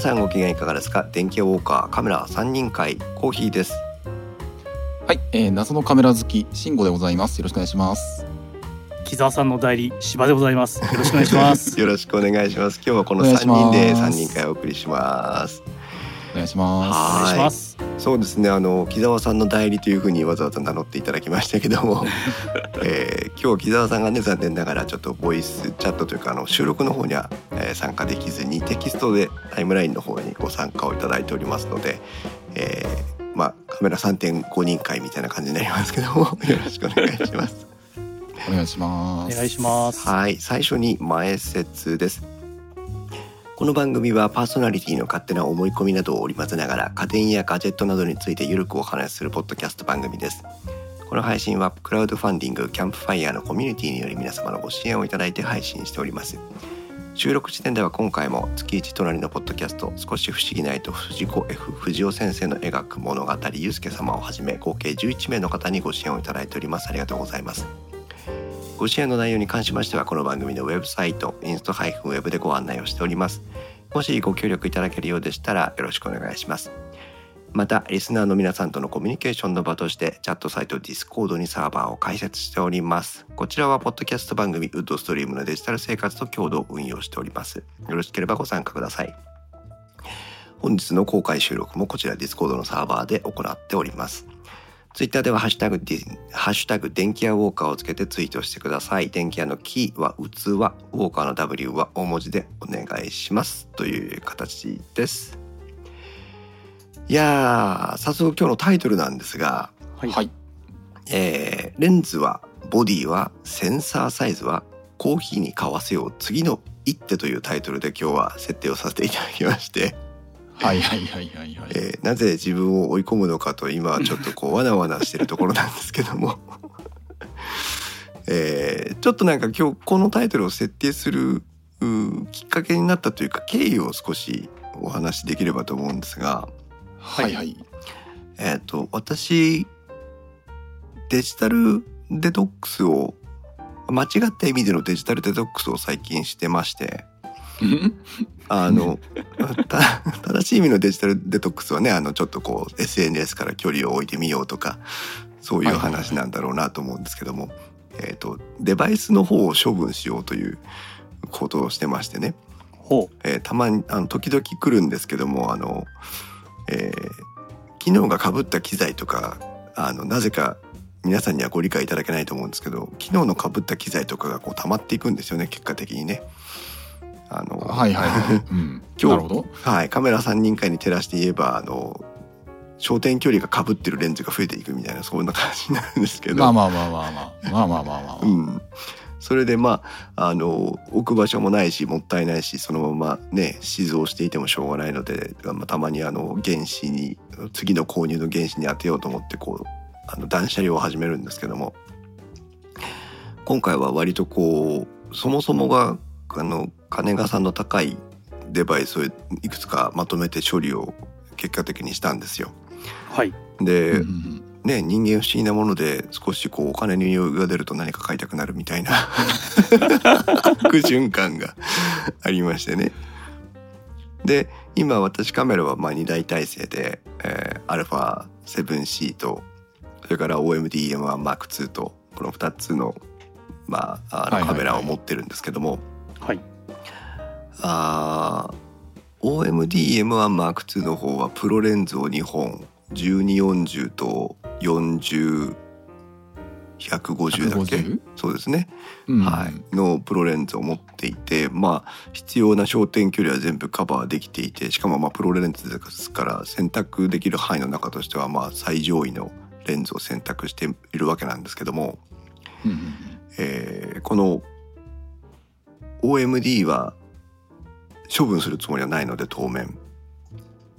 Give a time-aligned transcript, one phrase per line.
[0.00, 1.06] 皆さんご機嫌いかがですか？
[1.12, 3.74] 電気ウォーカーカメラ3人会コーヒーです。
[5.06, 7.38] はい、えー、謎のカメラ好き慎吾でございます。
[7.38, 8.24] よろしくお願いします。
[9.04, 10.80] 木澤さんの代理柴でございます。
[10.82, 11.76] よろしくお願いします。
[11.78, 12.76] よろしくお願いします。
[12.78, 15.62] 今日はこの3人で3人会お送りします。
[16.32, 17.16] お願いします。
[17.16, 17.69] お願いします
[18.00, 18.48] そうですね。
[18.48, 22.06] あの木澤さんの代理というふうにわざわざ名乗っていただきましたけども、
[22.82, 32.00] えー、今日木澤さんがね残念ながらちょっとボイスチャットというかあの収録の方には、えー、参加できずにテキストでタイムラインの方にご参加をいただいておりますので、
[32.54, 37.66] えー、まあカメラ3.5人会みたいな感じになりますけども よろしくお願いします。
[38.48, 39.34] お願いします。
[39.34, 40.08] お願いします。
[40.08, 42.39] はい最初に前説です
[43.60, 50.42] この番組はパーソナリティの勝手な思い込みなどを織り交ぜながら家電やガジェットなどについてゆるくお話しするポッドキャスト番組です。
[51.10, 56.38] この配信はクラウドファンディングキャンプファイヤーのコミュニティにより皆様のご支援をいただいて配信しております。
[57.14, 66.88] 収録時点では今回も月一隣のポッドキャスト少し不思議ないと藤子 F 不二雄先生の描く物語ゆうすけ様をはじめ合計11名の方にご支援をいただいております。
[66.88, 67.89] ありがとうございます。
[68.80, 73.42] ご支援の内容に関しましてはこの番組のウェブサイトインスト -web でご案内をしております。
[73.94, 76.72] もしご協力いただけるようでしたらよろしくお願いします。
[77.52, 83.26] またリスナーの皆さんとのコミュニケーションの場としてチャットサイト Discord にサーバーを開設しております。
[83.36, 87.58] こちらはポッドキャスト番組ウッドストリームのデジタル生活と共同運用しております。
[87.58, 89.14] よろしければご参加ください。
[90.60, 94.26] 本日の公開収録もこちら Discord のサーバーで行っております。
[94.92, 95.80] ツイッターではハッシュタグ
[96.32, 99.08] ハッシュタグ電気屋ウォーカーをつけてツイートしてください。
[99.08, 103.68] 電気屋のキーは器、ウォーカーの W は大文字でお願いします。
[103.76, 105.38] という形です。
[107.08, 110.30] いやー、早速今日のタイトルなんですが、はい、はい
[111.10, 114.64] えーレンズは、ボディは、センサーサイズは、
[114.98, 119.96] コーヒーに買わせよう次の一手というタイトルで今日は設定をさせていただきまして、
[120.60, 121.70] はいはいはいはいはい。
[121.74, 126.38] えーなぜ自分を追い込むのかと今ちょっとこうわなわなしてるところなんですけども、
[128.28, 131.42] えーちょっとなんか今日このタイトルを設定する
[132.32, 136.48] きっかけになったというか経緯を少しお話しできればと思うんですが、
[136.98, 137.34] はい。
[137.34, 137.56] はい。
[138.38, 139.66] えっ、と私
[141.08, 143.14] デジタルデトックスを
[143.88, 147.04] 間違った意味でのデジタルデトックスを最近してまして。
[148.52, 148.98] あの、
[149.68, 154.78] た正しい意味のデジタルデトックスはね、あの、ちょっとこう、SNS から距離を置いてみようとか、
[155.40, 157.48] そういう話なんだろうなと思うんですけども、
[158.00, 160.58] えっ、と、デバイスの方を処分しようという
[161.30, 162.34] ことをしてましてね、
[162.72, 165.84] ほえーたまに、あの、時々来るんですけども、あの、
[166.68, 167.30] えー
[167.78, 169.38] 機能が被った機材とか、
[169.74, 170.58] あの、なぜか
[171.02, 176.22] 皆さんにはご理解いただけないと思うんですけど、機能の被った機材とかがこう溜まっていくんですよね、結果的にね。
[177.30, 178.42] あの、はいはいはい。
[178.50, 182.04] うん、今日、はい、カメラ3人会に照らして言えば、あの、
[182.78, 186.36] 焦点距離がかぶってるレンズが増えていくみたいな、そんな感じになるんですけど。
[186.36, 187.50] まあまあまあまあまあ。
[187.52, 188.18] まあまあまあまあ、まあ。
[188.22, 188.62] うん。
[189.20, 189.82] それでま
[190.16, 197.18] あ、あの、置く場所もないし、もったいないし、そのままね、静をしていてもしょうがないので、まあ、たまにあの、原子に、
[197.52, 199.64] 次の購入の原子に当てようと思って、こう、
[200.08, 201.74] あの、断捨離を始めるんですけども、
[203.44, 205.98] 今回は割とこう、そもそもが
[206.36, 207.96] あの金がさんの高い
[208.50, 209.10] デバイスをい
[209.48, 210.94] くつかまとめて処理を
[211.36, 212.52] 結果的にしたんですよ。
[213.12, 214.08] うはいで、うんうんう
[214.46, 218.92] んね人間不思議なもので少しこうお金に余裕が出ると何か買いたくなるみたいな
[220.62, 221.54] 悪循環が
[222.22, 222.92] ありましてね。
[224.24, 227.84] で今私カメラはまあ2台体制で、えー、
[228.44, 229.42] α7C と
[230.02, 232.94] それから OMDM1M2 とこの2つの,、
[233.66, 235.78] まあ、あのカメラを持ってるんですけども、
[236.20, 236.40] はい。
[237.62, 238.70] あー
[239.22, 245.54] OMDM1M2 の方はプロレンズを2本1240と40
[246.78, 248.68] 150だっけ？150そうですね、
[249.06, 249.20] うん。
[249.20, 259.30] はい、のプロレンズを持っていてまあ必要な焦点距離は全部カバーできていてしかもまあプロレンズですから選択できる範囲の中としてはまあ最上位の
[259.66, 261.98] レンズを選択しているわけなんですけども、
[262.64, 262.78] うんうん。
[263.38, 264.40] えーこの
[266.02, 266.94] OMD は
[268.16, 269.78] 処分するつもりはないので当面。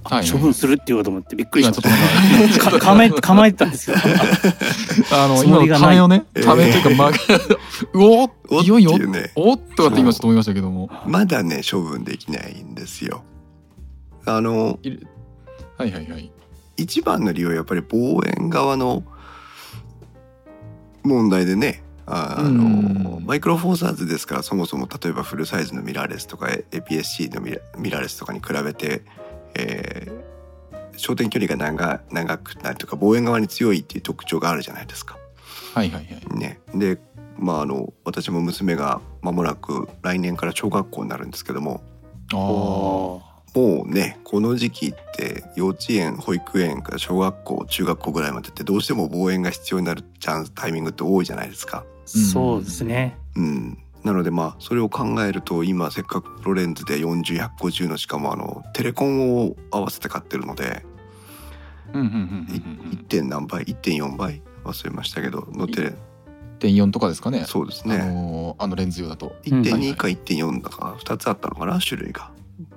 [0.03, 0.19] はい。
[0.19, 3.97] はい処分するって言おうと思ってびっくりし今まちょっとした か構え構えてたんですよ。
[5.13, 6.43] あの今のためをねえー。
[6.43, 7.09] ためというか、まあ、
[7.93, 10.89] うおーおっいよいよっていうねおっとかって今ちょっと思いましたけども。
[11.05, 13.23] まだね処分できないんですよ。
[14.25, 14.79] あの
[15.77, 16.31] はいはいはい。
[16.77, 19.03] 一番の理由はやっぱり望遠側の
[21.03, 21.83] 問題でね
[22.13, 24.35] あのマイクロフォーサーズですか？
[24.37, 27.51] らそもそも例えばフルサイズのミラーレスとか APS-C のミ
[27.89, 29.03] ラーレスとかに比べて、
[29.55, 30.21] えー
[30.97, 35.17] 焦点距離が長長くなるとか望遠側に強いっていう特徴があるじゃないですか。
[35.73, 36.37] はいはいはい。
[36.37, 36.99] ね、で
[37.39, 41.81] まああの私も娘が間もなく来年から小学校になるんですけども
[42.33, 43.30] あおあ。
[43.53, 51.83] もうねこの時期って幼稚園保育園から小学校中学校ぐらいまでってどうしても望遠が必要になるチャンスタイミングって多いじゃないですか。
[52.05, 53.17] そうですね。
[53.35, 60.85] うん、なのでまあそれを考えると今せっかくプロレンズで40-150のしかもあのテレコンを合わせて買ってるので
[61.93, 63.03] うんうんうんうんうん 1.
[63.05, 65.93] 点何倍1.4倍忘れましたけどのテレ
[66.59, 67.41] 1.4とかですかね。
[67.41, 69.35] あそうですねのーあのレンズ用だと。
[69.43, 72.31] 1.2か1.4だか2つあったのかな種類が。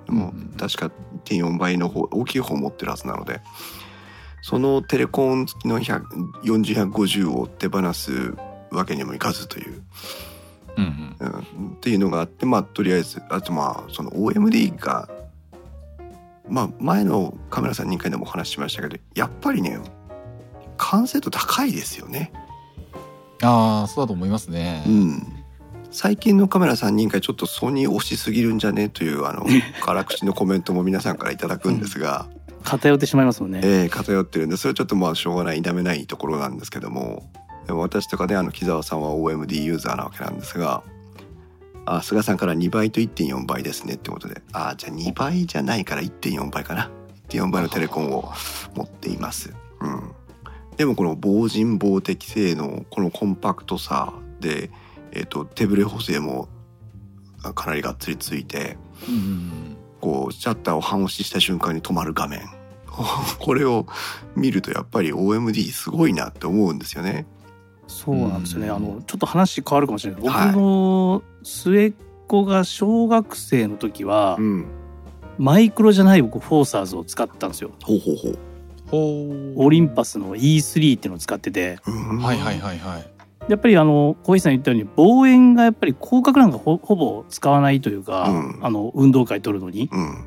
[0.05, 0.91] でもう確か
[1.25, 3.41] 1.4倍の方大きい方を持ってるはずなので
[4.41, 8.33] そのテレコン付きの40-150を手放す
[8.71, 9.83] わけにもいかずという
[10.77, 11.27] うんうん。
[11.57, 15.09] うん、っていうのがあってまあとりあえずあとまあその OMD が
[16.47, 19.79] まあ前のカメラさん2回でもお話ししましたけどやっぱりね
[20.77, 22.31] 完成度高いですよね。
[23.41, 24.83] ああ、そうだと思いますね。
[24.87, 25.34] うん
[25.95, 28.89] 最近のカメラ3人会ちょっとソニー押しすぎるんじゃね？
[28.89, 29.45] というあの
[29.81, 32.27] 辛口のコメントも皆さんからいただくんですが、
[32.63, 33.61] 偏ってしまいますもんね。
[33.63, 37.31] えー偏ってるんでそれはちょっとまあしょうがない否めないところなんですけども。
[37.65, 40.83] でも私とかねあの木澤さんは OMD ユーザーなわけなんですが
[41.85, 44.41] あ菅さんから2倍と1.4倍ですねってことで。
[44.51, 46.91] あじゃあ2倍じゃないから1.4倍かな。
[47.29, 48.33] 1.4倍のテレコンを
[48.75, 49.53] 持っています。
[49.79, 50.11] うん、
[50.75, 54.69] でもこの防塵防滴性能このコンパクトさで、
[55.15, 56.47] えー、と手ブレ補正も
[57.43, 58.77] あかなりがっつりついて
[59.07, 62.41] うんうんこうシャッターを半押しした瞬間に止まる画面
[63.39, 63.87] これを
[64.35, 67.25] 見るとやっぱり OMD すごいなって思うんですよね。
[67.87, 68.67] そうなんですよね。
[68.67, 70.21] うんあのちょっと話変わるかもしれない。
[70.21, 71.93] 僕はいの末っ
[72.27, 74.65] 子が小学生の時は、うん、
[75.37, 77.71] マイクロじゃない僕フォーサーズを使ってたんですよ。
[77.83, 78.39] ほうほうほう。
[78.87, 79.65] ほう。
[79.65, 83.14] オリンパスの E3 っていうのを使ってて、うんはいはいはいはい。
[83.47, 88.65] やっぱりあの小石さん言ったように望遠がやっぱり広角なんかほほぼ使わないというか、うん。
[88.65, 89.89] あの運動会撮るのに。
[89.91, 90.25] うん。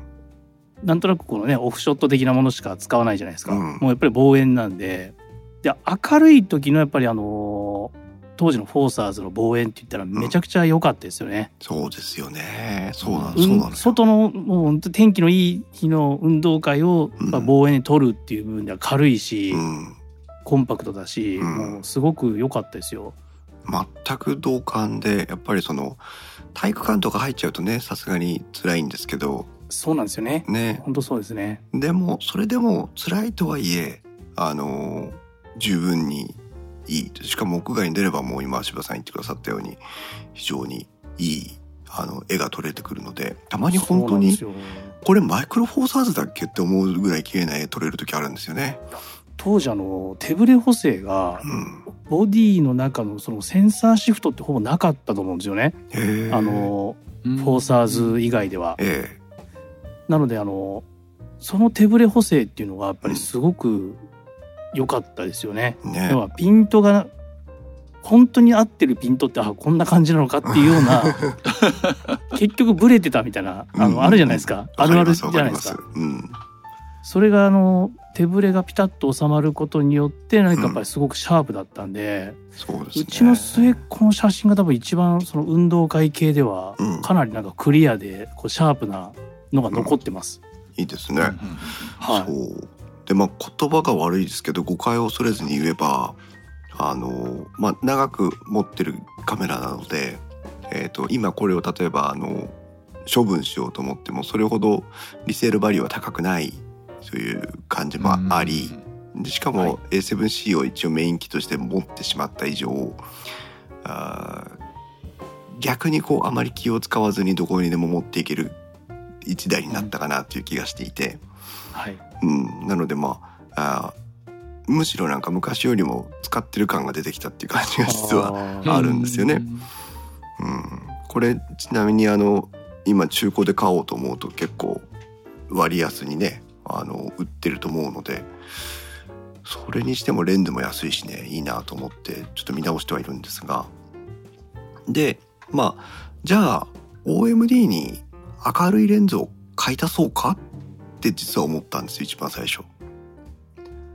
[0.83, 3.59] なんとなくこのねオフショット的なものしか使わないじゃないですか、うん。
[3.59, 5.13] もうやっぱり望遠なんで。
[5.61, 5.73] で
[6.11, 7.91] 明るい時のやっぱりあの
[8.37, 11.51] 当時のフォーサーズの望遠って言ったらめちゃくちゃ良かったですよね。
[11.59, 12.91] そうですよね。
[12.93, 13.43] そうなんうん。
[13.43, 13.91] そうなんですよ。
[13.91, 17.31] 外のもう本当天気のいい日の運動会をうん。
[17.31, 19.97] まあ望遠に撮るっていう部分では軽いし、うん、
[20.49, 23.13] コンパクトだし、うんもうすごく良かったですよ。
[24.05, 25.99] 全く同感でやっぱりその
[26.55, 30.45] 体育館とか入っちゃうとねさすがに辛いんですけどそうなんですよね。
[30.47, 31.61] ね本当そうですね。
[31.71, 34.01] でもそれでも辛いとはいえ
[34.35, 35.11] あの
[35.59, 36.33] 十分に
[36.87, 39.77] いいしかも屋外に出ればもう今柴さん言ってくださったように
[40.33, 40.87] 非常に
[41.19, 41.59] いい
[41.91, 44.35] あの絵が撮れてくるのでたまに本当に
[45.05, 48.79] これマイクロフォーサーズだっけって思うぐらい綺麗な絵撮れる時あるんですよね。
[49.39, 55.73] 当時あの手ブレ補正がうん、ボディの中のそのセンサーシフトってほぼなかったと思うんですよね。
[56.31, 58.75] あのフフォーサーズ以外では。
[58.79, 59.17] え
[60.09, 60.83] なのであの
[61.39, 63.95] その手ブレ補正っていうのがやっぱりすごく
[64.73, 65.77] 良かったですよね。
[65.85, 66.09] えね。
[66.11, 67.07] 要はピントが
[68.01, 71.03] 本当に合ってるピントってあこんな感じなのかっていうような
[72.37, 75.77] 結局ブレてたみたいなあうんのあるじゃないですか、あるあるじゃないですか。
[75.77, 75.95] わかります。
[75.95, 76.29] うん
[77.01, 83.03] それがあの手ブレがピタッと収まることによって何かやっぱりすごくシャープだったんで、そうですね。
[83.03, 89.13] うちの末っ子の写真が多分一番その運動会系ではうんかなりなんかクリアでこうシャープな
[89.53, 90.41] のが残ってます。
[90.77, 91.21] いいですね。
[91.21, 91.33] はい。
[92.25, 92.67] そう
[93.05, 96.15] でまあ言葉が悪いですけど誤解を恐れずに言えば
[96.77, 100.17] あの、まあ、長く持ってるカメラなので、
[100.71, 102.49] えー、と今これを例えばあの
[103.11, 104.83] 処分しようと思ってもそれほど
[105.25, 106.53] リセールバリューは高くない
[107.09, 108.71] という感じもあり、
[109.15, 109.69] でしかはい。
[109.69, 112.95] も A7C を一応メイン機として持ってしまった以上
[113.83, 114.59] あー
[115.59, 118.51] 逆にこうあまり気を使わずにどこにでも持っていける
[119.25, 121.17] 一台になったかなという気がしていて。
[121.73, 121.97] はい。
[122.21, 122.25] う
[122.63, 123.99] ん、なのでまああー
[124.71, 129.41] むしろなんか昔よりも使ってる感が出てきたっていう感じが実は、あるんですよね。
[130.39, 130.63] うん、
[131.07, 132.49] これちなみにあの
[132.85, 134.79] 今中古で買おうと思うと結構
[135.49, 138.23] 割安にねあの売ってると思うので
[139.43, 143.65] それにしてもレンズも安いしねいいなと思ってちょっと見直してはいるんですが
[144.87, 145.19] で
[145.51, 146.67] まあじゃあ
[147.05, 148.03] OMD に
[148.45, 150.37] 明るいレンズを買い足そうか
[150.97, 152.61] って実は思ったんですよ一番最初。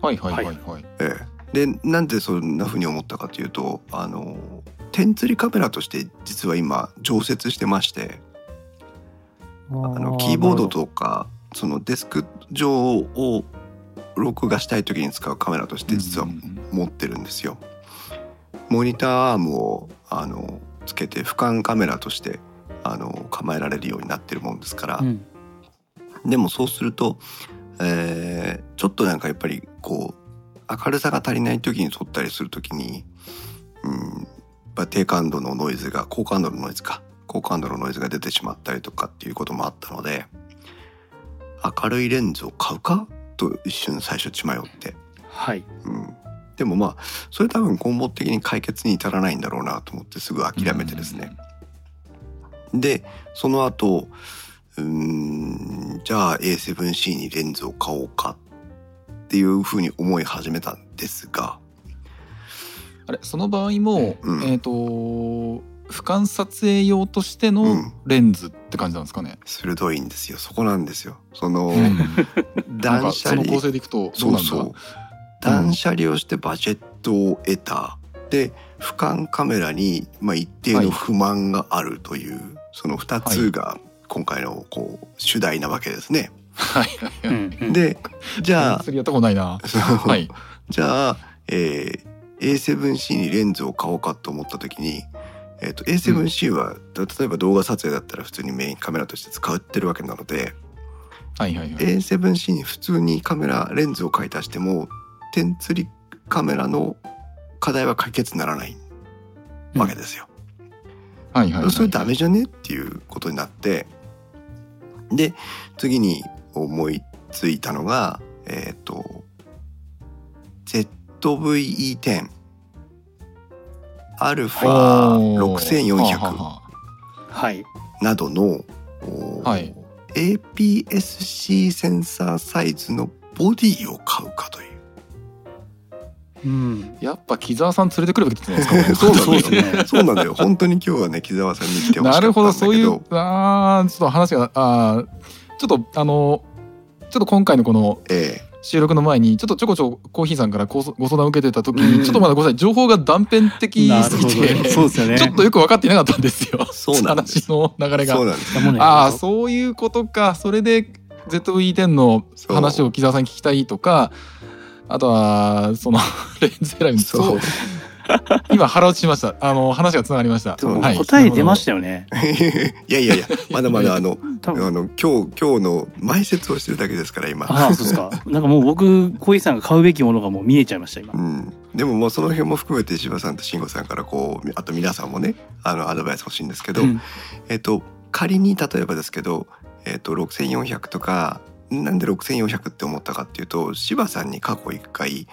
[0.02, 0.84] はいはいはいはい。
[1.00, 1.16] え
[1.54, 4.36] え、でなんでそんな風に思ったかというとあの
[4.92, 8.20] 点釣りカメラとして実は今常設してまして
[9.70, 13.44] あのキーボードとかそのデスク上を
[14.16, 16.26] 録画したい時に使うカメラとして実は
[16.72, 17.56] 持ってるんですよ。
[18.68, 22.40] モニターアームをあのつけて俯瞰カメラとして
[22.82, 25.24] あの構えられるようになってるもんですから、うん。
[26.26, 27.18] でもそうすると、
[27.80, 33.04] えーちょっとなんかやっぱりこう明るさが足りない時に撮ったりする時に、
[33.82, 34.26] うん
[34.74, 37.02] まあ、低感度のノイズが高感度のノイズか。
[37.26, 40.26] 高感度のノイズが出てしまったりとかっていうこともあったので
[41.64, 43.06] 明るいレンズを買うか？
[43.36, 44.94] と一瞬最初血迷って、
[45.28, 45.64] はい。
[45.84, 46.16] うん、
[46.56, 51.36] でもまあそれ多分根本的に解決に至らないんだろうなと思ってすぐ諦めてですね、
[52.72, 53.04] で
[53.34, 54.08] その後
[54.76, 58.36] うーんじゃあ A7C にレンズを買おうか
[59.10, 61.58] っていうふうに思い始めたんですが。
[63.06, 64.44] あれその場合も、うん。
[64.44, 67.92] えっ、と俯瞰撮影用としてうのん。
[68.06, 69.38] レンズって感じなんですかね。
[69.44, 70.38] 鋭いんですよ。
[70.38, 71.16] そこなんですよ。
[71.32, 71.98] そのうん。
[72.78, 73.42] 断捨離。
[73.42, 74.10] その構成でいくと。
[74.14, 74.72] そううそう。
[75.40, 77.98] 断捨離をしてバジェットを得た。
[78.30, 82.40] で俯瞰カメラに、まあ、一定の不満があるという、
[82.72, 83.78] その2つが
[84.08, 86.30] 今回のこう主題なわけですね。
[86.54, 87.72] はい。
[87.72, 87.96] で
[88.42, 89.58] じゃあやったことないな。
[89.62, 90.28] はい。
[90.68, 91.16] じゃあ、
[91.48, 95.02] えー A7C にレンズを買おうかと思った時に、
[95.60, 100.54] えー、と A7C は、例えば動画撮影だったら普通にメインカメラとして使ってるわけなので、
[101.38, 101.84] はいはいはい。
[101.98, 104.88] A7C に普通にカメラレンズを買い足しても
[105.32, 105.88] 点釣り
[106.28, 106.96] カメラの
[107.60, 108.76] 課題は解決にならない
[109.74, 110.28] わけですよ。
[111.32, 111.70] はいはいはい。
[111.72, 113.86] それダメじゃねっていうことになって
[115.10, 115.34] で
[115.76, 116.22] 次に
[116.54, 119.24] 思いついたのがえっ、と
[120.66, 122.28] ZVE10
[124.18, 126.62] アルファおーはあはあ6400は
[127.30, 127.64] はい
[128.02, 128.60] などの、
[129.44, 129.74] はい
[130.14, 134.74] APS-C センサーサイズのボディを買うかという。
[136.44, 138.94] うんあやっぱ木澤さん連れてくるべきじゃないですか？
[139.04, 139.62] そうなんそうですだよ。
[139.78, 140.34] ねそうなんだよ。
[140.34, 142.20] 本当に今日はね、木澤さんに来てほしかったんだけど。
[142.20, 145.06] なるほどそういうあーちょっと話があー
[145.58, 146.42] ちょっとあの
[147.10, 151.98] ちょっと今回のこのえ収録の前にちょっとちょこちょこコーヒーさんからご相談を受けてた時うん。
[151.98, 155.18] にちょっとまだごめんなさい情報が断片的すぎてどそうですよね。
[155.18, 156.66] ちょっとよく分かっていなかったんですよ。
[156.72, 158.16] そうなん話の流れえが
[158.78, 160.34] ああそういうことか。
[160.34, 160.90] それで
[161.28, 164.10] ZV-10 の話を木澤さんに聞きたいとか
[164.88, 165.98] あとはその
[166.40, 167.40] レンズ選びそう。
[168.52, 169.34] 今腹落ちしました。
[169.40, 170.56] あの話がつながりました。
[170.56, 170.96] はい。
[170.96, 172.06] 答え出ましたよね。
[172.88, 177.46] いやいやいや、 まだまだあの、あの、今日、今日の前説をしてるだけですから、今。
[177.46, 178.10] ああそうですか。
[178.26, 181.12] なんかもう僕小井さんが買うべきものがもう見えちゃいました今。
[181.14, 187.00] うん、でももうその辺も含めて石破さんと慎吾さんからこうあと皆さんもねあのアドバイス欲しいんですけど、うん。
[187.48, 189.46] えっと仮に例えばですけど、
[189.84, 195.26] えっと6400とかなんで6400って思ったかっていうと柴さんに過去1回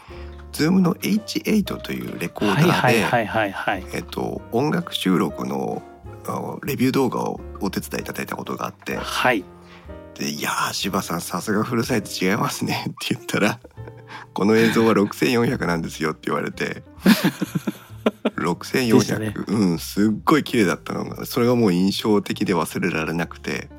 [0.52, 4.04] Zoom の H8 というレコーダーで、
[4.52, 5.82] 音楽収録の
[6.64, 8.98] レビュー動画をお手伝いいただいたことがあって。
[8.98, 9.44] はい。
[10.18, 13.60] で「いやー柴さんさすがフルサイズ違いますね」 って言ったら
[14.34, 16.84] 「この映像は6400なんですよ」って言われて。
[18.36, 19.34] 6400、ね。
[19.48, 21.06] うんすっごい綺麗だったの。
[21.06, 23.70] がそれがもう印象的で忘れられなくて、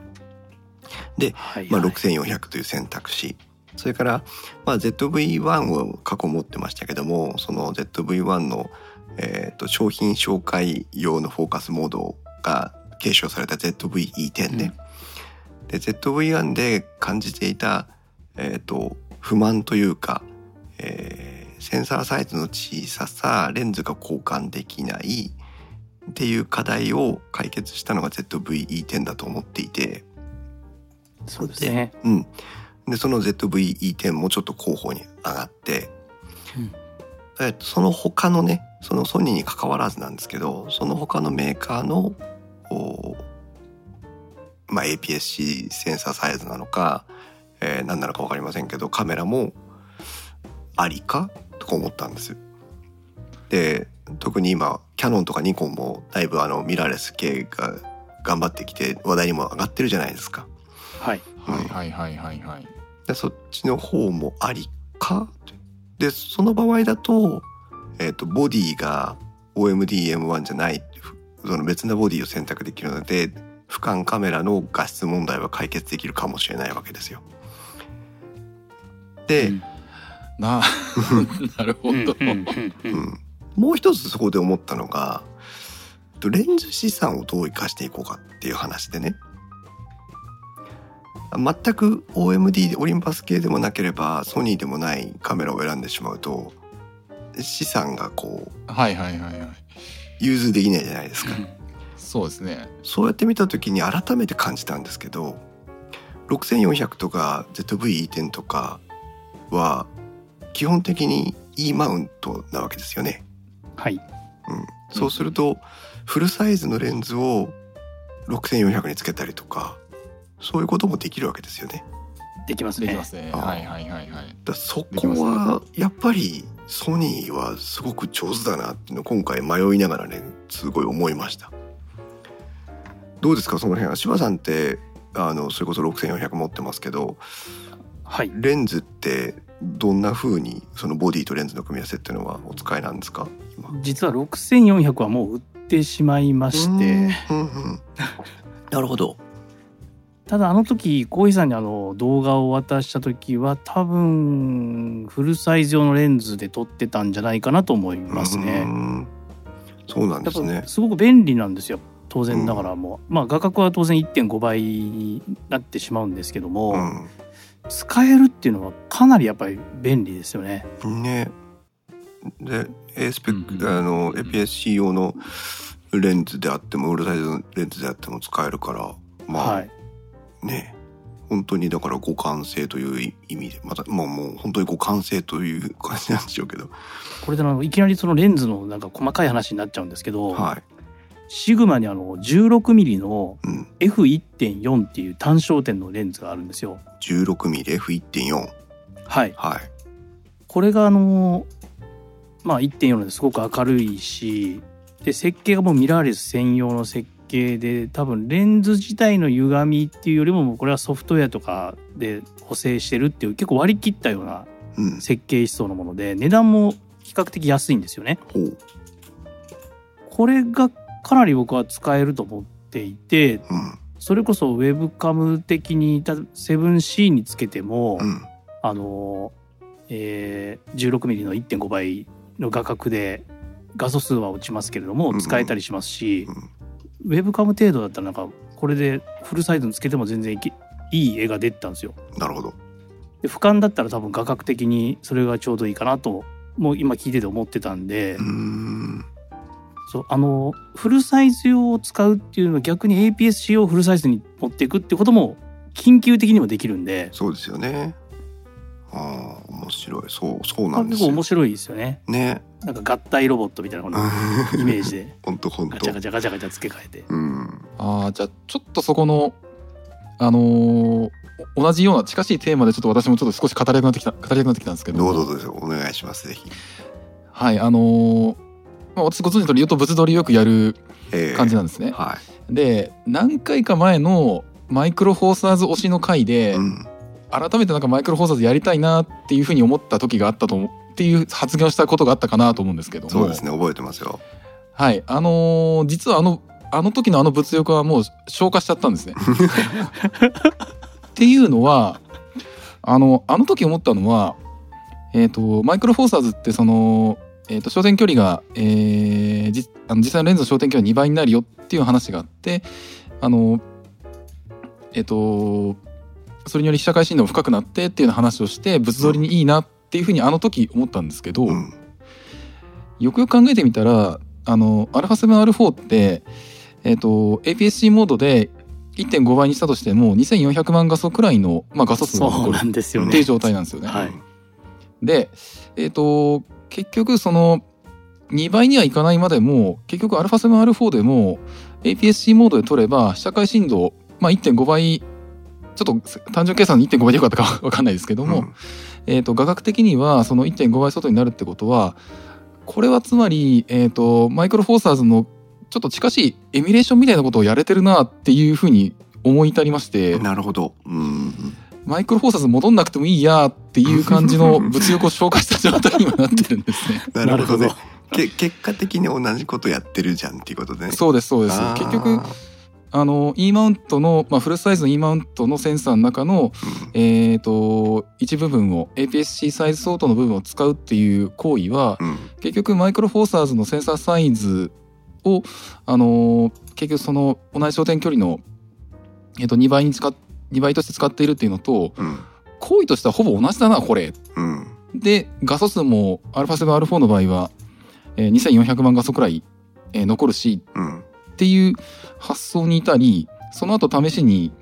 [1.34, 3.36] はいまあ、はい6400という選択肢
[3.76, 4.24] それから、
[4.64, 8.70] まあ、ZV-1 を過去持ってましたけどもその ZV-1 の、
[9.16, 14.72] えー、と商品紹介用のフォーカスモードが継承された ZV-E10 ね、
[15.68, 17.88] で ZV-1 で感じていた、
[18.36, 20.22] えー、と不満というか、
[20.78, 25.30] えーセンサーサイズの小ささレンズが交換できない
[26.10, 30.04] っていう課題を解決したのが ZV-E10 だと思っていて、
[31.26, 31.92] そうですね。
[32.02, 32.26] うん、
[32.88, 35.90] でその ZV-E10 もちょっと候補に上がって、
[36.56, 36.72] うん。
[37.40, 42.14] えっとその他のねそのソニーに関わらずなんですけどその他のメーカーの
[42.70, 43.16] お
[44.68, 47.04] まあ、APS-C センサーサイズなのか、
[47.60, 49.52] えー何なのか分かりませんけどカメラも
[50.76, 51.30] ありか？
[51.58, 52.36] とか思ったんです。
[53.50, 53.86] で
[54.18, 57.74] 特に今キャノンとかニコンもだいぶあのミラーレス系が
[58.24, 60.46] 頑張ってきて話題にも上がってるじゃないですか。
[61.00, 61.20] はい。
[61.44, 62.68] はいはいはいはいはい
[63.06, 64.68] でそっちの方もあり
[64.98, 65.28] か？
[65.98, 67.42] でその場合だと,、
[67.98, 69.16] えー、とボディが
[69.54, 70.82] OMDM1 じゃない
[71.44, 73.28] その別なボディを選択できるので
[73.68, 77.22] 俯瞰カメラの画質問題は解決できるかもしれないわけですよ。
[79.26, 79.62] で、うん
[80.38, 80.60] な
[81.58, 83.20] なるほど、うん
[83.54, 85.22] もう一つそこで思ったのが
[86.22, 89.16] と、レンズ資産をどう生かしていこうかっていう話でね。
[91.36, 96.52] 全く OMD でオリンパス系でもなければソニーでもないカメラを選んでしまうと
[97.40, 99.48] 資産がこうはいはいはいはい
[100.20, 101.32] 融通できないじゃないですか。
[101.96, 105.38] そうですねそうやって見た時に改めて感じたんですけど
[106.28, 108.80] 6400とか ZV-E10 とか
[109.50, 109.86] は
[110.52, 113.24] 基本的に E マウントなわけですよね。
[113.76, 113.94] はい。
[113.94, 115.56] うん、そうすると
[116.04, 117.48] フルサイズのレンズを
[118.28, 119.78] 6400につけたりとか
[120.42, 121.84] そういうこともできるわけですよね。
[122.46, 123.04] できますねできま。
[123.04, 131.52] すねはいはいはいはいだそこはやっぱりソニーはすごく上手だなっていうのを今回迷いながらねすごい思いました。
[133.20, 133.96] どうですかその辺は？
[133.96, 134.78] 柴さんって
[135.14, 137.16] あのそれこそ6400持ってますけど
[138.04, 138.30] はい。
[138.34, 143.28] レンズってどんな風にそのボディとレンズの組み合わせっていうのはお使いなんですか？
[143.56, 146.70] 今実は6400はもう売ってしまいまして、
[147.30, 147.80] うんうん
[148.72, 149.16] なるほど。
[150.26, 158.62] ただあの時コーヒーさんにあの動画を渡した時は多分フルサイズ用のレンズで撮ってたんじゃないかなと思いますうね。
[158.62, 159.06] ん
[159.88, 160.68] そうなんですねぱ。
[160.68, 166.76] すごく便利なんですよ当然ながらも、まあ画角は当然1.5倍になってしまうんですけども、
[167.70, 170.66] 使えるっていうのはかなりやっぱり便利ですよね。
[170.84, 171.30] うん、ね。
[172.38, 175.14] で A スペック、うんうんあの APS-C 用の
[175.92, 178.94] レンズであってもウルトラサイズのレンズであっても使えるから
[179.26, 179.70] まあ、はい。
[180.42, 180.74] ね。
[181.28, 186.68] 本当にだから互換性という意味でまたまあもう本当に互換性という感じなんでしょうけど。
[187.24, 190.62] これであのいきなりそのレンズのなんか細かい話になっちゃうんですけど、はい、
[191.28, 196.78] シグマにあの 16mm のうん、F1.4 っていう単焦点のレンズがあるんですよ。
[197.00, 198.48] 16mmF1.4
[199.06, 199.34] はい。
[199.36, 199.60] はい。
[200.46, 201.46] これがあの
[202.44, 204.60] まあ1.4なんですごく明るいし
[205.02, 215.00] で設計がもうミラーレス専用の設計で多分レンズ自体の歪みっていうよりももうこれはソフトウェアとかで補正してるっていう結構割り切ったようなうん。
[215.00, 218.18] 設計思想のもので値段も比較的安いんですよね。
[220.10, 220.70] これが
[221.02, 223.78] かなり僕は使えると思っていてうん。
[223.98, 228.22] それこそウェブカム的にた 7C につけても、うん。
[228.62, 229.32] あの、
[229.88, 232.06] えー、16mm の1.5倍
[232.38, 233.24] の画角で
[233.76, 235.20] 画素数は落ちますけれどもうん。
[235.20, 236.50] 使えたりしますし、うん
[237.04, 240.52] ウェブカム程度だったらなんかこれでフルサイズにつけても全然いけ
[240.92, 241.94] いい絵が出てたんですよ。
[242.18, 242.54] なるほど。
[243.22, 246.24] で俯瞰だったら多分画角的にそれがちょうどいいかなと
[246.56, 248.18] もう今聞いてて思ってたんで、
[249.90, 255.36] そうあのフルサイズ用を使うっていうのは逆に APS-C をフルサイズに持っていくってことも
[255.74, 257.08] 緊急的にもできるんで。
[257.12, 257.94] そうですよね。
[258.92, 260.02] ああ面白い。
[260.08, 261.06] そうそうなんですよ。
[261.06, 262.02] 結構面白いですよね。
[262.06, 263.98] ねなんか合体ロボットみたいなこの
[264.60, 265.16] イメージで。
[265.22, 267.04] 本当本ガチャ当ガチャガチャガチャ付け替えて。
[267.08, 267.60] うん。
[267.78, 269.34] ああじゃあちょっとそこの
[270.18, 271.10] あのー
[271.56, 274.98] お同じような近しいテーマでちょっと私もちょっと少し語りたくなってきた語りたくなってきたんですけど。
[274.98, 275.58] どうぞどうぞ。
[275.60, 276.28] お願いします。
[276.28, 276.50] ぜひ。
[277.32, 278.36] はいあのー
[278.94, 280.76] まあ、私ご存知の通り言うと物撮りよくやる
[281.10, 281.90] えー感じなんですね。
[281.92, 282.18] は
[282.50, 286.86] で何回か前のマイクロフォーサーズ推しの回い、で、うん、
[287.32, 293.10] 改めてなんかマイクロフォーサーズやりたいなっていうふうに思った時があったと思うっていう発言をしたことがあったかなと思うんですけども。
[293.10, 294.20] そうですね覚えてますよ。
[294.74, 295.02] はい。
[295.06, 296.42] あのー実はあの
[296.74, 299.14] あの時のあの物欲はもう消化しちゃったんですね。
[301.08, 302.00] っていうのは
[302.80, 304.36] あのあの時思ったのは、
[305.14, 307.18] えー、とマイクロフォーサーズってその、
[307.48, 312.62] えー、と焦点距離が、えーじあの実際のレンズの焦点距離が2倍になるよっていう話があって
[313.20, 313.60] あの
[314.94, 315.76] えっ、と
[316.46, 321.74] それにより被写界振動も深くなってっていう話をして物撮りにいいなっていうふうにあの時思ったんですけど、うん
[323.02, 326.22] よくよく考えてみたらあの α7R4 って、
[326.84, 328.48] えっと APS-C モードで
[328.96, 332.58] 1.5倍にしたとしても2400万画素くらいの、まあ、画素数が残る。
[332.58, 333.88] っていう状態なんですよね。
[333.88, 334.12] はい
[335.02, 335.30] で、
[335.76, 337.60] えっと結局その
[338.30, 341.40] 2倍にはいかないまでも結局 α7R4 でも
[341.82, 345.02] APS-C モードで撮れば被写界振動、まあ、1.5倍
[345.74, 348.54] ちょっと単純計算で1.5倍でよかったかわかんないですけども、うん。
[349.06, 351.96] えー、と画角的にはその1.5倍外になるってことは
[352.66, 355.26] これはつまり、えー、とマイクロフォーサーズの
[355.70, 360.74] ちょっと近しいエミュレーションみたいなことをやれてるなっていうふうに思い至りましてなるほど。
[360.84, 361.56] うん。
[361.84, 367.02] マイクロフォーサーズ戻んなくてもいいやっていう感じの 物欲を紹介した状態にはなってるんですね。
[367.26, 367.68] なるほど。
[368.12, 370.92] け結果的に同じことやってるじゃんっていうことでね。
[370.92, 371.58] そうですそうです。
[371.74, 372.20] 結局
[372.94, 376.52] あの E マウントの、まあ、フルサイズの E マウントのセンサーの中の、
[376.94, 377.00] うん。
[377.00, 382.18] えー、と一部分を APS-C サイズ相当の部分を使うっていう行為はうん。
[382.40, 384.70] 結局マイクロフォーサーズのセンサーサイズ
[385.24, 385.42] を、
[385.86, 388.40] あのー結局その同じ焦点距離の、
[389.38, 390.12] えっと2倍に使っ
[390.52, 392.18] 2倍として使っているっていうのとうん。
[392.60, 394.12] 行為としてはほぼ同じだなこれ。
[394.36, 394.66] うん。
[394.94, 397.50] で画素数も α7α4 の場合は、
[398.16, 399.42] えー2400万画素くらい、
[399.94, 400.98] えー残るしうん。
[401.00, 401.02] っ
[401.36, 401.74] ていう
[402.22, 404.52] 発想に至りその後試しに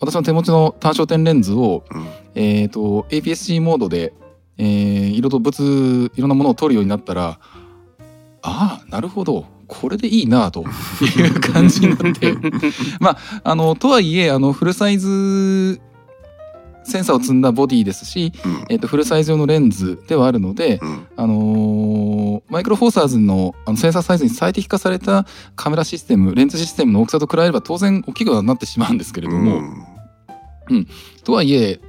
[0.00, 2.06] 私の手持ちの単焦点レンズを、うん。
[2.34, 4.14] えー、と APS-C モードで、
[4.58, 7.38] えー色と物いろんなものを撮るようになったら
[8.42, 9.46] ああなるほど。
[9.68, 10.64] これでいいなと
[11.18, 12.34] いう感じになって。
[13.00, 15.80] まああのとはいえあのフルサイズ
[16.84, 18.64] センサーを積んだボディですし、うん。
[18.68, 21.06] えー、とフルサイズ用のレンズではあるので、うん。
[21.16, 29.60] あのーマイクロフォーサーズのあのセンサーサイズに最適化されたカメラシステムレンズシステムの大きさと比べれば当然大きくはなってしまうんですけれども、
[30.68, 30.88] うん。
[31.24, 31.80] とはいえ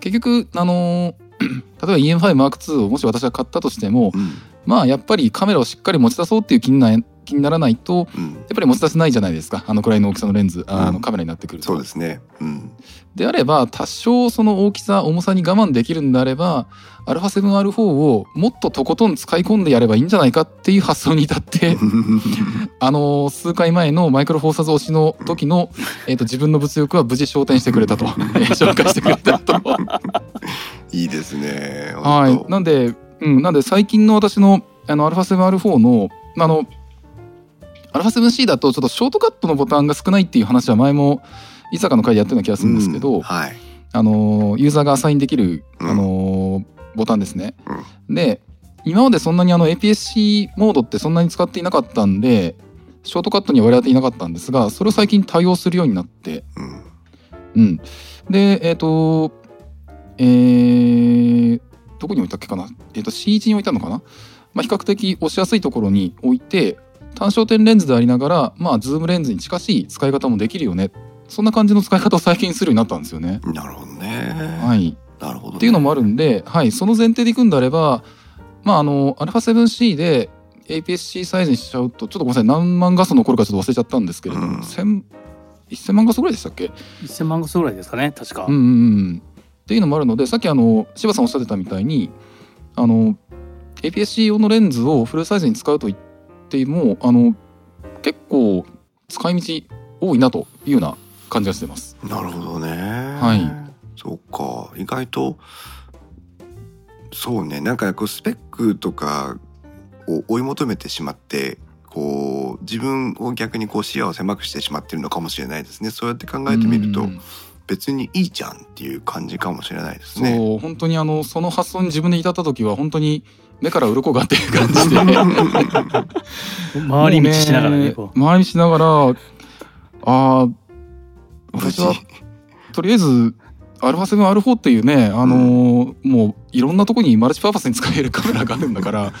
[0.00, 4.30] 結局あのー 例えば EM5M2 をもし私が買ったとしてもうん。
[4.66, 6.92] まあやっぱりカメラをしっかり持ち出そうっていう気にな
[7.28, 8.34] 気にならないとうん。
[8.34, 9.64] やっぱり持ち出せないじゃないですか。
[9.66, 10.94] あのくらいの大きさのレンズあうん。
[10.94, 11.66] のカメラになってくると。
[11.66, 12.20] そうですね。
[12.40, 12.70] うん。
[13.14, 16.68] であれば多少その大きさ重さに我慢できるんであれば
[17.06, 21.76] α7R4 をもっととことん使い込んでやればいいんじゃないかっていう発想に至って
[22.80, 25.70] あの数回前のマイクロフォーサーズ推しの時の、
[26.06, 29.60] えー、と自分の物欲は無事昇天してくれたと、 えー紹介してくれたと。
[30.92, 36.64] いいですねはい、なんで、うん、なんで最近の私のあの α7R4 のあの
[37.92, 41.22] α7C だとちょっとショートカットのボタンが少ないっていう話は前も
[41.72, 43.56] 伊坂の回でやったような気がするんですけど、うんはい。
[43.92, 45.90] あのユーザーがアサインできる、うん。
[45.90, 47.54] あのボタンですね。
[48.08, 48.40] で
[48.84, 52.56] 今までそんなにあの APS-C モードってそんなに使っていなかったんで
[53.02, 56.88] ショートカットには割り当ていなかったんですがそれを最近対応するようになって、うん。
[57.56, 57.76] うん、
[58.30, 59.32] でえっ、と
[60.18, 61.60] えー、
[61.98, 64.02] どこに置いたっけかな、えー、と C1 に置いたのかな、
[64.52, 66.76] まあ、比較的押しやすいところに置いて
[67.18, 70.92] 単焦点レンズでありながらまあズームレンズに近しい使い方もできるよね。
[71.26, 73.40] そんな感じの使い方を最近するようになったんですよね。
[73.44, 74.60] なるほどね。
[74.62, 75.56] はい、なるほどね。
[75.58, 78.02] っていうのもあるんで、はい、その前提でいくんであれば、
[78.62, 80.30] まあ、あの、α7C で
[80.68, 84.60] APS-C サイズにしちゃうと、ちょっとごめんなさい、何万画素残るかちょっと忘れちゃったんですけれども、うん。
[84.60, 85.02] 1000
[85.70, 86.70] 1000万画素ぐらいでしたっけ
[87.02, 88.64] ？1000万画素ぐらいですかね確か、うんうんう
[89.12, 89.22] ん。
[89.26, 92.10] っていうのもあるので、さっきあの、柴さんおっしゃってたみたいに、
[92.74, 93.18] あの、
[93.82, 95.98] APS-C 用のレンズをフルサイズに使うと言っ
[96.48, 97.34] ても、あの、
[98.02, 98.64] 結構
[99.08, 100.96] 使い道多いなというような
[101.28, 101.96] 感じがしてます。
[102.02, 102.70] なるほどね。
[103.20, 103.68] はい。
[103.96, 104.70] そうか。
[104.76, 105.38] 意外と
[107.12, 107.60] そうね。
[107.60, 109.38] なんかこうスペックとか
[110.06, 115.90] を追い求めてしまってこう自分を逆にこう視野を狭くしてしまっているのかもしれないですね。
[115.90, 117.20] そうやって考えてみるとうん。
[117.66, 120.36] 別にいいじゃんっていう感じかもしれないですね。
[120.36, 120.58] そう。
[120.58, 123.24] 本当にあのその発想に自分で至った時は本当に
[123.60, 124.96] 目から鱗がっていう感じで。
[126.88, 129.14] 回り道しながらね回り道しながらあ
[130.04, 130.48] あ
[131.52, 131.94] 私は
[132.72, 133.34] とりあえず
[133.80, 139.12] α7R4 っていうねあのーもういろんなとこにマルチパーパスに使えるカメラがあるんだから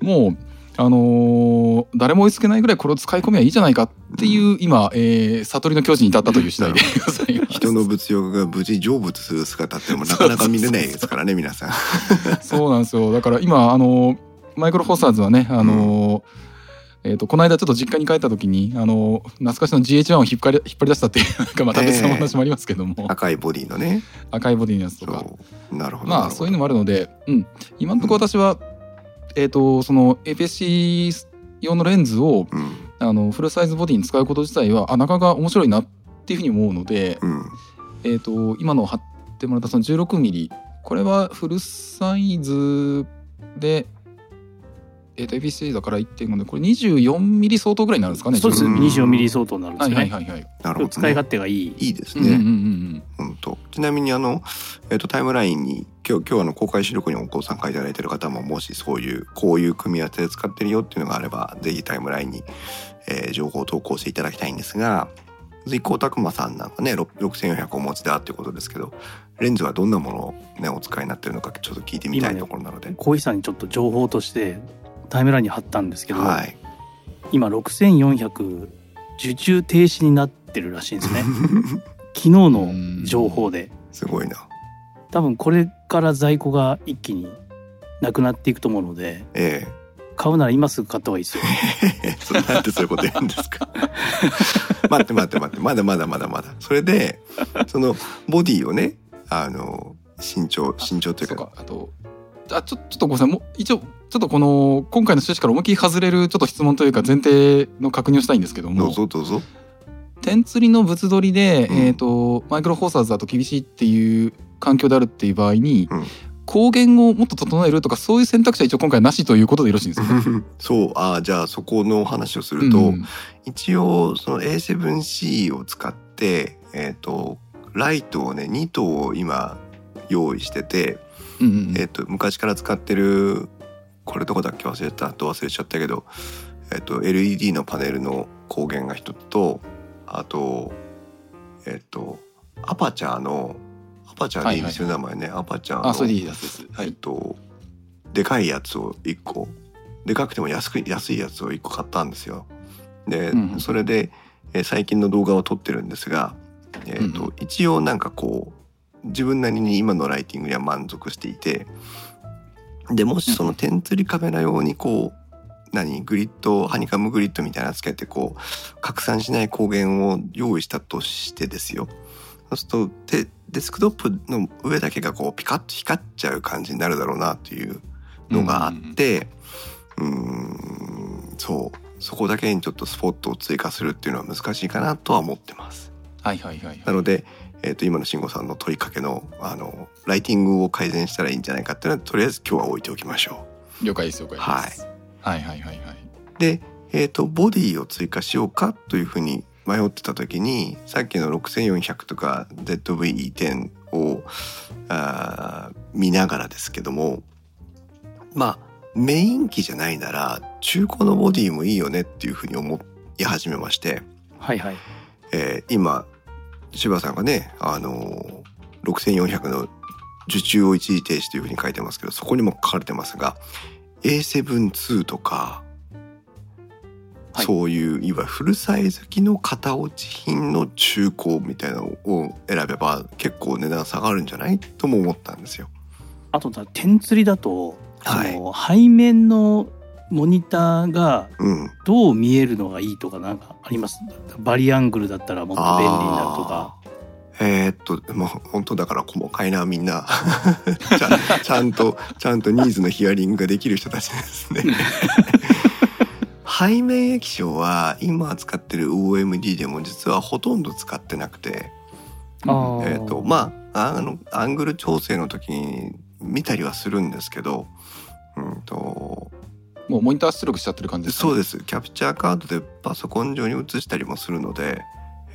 [0.00, 0.38] もう
[0.76, 7.52] あのー誰も追いつけないぐらいこれを使い込めばいいじゃないかっていう今、えー悟りの境地に至ったという次第でございます。
[7.52, 11.70] 人の物欲が無事成仏する姿ってもなかなか見れないですからね皆さん。
[12.42, 13.12] そうなんですよ。
[13.12, 14.18] だから今、あの、
[14.56, 16.22] マイクロフォーサーズはね、あの、
[17.04, 24.02] えっ、と、この間ちょっと実家に帰った時に、あの、懐かしの GH1 を引っ張り、引っ張り出したっていう、 なんかまた別の話もありますけども、赤いボディのね。
[24.30, 25.24] 赤いボディのやつとか。
[25.26, 25.38] そ
[25.72, 26.10] うなるほど。
[26.10, 27.46] まあ、そういうのもあるので、うん。
[27.78, 28.56] 今のところ私は、
[29.36, 31.26] えっ、と、その APS-C
[31.60, 32.76] 用のレンズを、うん。
[32.98, 35.86] あの、フルサイズボディに使うこと自体は、あ、なかなか面白いなっ
[36.26, 37.44] ていうふうに思うので、うん。
[38.04, 39.02] えっ、と、今の貼っ
[39.38, 40.50] てもらったその16ミリ、
[40.82, 43.06] これはフルサイズ
[43.56, 43.86] で、
[45.16, 48.38] えっ、と、APC だから1.5で、これ24ミリ相当ぐらいになるんですかね。
[48.38, 50.46] そうですうん24ミリ相当になるんではいすよね、はいはいはい。
[50.62, 50.88] なるほど、ね。
[50.90, 52.44] 使い勝手がいいいいですうんうんうんうね。
[52.44, 53.02] ん。
[53.18, 53.58] 本当。
[53.70, 54.42] ちなみにあの
[54.90, 62.42] えっ、とタイムラインに今日今日あの公開収録にご参加いただいている方ももしそういうこういう組み合わせで使ってるよっていうのがあればぜひタイムラインに、
[63.08, 65.08] えー情報を投稿していただきたいんですが、
[65.66, 68.92] 随光拓磨さんなんかね6 6400お持ちだっていうことですけど、
[69.40, 72.92] レンズはどんなものをねお使いになってるのかちょっと聞いてみたいところなので。
[72.96, 74.60] 小石さんにちょっと情報として
[75.08, 76.56] タイムラインに貼ったんですけど、はい。
[77.32, 78.68] 今6400
[79.18, 81.22] 受注停止になってるらしいんですね。
[82.14, 82.72] 昨日の
[83.04, 83.70] 情報で。
[83.92, 84.36] すごいな。
[85.10, 87.28] 多分これから在庫が一気に
[88.00, 89.66] なくなっていくと思うのでえ
[90.16, 91.44] 買うなら今すぐ買った方がいいですよ。
[92.02, 93.68] え それなんでそういうこと言うんですか？
[94.88, 95.60] 待って待って待って。
[95.62, 96.54] まだまだまだまだ。
[96.60, 97.20] それで
[97.66, 97.94] その
[98.28, 98.96] ボディをね
[99.28, 101.34] あの身長身長というか。
[101.36, 101.90] そうか、あと、
[102.52, 103.82] あ、ちょちょっとごめんなさい、もう一応、
[104.12, 109.40] ちょっとこの今回の趣旨から思いっきり外れるちょっと質問というか前提の確認をしたいんですけどどもうぞどうぞ。
[110.20, 111.76] 点釣りの物撮りで、うん。
[111.78, 116.04] えー、とマイクロフォーサーズだと厳しいっていう環境であるっていう場合に、うん。
[116.46, 120.42] 光源をもっと整えるとかそういう選択肢は一応今回なしということでよろしいんですよね。
[120.60, 123.04] そうあーじゃあそこの話をすると、うん
[123.46, 127.38] 一応その A7C を使ってえっ、と
[127.72, 129.56] ライトをね2灯今
[130.10, 130.98] 用意してて、
[131.40, 133.48] うんうんえっ、と昔から使ってる
[134.04, 135.12] これどこだっけ忘れた。
[135.12, 136.04] と忘れちゃったけど、
[136.72, 139.60] えっと LED のパネルの光源が一つと
[140.06, 140.72] あと
[141.66, 142.18] えっ、と
[142.62, 143.56] アパチャーの
[144.10, 145.26] アパチャーでいいですよ、名前ね。
[145.28, 146.40] アパチャーのあそれでいいやつ。
[146.42, 146.66] です。
[146.72, 146.92] はえっい。
[146.94, 147.36] と
[148.12, 149.48] でかいやつを1個。
[150.04, 152.46] でかくても安く安いやつを1個買ったんですよ。
[153.06, 154.10] で、うんそれで、
[154.52, 156.34] えー最近の動画を撮ってるんですが、
[156.86, 157.32] えっとうん。
[157.40, 158.52] 一応なんかこ
[159.04, 161.66] う自分なりに今のライティングには満足していて
[162.94, 165.22] でもしその点釣りカメラ用にこう
[165.72, 171.88] 何グリッドハニカムグリッドみたいなのつけてこう拡散しない光源を用意したとしてですよ
[172.50, 177.80] そうするとでデスクトップの上だけがこうピカッと光っちゃう感じになるだろうなという
[178.30, 179.28] のがあって
[179.98, 185.92] うーんそうそこだけにちょっとスポットを追加するっていうのは難しいかなとは思ってます。
[186.22, 186.82] はいはいはいはい。
[186.84, 187.24] なので、
[187.62, 193.46] えー、と今の慎吾さんの問いかけのあのライティングを改善したらいいんじゃないかっていうのはとりあえず今日は置いておきましょ
[193.82, 194.86] 了解です了解です。
[195.20, 195.96] はいはいはいはい。
[196.36, 196.38] う。
[196.38, 196.60] で、
[196.92, 204.24] えー、とボディを追加しようかというふうに迷ってた時にさっきの6400とか ZVE10 を
[204.88, 207.22] あー見ながらですけども
[208.34, 208.58] まあ
[208.94, 212.80] メイン機じゃないなら中古のボディもいいよねっていうふうに思
[213.18, 214.02] い始めまして。
[214.38, 214.76] はいはい。
[215.32, 216.06] えー今
[216.72, 218.42] 柴さんがね、あのー
[218.84, 219.68] 6400の
[220.28, 223.36] 受注を一時停止というふうに書いてますけどそこにも書かれてますが
[224.02, 225.62] A7-2 とか、は
[227.42, 235.70] いそういういわゆるフルサイズ機の型落ち品の中古みたいなのを選べば結構値段下がるんじゃないとも思ったんですよ。
[236.30, 239.66] あとだ点釣りだと、はい背面の
[240.12, 243.98] モニターがうん、どう見えるのがいいとかなんかあります？
[244.38, 246.76] バリアングルだったらもっと便利になるとか。
[247.40, 250.06] えーっともう本当だから細かいなみんな。
[251.42, 254.62] ちゃんとちゃんとニーズのヒアリングができる人たちですね。
[256.46, 261.72] 背面液晶は今使ってる OMD でも実はほとんど使ってなくて、
[262.44, 267.66] えーっとまああのアングル調整の時に見たりはするんですけど、
[268.36, 269.30] うんと
[269.92, 271.30] もうモニター出力しちゃってる感じですか、ね。
[271.32, 274.82] そうですキャプチャーカードでパソコン上に映したりもするので、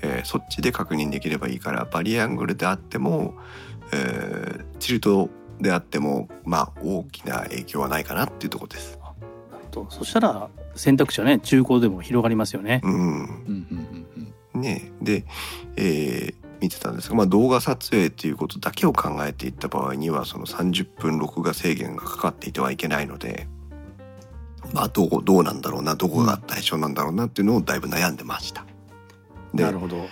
[0.01, 3.35] えーそっちで確認できればいいからバリアングルであっても、
[3.93, 5.29] えーチルト
[5.61, 8.99] であってもまあ大きな影響はないかなっていうところです。
[9.69, 12.81] とそしたら選択肢はね中古でも広がりますよね。
[12.83, 14.61] うん、うんうん。
[14.61, 15.23] ねで、
[15.75, 23.47] えー見てたんですが、まあ、動画撮影っていうことだけを考えていった場合にはその30分録画制限がかかっていてはいけないので。
[24.73, 28.65] まあ、どうどうなんだろうなどこが対象なんだろうなっていうのをだいぶ悩んでました。
[29.53, 30.07] でなるほど。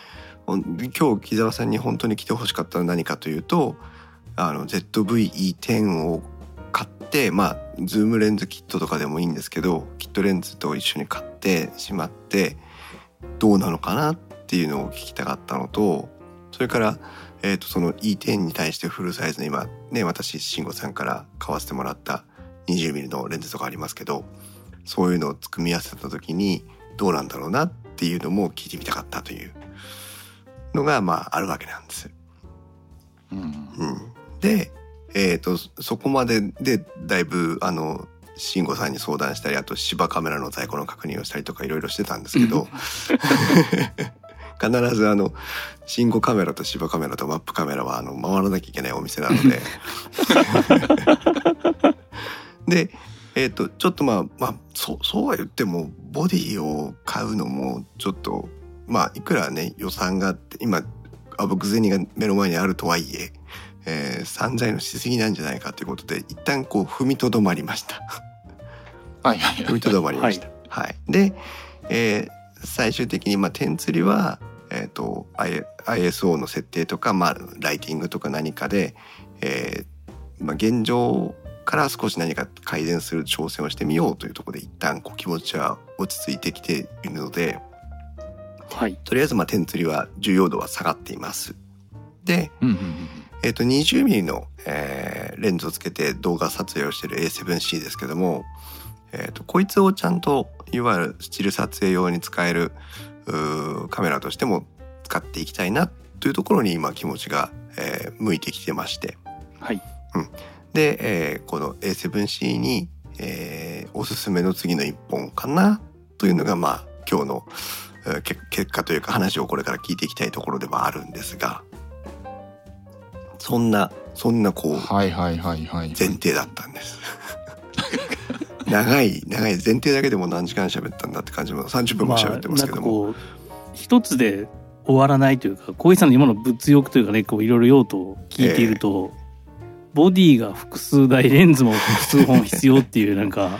[0.48, 3.76] 今日木澤さんに本当に来てほしかったのは何かというと
[4.36, 6.22] あの ZV-E10 を
[6.72, 12.58] 買ってまあズームレンズキットとかでもいいんですけどキットレンズと一緒に買ってしまって
[13.40, 16.10] どうなのかなっていうのを聞きたかったのと
[16.52, 17.00] それから、
[17.42, 22.24] えー、とその E10 に対してフルサイズの今ね私慎吾さんから買わせてもらった
[22.68, 24.26] 20mm のレンズとかありますけど
[24.86, 26.64] そういうのを組み合わせた時に
[26.98, 29.52] どうなんだろうなっていうのも聞いてみたかったという
[30.74, 32.10] のがまああるわけなんです。
[33.32, 33.40] うん。
[33.40, 34.72] うん、で、
[35.14, 42.68] えー、とそこまででだいぶあの慎吾さんに相談したりあと芝カメラの在庫の確認をしたりとかいろいろしてたんですけど
[44.62, 45.34] 必ずあの
[45.86, 49.62] 慎吾カメラと芝カメラとマップカメラはあの回らなきゃいけないお店なので。
[52.68, 52.92] で
[53.36, 58.50] えー、とちょっとまあまあそうそうは言ってもボディを買うのもちょっと
[58.88, 60.82] まあいくらね予算があって今
[61.38, 63.34] あぶく銭が目の前にあるとはいえ
[63.86, 68.02] えー散財のしすぎなんじゃないかということで一旦こう踏みとどまりました
[69.22, 69.66] はいはいはい。
[69.66, 70.50] 踏みとどまりました。
[70.70, 71.34] はい、で、
[71.90, 74.40] えー最終的にまあ点釣りは、
[74.72, 75.28] えー、と
[75.86, 78.96] ISO の設定とか、まあ、ライティングとか何かで、
[79.42, 81.36] えーまあ、現状
[81.66, 87.60] から少し何か改善する挑戦をしてみようというところで一旦こう気持ちは落ち着いてきているので
[88.72, 88.98] はい。
[89.04, 91.56] とりあえずまあ点釣りは重要度は下がっています。
[92.24, 98.46] で、うんうんうんえっ、と 20mm の、えーレンズをつけて動画撮影をしている A7C ですけども、
[99.12, 102.72] えー、とこいつをちゃんといわゆるスチル撮影用に使える
[103.26, 104.66] うーカメラとしても
[105.04, 109.18] 使っていきたいなというところに今気持ちが、えー向いてきてまして
[109.60, 109.82] はい。
[110.76, 115.80] で、えーこの A7C に、えーおすすめの次の一本かな
[116.18, 117.46] というのがまあ今日の、
[118.06, 121.64] えーけ結果というか話をこれから聞いていきたいところではあるんですが
[123.40, 125.94] そんなそんなこうはいはいはいはい。
[125.98, 127.00] 前提だったんです。
[128.68, 133.14] 長い長い前提だけでも何時間喋ったんだって感じも30分も喋ってますけども、まあ、
[133.74, 134.48] 一つで
[134.86, 139.12] 終わらないというか小石さんの今の物欲というかねこういろいろ用途を聞いていると、
[139.96, 143.60] ボディが複数台レンズも複数本必要っていうなんか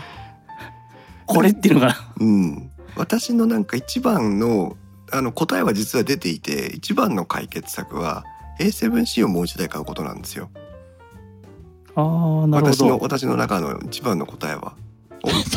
[1.24, 4.76] これっていうのがうん、私のなんか一番の
[5.10, 8.24] あの答えは実は出ていて一番の解決策は
[8.60, 10.50] A7C をもう一台買うことなんですよ。
[11.94, 14.74] ああなるほ私のど私の中の一番の答えは。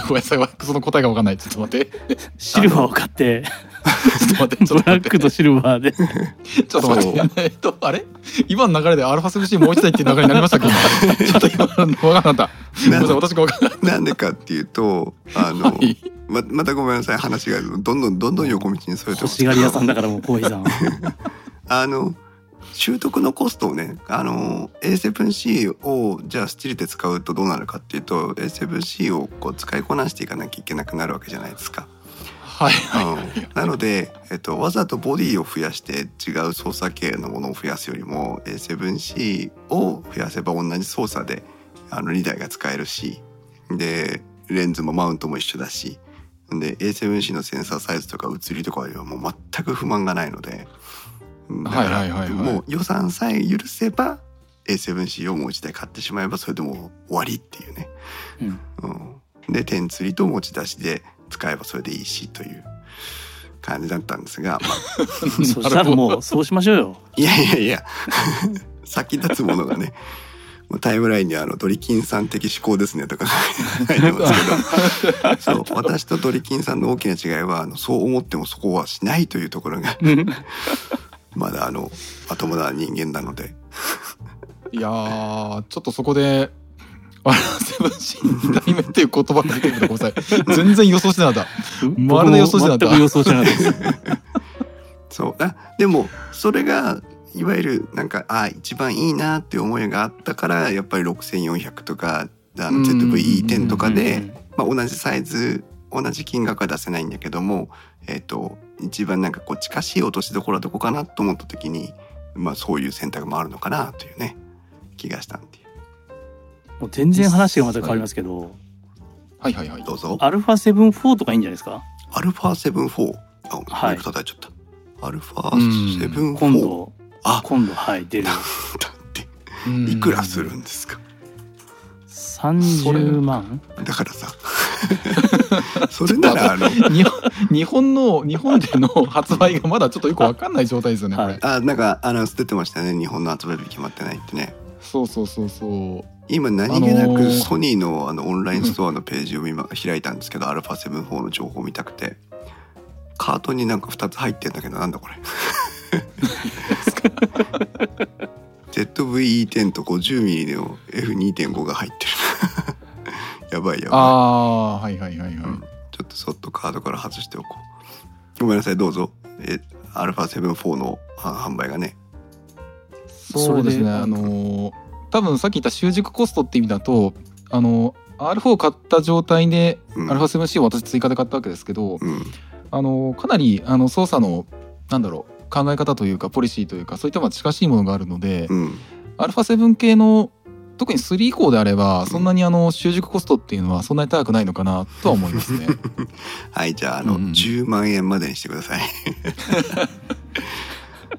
[0.07, 0.49] ごめんなさい。
[0.63, 1.37] その答えが分かんない。
[1.37, 1.91] ちょっと待って。
[2.37, 3.43] シルバーを買って。
[3.43, 4.65] ちょっと待って。
[4.65, 4.91] ちょブっと待って。
[4.91, 5.91] ラックとシルバーで。
[5.91, 7.41] ちょっと待って。
[7.43, 8.05] えっとあれ？
[8.47, 10.67] 今の流れでアルファ 7C もう一台っていう流れになりましたっけ？
[10.67, 12.49] 今ちょっと今分かんなかった。
[12.85, 13.93] ごめんなさい私が分かんない。
[13.93, 15.97] なんでかっていうとあの、はい。
[16.27, 17.61] ままたごめんなさい話が。
[17.61, 19.43] どんどんどんどん横道にそれてます。
[19.43, 20.63] 欲しがり屋さんだからもう小石さん
[21.71, 22.15] あの
[22.79, 31.89] 習得のコストをねあの A7C をじゃあスチルで使うとどうなるかっていうと A7C をこう使いこなしていかなきゃいけなくなるわけじゃないですか。
[32.41, 33.01] はいは
[33.35, 41.43] いうんなので、えっと、わざとボディを増やして違う操作系のものを増やすよりも A7C を増やせば同じ操作で
[41.89, 43.21] あの2台が使えるし
[43.71, 45.99] でレンズもマウントも一緒だし
[46.49, 50.65] で A7C のセンサーサイズとか写りとかにはもう全く不満がないので
[51.49, 52.19] だからはいはいはい。
[52.21, 54.19] はいもう予算さえ許せば
[54.67, 57.89] A7C をもう一台買ってしまえばそれでもう終わりっていうね。
[58.41, 58.59] うん。
[59.47, 62.63] うん、で点釣りと持ち出しで使えばそれでいいしという
[63.61, 65.07] 感じだったんですが、まあ、
[65.43, 66.97] そしたらもうそうしましょうよ。
[67.17, 67.85] いやいやいや。
[68.85, 69.93] 先立つものがね。
[70.69, 73.25] もうタイムラインにあのドリキンさん的思考ですねとか
[73.87, 75.35] 書いてますけど。
[75.41, 79.97] そう私とドリキンさんの大きな違いはあのそう思ってもそこはしないというところが
[81.35, 81.91] まだあの
[82.29, 83.53] まともな人間なので。
[84.71, 86.51] いやーちょっとそこで
[87.23, 88.19] アルファ 7C
[88.51, 89.43] 2代目っていう言葉
[89.97, 90.13] さい。
[90.55, 92.01] 全然予想してなかった。
[92.01, 92.97] まるで予想してなかった。
[92.97, 93.73] 予想してなかったです。
[95.09, 95.35] そう。
[95.39, 97.01] あでもそれが
[97.35, 102.83] いわゆるなんかあ一番いいなっていう思いがあったからやっぱり6400とかあのうん。
[102.83, 107.69] ZV-E10 とかうんで、まあ、同じサイズ同じ金額は出せないんだけども、
[108.07, 111.93] えっと一番なんかこう近しい落としどころはどこかなと思った時に、
[112.35, 114.35] まあ、そういう選択もあるのかなというね
[114.97, 115.47] 気がしたんで
[116.79, 118.55] もう全然話がまた変わりますけど
[119.39, 119.53] はい。
[119.53, 120.17] はいはいどうぞ。
[120.19, 121.81] アルファ7 4とかいいんじゃないですか？
[122.13, 123.13] アルファ74
[123.49, 124.25] あはいマイク叩い。
[124.25, 124.51] ちゃっ
[124.99, 125.61] たアルファうん
[126.33, 126.91] 74今度。
[127.23, 127.41] あ。
[127.43, 127.73] 今度。
[127.73, 128.25] はい出る。
[128.25, 128.35] だっ
[129.13, 129.27] て
[129.67, 130.99] うんいくらするんですか。
[132.07, 133.61] 30万？
[133.83, 134.27] だからさ
[135.89, 137.11] それならあの日本
[137.51, 141.39] 日本の日本での発売がまだちょっとよくわかんない状態ですよねはい。
[141.41, 142.97] あなんかアナウンス出てましたね。
[142.97, 144.55] 日本の発売日決まってないってね。
[144.81, 146.05] そうそうそうそう。
[146.27, 152.17] 今何気なあのーくソニーのあのオンラインストアのページを今開いたんですけど、アルファ74の情報を見たくて。
[153.19, 155.15] カートになんか2つ入ってんだけどなんだこれ。
[158.71, 162.11] ZVE10 と 50mm の F2.5 が入ってる
[163.51, 163.99] やばいやばい。
[163.99, 165.61] ああーはいはいはいはい、うん。
[165.91, 167.55] ちょっとそっとカードから外しておこ
[168.37, 168.39] う。
[168.41, 169.11] ごめんなさいどうぞ。
[169.41, 169.59] え
[169.93, 171.95] アルファ74のあ販売がね。
[173.07, 174.71] そうですねあのー
[175.11, 177.15] 多分さっき言った習熟コストって意味だと
[177.49, 180.09] あの R4 を買った状態で、うん。
[180.11, 182.23] アルファ 7C を私追加で買ったわけですけど、うん。
[182.69, 184.45] あのかなりあの操作の
[184.89, 188.77] なんだろう考え方というかポリシーというかそういったまあ近しいものがあるので、うん。
[189.17, 190.31] アルファ7系の
[190.79, 195.67] 特に3以降であればそんなにあの習熟コストっていうのはそんなに高くないのかなとは思いますね。
[196.51, 197.31] はいじゃああの、うんうん。
[197.31, 198.81] 10万円までにしてください。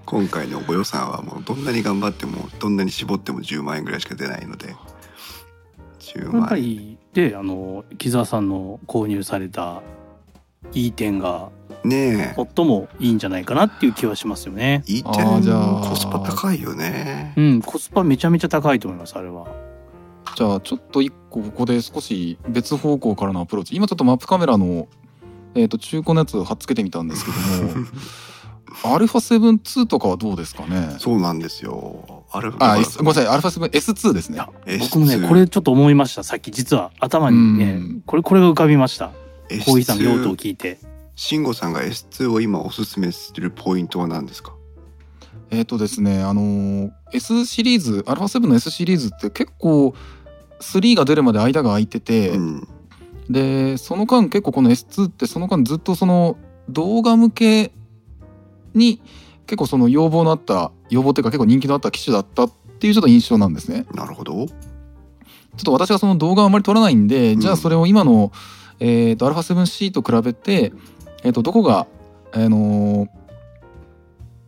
[0.06, 4.74] 今回のご予算はもうどんなに頑張ってもどんなに絞っても10万円ぐらいしか出ないので。
[5.98, 9.82] 10やっ万円ぱりであの木澤さんの購入された
[10.72, 11.50] いい点が
[11.85, 12.47] ねえ。
[12.55, 14.83] 最もいいんじゃないかなっていう気はしますよね。
[14.87, 15.81] いいあーじゃあ。
[15.83, 17.33] 点コスパ高いよね。
[17.37, 19.47] うん、コスパめちゃめちゃ高いと思いますあれは。
[20.37, 23.76] じゃあちょっと一個ここで少し別方向からのアプローチ。
[23.76, 24.89] 今ちょっとマップカメラの、
[25.55, 27.87] えー、と中古のやつを貼っつけてみたんですけども
[28.95, 30.95] アルファ7-2とかはどうですかね？
[30.99, 32.24] そうなんですよ。
[32.31, 34.41] アルフあ、S ごめんなさい、アルファ7 S2 ですね。
[34.78, 36.22] 僕もねこれちょっと思いました。
[36.22, 38.03] さっき実は頭にねうん。
[38.07, 39.11] これこれが浮かびました。
[39.49, 39.74] S2 コー。
[39.76, 40.78] ヒーさんの用途を聞いて
[41.14, 44.54] 慎吾さんが S2 を今おすすめするポイントは何ですか？
[45.50, 49.94] えっ、とですね、あのー S シリーズ、アルファ7の S シリーズって結構
[50.61, 52.68] 3が出るまで間が空いてて、うん。
[53.28, 56.36] で、その間結構この S2 ってその間ずっとその
[56.68, 57.72] 動画向け
[58.74, 59.02] に
[59.46, 63.86] 結構その要望のあった、要望っていうか結構人気のあった機種だったっていうちょっと印象なんですね。
[63.92, 64.46] なるほど。
[64.46, 68.30] ちょっと私がその動画をあまり撮らないんで、うんじゃあそれを今の、
[68.78, 70.72] えー、と α7C と比べて、
[71.23, 71.87] えー、とどこが、
[72.33, 73.21] あのー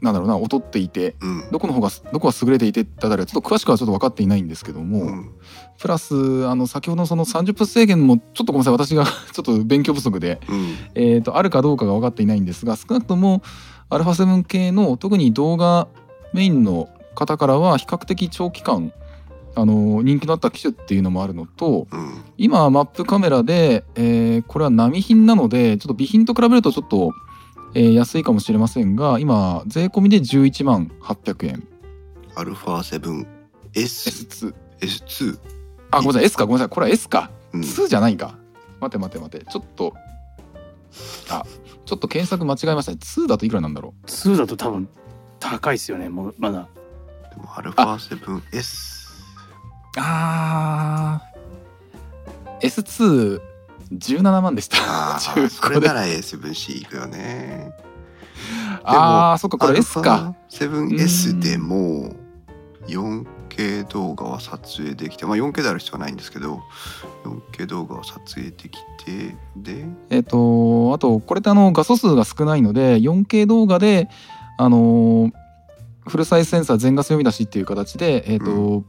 [0.02, 1.50] なんだろうな劣っていてうん。
[1.52, 5.32] どこの方がどこが優れていてってあたりはちょっと詳しくはちょっと分かっていないんですけども、うん。
[5.78, 10.74] プラスあの先ほどのその30分制限もちょっとごめんなさい私が ちょっと勉強不足で、うん。
[10.96, 13.42] えー、とあるかどうかが分かっていないんですが少なくとも
[13.90, 15.86] α7 系の特に動画
[16.32, 18.92] メインの方からは比較的長期間
[19.54, 22.24] あの人気のあった機種っていうのもあるのとうん。
[22.38, 27.12] 今マップカメラで、えーこれは並品なのでちょっと備品と比べるとちょっと、
[27.74, 31.68] えー安いかもしれませんが今税込みで11万800円。
[32.34, 33.26] アルファ 7S
[33.74, 35.38] S2 S2
[35.90, 36.46] あごめんなさい S か。
[36.46, 37.30] ごめんなさいこれは S か。
[37.52, 37.60] うん。
[37.60, 38.38] 2じゃないか。
[38.80, 39.44] 待て待て待て。
[39.44, 39.94] ちょっと
[41.30, 41.44] あ
[41.84, 42.98] ちょっと検索間違えましたね。
[43.00, 44.88] 2だといくらなんだろ2だと多分
[45.40, 46.08] 高いですよね。
[46.08, 46.68] もうまだ。
[47.30, 47.96] でもアルファ
[48.50, 49.01] 7S
[49.96, 51.42] うあー。
[52.62, 55.16] S217 万でした。
[55.16, 55.38] あそ
[55.68, 57.72] れなら A7C いくよね。
[58.84, 60.34] あーそっかこれ S か。
[60.50, 62.14] 7S でも
[62.86, 66.60] 4K 動画は撮影できてまあ 4K である必要はないんですけど
[67.24, 68.70] 4K 動画を撮影でき
[69.04, 74.08] てでえっ、とあとこれってあの画素数が少ないので 4K 動画で
[74.58, 75.32] あのー
[76.04, 78.84] フルサイズセンサー全画素読み出しっていう形でえっ、と、う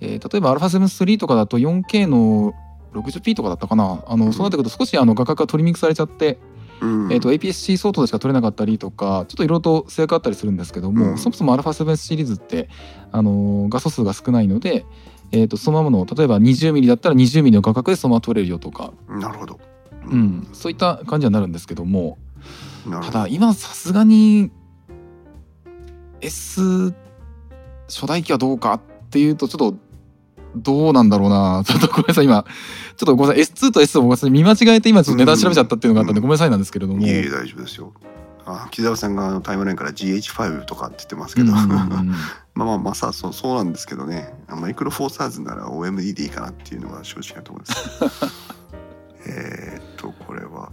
[0.00, 2.54] えー例えば α7-3 とかだと 4K の
[2.94, 4.04] 60p とかだったかな。
[4.06, 4.32] あの、うん。
[4.32, 6.38] そうなってくると少しあの画角がトリミングされちゃって、
[6.80, 7.12] うん。
[7.12, 11.18] えー、と APS-C 相当でしか撮れなかったりとかちょっといろいろと制約あったりするんですけども、うん。
[11.18, 12.68] そもそも α7 シリーズって、
[13.12, 14.86] あのー画素数が少ないので、
[15.32, 19.60] えー、とそのままの例えば 20mm だったら 20mm の画角でそのまま撮れるよとか、なるほど。
[20.10, 22.18] うん、そういった感じになるんですけども
[22.90, 24.50] ただ今さすがに
[26.20, 26.94] S
[27.88, 28.80] 初代機はどうかっ
[29.10, 29.76] ていうとちょっと
[30.56, 31.62] どうなんだろうな。
[31.66, 32.24] ちょっとごめんなさい。
[32.24, 32.44] 今
[32.96, 33.54] ちょっとごめんなさい。
[33.54, 37.00] S2 と S を見間違えて今ちょっと値段調べちゃったっていうのがあったんでうんごめんなさいなんですけれども。
[37.00, 37.92] いえいえ大丈夫ですよ。
[38.46, 42.14] あ木澤さんがあのタイムラインから GH5 とかって言ってますけど、うんうんうん
[42.54, 44.34] まあまあまあさそうそうなんですけどね。
[44.48, 48.32] マイクロフォーサーズなら OMD でいいかなっていうのが正直なところです。
[49.28, 50.72] えーっとこれは。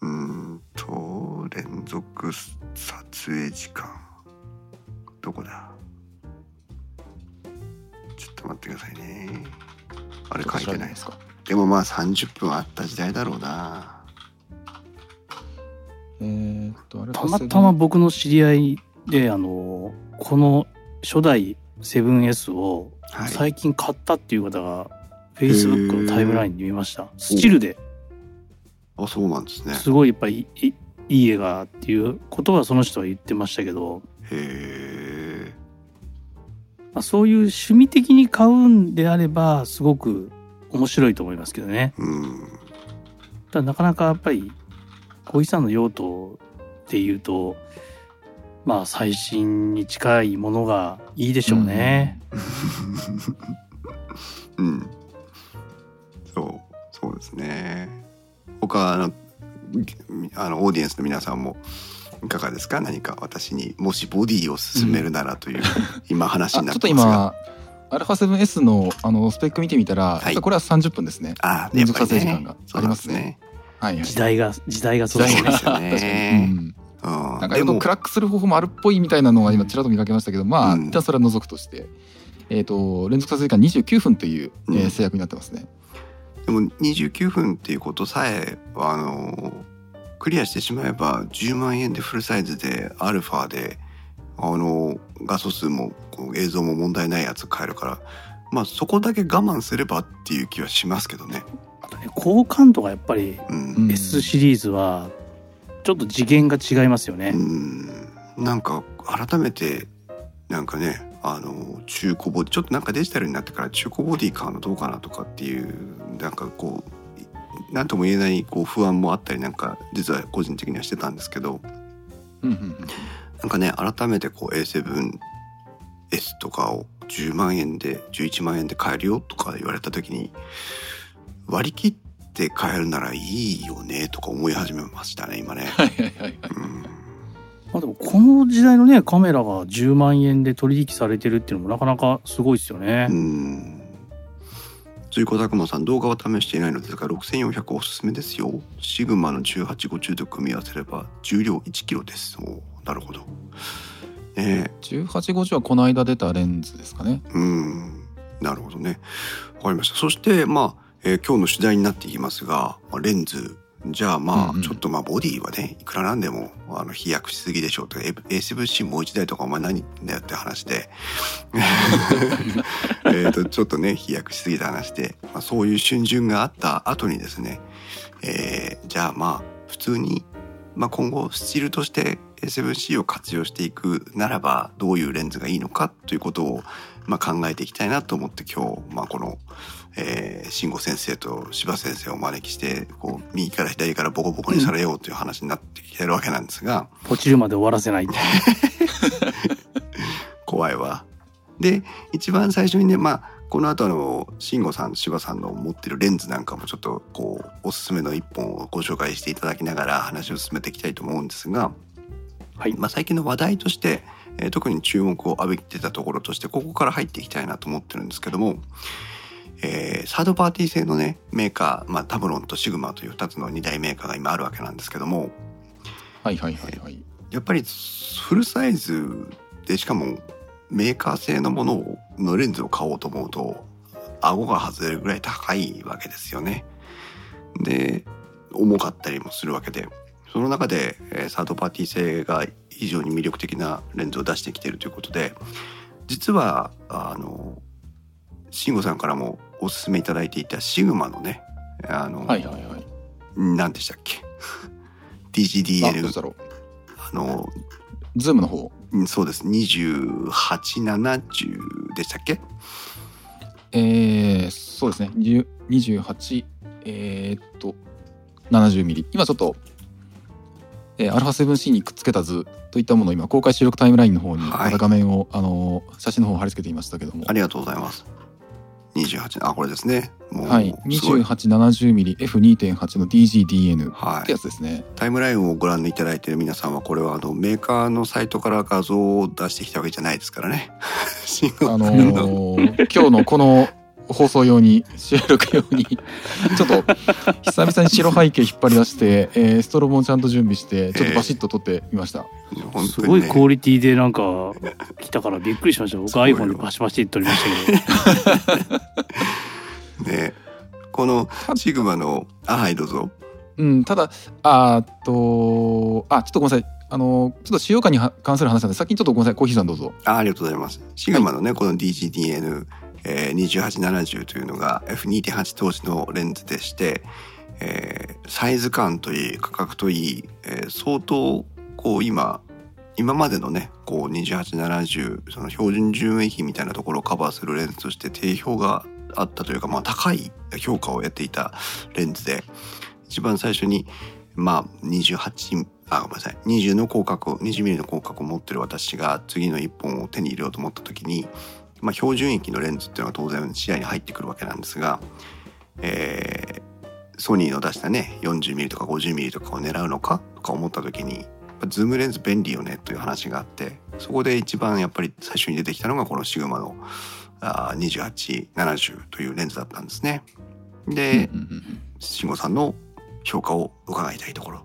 [0.00, 3.81] うーんと連続撮影時間
[11.72, 14.04] まあ30分あった時代だろうな。
[16.20, 20.66] えーっとあれたまたま僕の知り合いであのこの
[21.02, 23.28] 初代 7S をはい。
[23.30, 24.90] 最近買ったっていう方が
[25.36, 27.08] Facebook のタイムラインで見ました。
[27.16, 27.78] スチルで。
[28.98, 29.72] あそうなんですね。
[29.72, 30.74] すごいやっぱりいい
[31.08, 35.54] いい絵がっていうことはその人は言ってましたけど、へえ
[36.92, 40.30] まあ、そういう趣味的に買うんであればすごく
[40.72, 41.94] 面白いと思いますけどね。
[41.98, 42.58] うん
[43.50, 44.50] ただなかなかやっぱり
[45.26, 46.38] 小木さんの用途
[46.84, 47.56] っていうと
[48.64, 52.18] まあ最新に近いものがいいでしょうね。
[54.56, 54.90] うん。
[56.34, 57.90] そうそうですね。
[58.60, 59.12] 他あの
[60.36, 61.56] あのオーディエンスの皆さんも
[62.24, 62.80] いかがですか？
[62.80, 65.62] 何か私にもしボディを勧めるならという、
[66.08, 67.12] 今話になってますが。
[67.12, 67.34] 今
[67.98, 70.34] α7S のあのスペック見てみたら、はい。
[70.34, 71.34] これは30分ですね。
[71.40, 72.56] あ連続撮影時間が。
[72.74, 73.38] ありますね。
[73.80, 74.04] はいはい。
[74.04, 75.64] 時代が時代がそう時ですね。
[75.64, 75.98] 代が。
[75.98, 76.74] そ うん。
[77.04, 80.86] うんなんかクラックする方法もあるっぽいみたいなのが今ちらっと見かけましたけど、まあ、うん。
[80.86, 81.88] 一旦それは除くとして、
[82.48, 84.90] えっ、と、連続撮影時間29分という、えーうん。
[84.90, 85.66] 制約になってますね。
[86.46, 89.52] でも29分っていうことさえあの
[90.18, 93.78] クリアしてしまえば10万円でフルサイズでアルファで
[94.38, 97.98] あの画素数もこう映像も問題ないやつ買えるから
[98.52, 101.42] まあそこだけ我慢すればっていう気はしますけどね。
[101.80, 103.40] あとね好感度がやっぱり
[103.90, 105.10] S シリーズは
[105.82, 107.32] ちょっと次元が違いますよね。
[107.34, 109.88] うんなんか改めて
[110.48, 115.74] なんかねあの中古ボディちょっとなんかデジタルになってから中古ボディ買うのどうかなとかっていう
[116.18, 116.92] なんかこう
[117.72, 121.60] 何とも言えないこう不安もあったりなんか実は個人的にはしてたんですけど
[122.42, 122.76] うんうんうん
[123.40, 125.18] なんかね改めてこう A7S
[126.12, 130.32] S とかを10万円で11万円で買えるよとか言われた時に
[131.46, 135.62] 割り切って買えるならいいよねとか思い始めましたね今ね。
[135.66, 136.38] はいはいはいはい。
[136.56, 136.82] うん。
[137.72, 143.06] まあでもこの時代のねカメラが10万円で取引されてるっていうのもなかなかすごいですよね。
[143.10, 143.82] うん。
[145.10, 148.62] 追加拓磨さん動画は試していないのですが6400おすすめですよ。
[148.80, 152.38] シグマの1850と組み合わせれば重量 1kg です。
[152.40, 153.20] おなるほど
[154.36, 157.22] ね1850はこの間出たレンズですかね。
[157.28, 158.08] えうん。
[158.40, 158.98] なるほどね。
[159.56, 159.96] わかりました。
[159.96, 163.58] そしてまあ、えー今日の主題になっていきますがまあレンズ。
[163.88, 164.62] じゃあまあ、うんうん。
[164.62, 167.98] ちょっとまあボディはねいくらなんでもあの飛躍しすぎでしょうと。
[167.98, 170.88] ASVC もう一台とかお前何だよって話で。
[173.06, 177.60] えーとちょっとね飛躍しすぎた話で、まあ、そういう春巡があった後にですね、
[178.22, 180.24] えーじゃあまあ普通に、
[180.76, 186.62] まあ、今後スチールとして A7C を活用していくならばどういうレンズがいいのかということを、
[187.06, 189.38] まあ、考えていきたいなと思って今日、まあ、この、
[189.96, 198.08] えー、慎吾先生と柴先生をお招きしてこう右から左からボコボコにされようという話になってきてるわけなんですが、ポチるまで終わらせない。
[200.46, 201.04] 怖いわ。
[201.60, 201.82] で
[202.12, 211.70] 一番最初にねまあこの後あの慎吾さん柴さんの持ってるレンズなんかもちょっとこうおすすめの一本をご紹介していただきながら話を進めていきたいと思うんですが、
[212.62, 212.74] はい。
[212.74, 214.04] まあ、最近の話題として、
[214.38, 218.62] えー特に注目を浴びてたところとしてここから入っていきたいなと思ってるんですけども、
[219.62, 225.30] えーサードパーティー製のねメーカー、まあ、タブロンとシグマという2つの2大メーカーが今あるわけなんですけども
[226.22, 227.02] はいはいはいはい。
[227.32, 229.28] やっぱりフルサイズ
[229.66, 230.18] でしかも
[230.70, 233.66] メーカー製のものをのレンズを買おうと思うと
[234.20, 236.64] 顎が外れるぐらい高いわけですよね。
[237.60, 238.04] で
[238.52, 239.88] 重かったりもするわけで
[240.32, 245.34] その中で、えーサードパーティー製が非常に魅力的なレンズを出してきているということで
[246.06, 247.60] 実はあの
[248.50, 251.42] 慎吾さんからもおすすめいただいていたシグマのね
[251.88, 252.86] あの、はいはいはい。
[253.36, 254.20] 何でしたっけ？
[255.52, 256.34] DG DN
[256.98, 257.48] あの
[258.16, 258.70] ズームの方。
[258.92, 259.44] うんそうです。
[259.44, 262.38] 2870でしたっけ？
[263.72, 265.10] えー、そうですね。
[265.16, 266.44] 10 28
[266.84, 267.74] えー、っと
[268.50, 269.06] 70ミリ。
[269.12, 269.56] 今ちょっと、
[271.02, 274.70] えー、α7C にくっつけた図といったものを今公開収録タイムラインの方にはい。
[274.70, 278.04] また画面を、あのー写真の方を貼り付けていましたけどもありがとうございます。
[278.94, 280.12] 28あこれですね。
[280.32, 280.74] はい。
[280.90, 281.22] すごい。
[281.22, 284.22] 2870mm F2.8 の DGDN はい。
[284.22, 284.84] ってやつですね。
[284.96, 290.70] タイムラインをご覧いただいている皆さんはこれはあのメーカーのサイトから画像を出してきたわけじゃないですからね。
[291.62, 293.68] あのー 今日のこの
[294.12, 295.84] 放送用に収録用に。
[296.56, 296.84] ちょっと
[297.42, 302.26] 久々に白背景引っ張り出して、えーストロボもちゃんと準備してちょっとバシッと撮ってみました、
[302.72, 304.22] 本すごいクオリティでなんか
[305.00, 305.98] 来たからびっくりしました。
[305.98, 308.72] 僕 iPhone でバシバシって撮りましたけ
[310.04, 310.10] ど。
[310.10, 310.34] ね。
[310.92, 313.10] このシグマのあはいどうぞ。
[313.56, 314.10] うん、ただ
[314.42, 316.82] あーっとあちょっとごめんなさい。
[316.90, 319.34] あのちょっと使用感には関する話なんで先にちょっとごめんなさい。
[319.34, 319.94] コーヒーさんどうぞ。
[320.04, 320.80] あありがとうございます。
[320.94, 322.66] シグマのね、この DGDN、
[323.04, 327.02] えー、2870というのが F2.8 当時のレンズでして、
[327.60, 331.44] えーサイズ感といい価格といい、えー相当
[331.76, 332.40] こう今
[332.96, 338.84] 今までのねこう2870その標準順位比みたいなところをカバーするレンズとして定評が
[339.16, 341.52] あったというか、まあ、高い評価をやっていた
[341.94, 342.44] レンズで
[343.08, 343.86] 一番最初に
[344.34, 351.28] まあ28あごめんなさい20の広角 20mm の広角を持ってる私が次の1本を手に入れようと思った時に、
[351.82, 355.00] まあ、標準域のレンズっていうのが当然視野に入ってくるわけなんですが、
[355.80, 356.62] えー
[357.18, 361.24] ソニーの出したね 40mm とか 50mm とかを狙うのかとか思った時に
[361.68, 366.74] ズームレンズ便利よねという話があってそこで一番やっぱり最初に出てきたのがこのシグマの
[367.40, 370.22] あー2870というレンズだったんですね。
[370.86, 371.28] で、
[371.98, 372.74] 慎吾さんの
[373.24, 374.62] 評価を伺いたいところ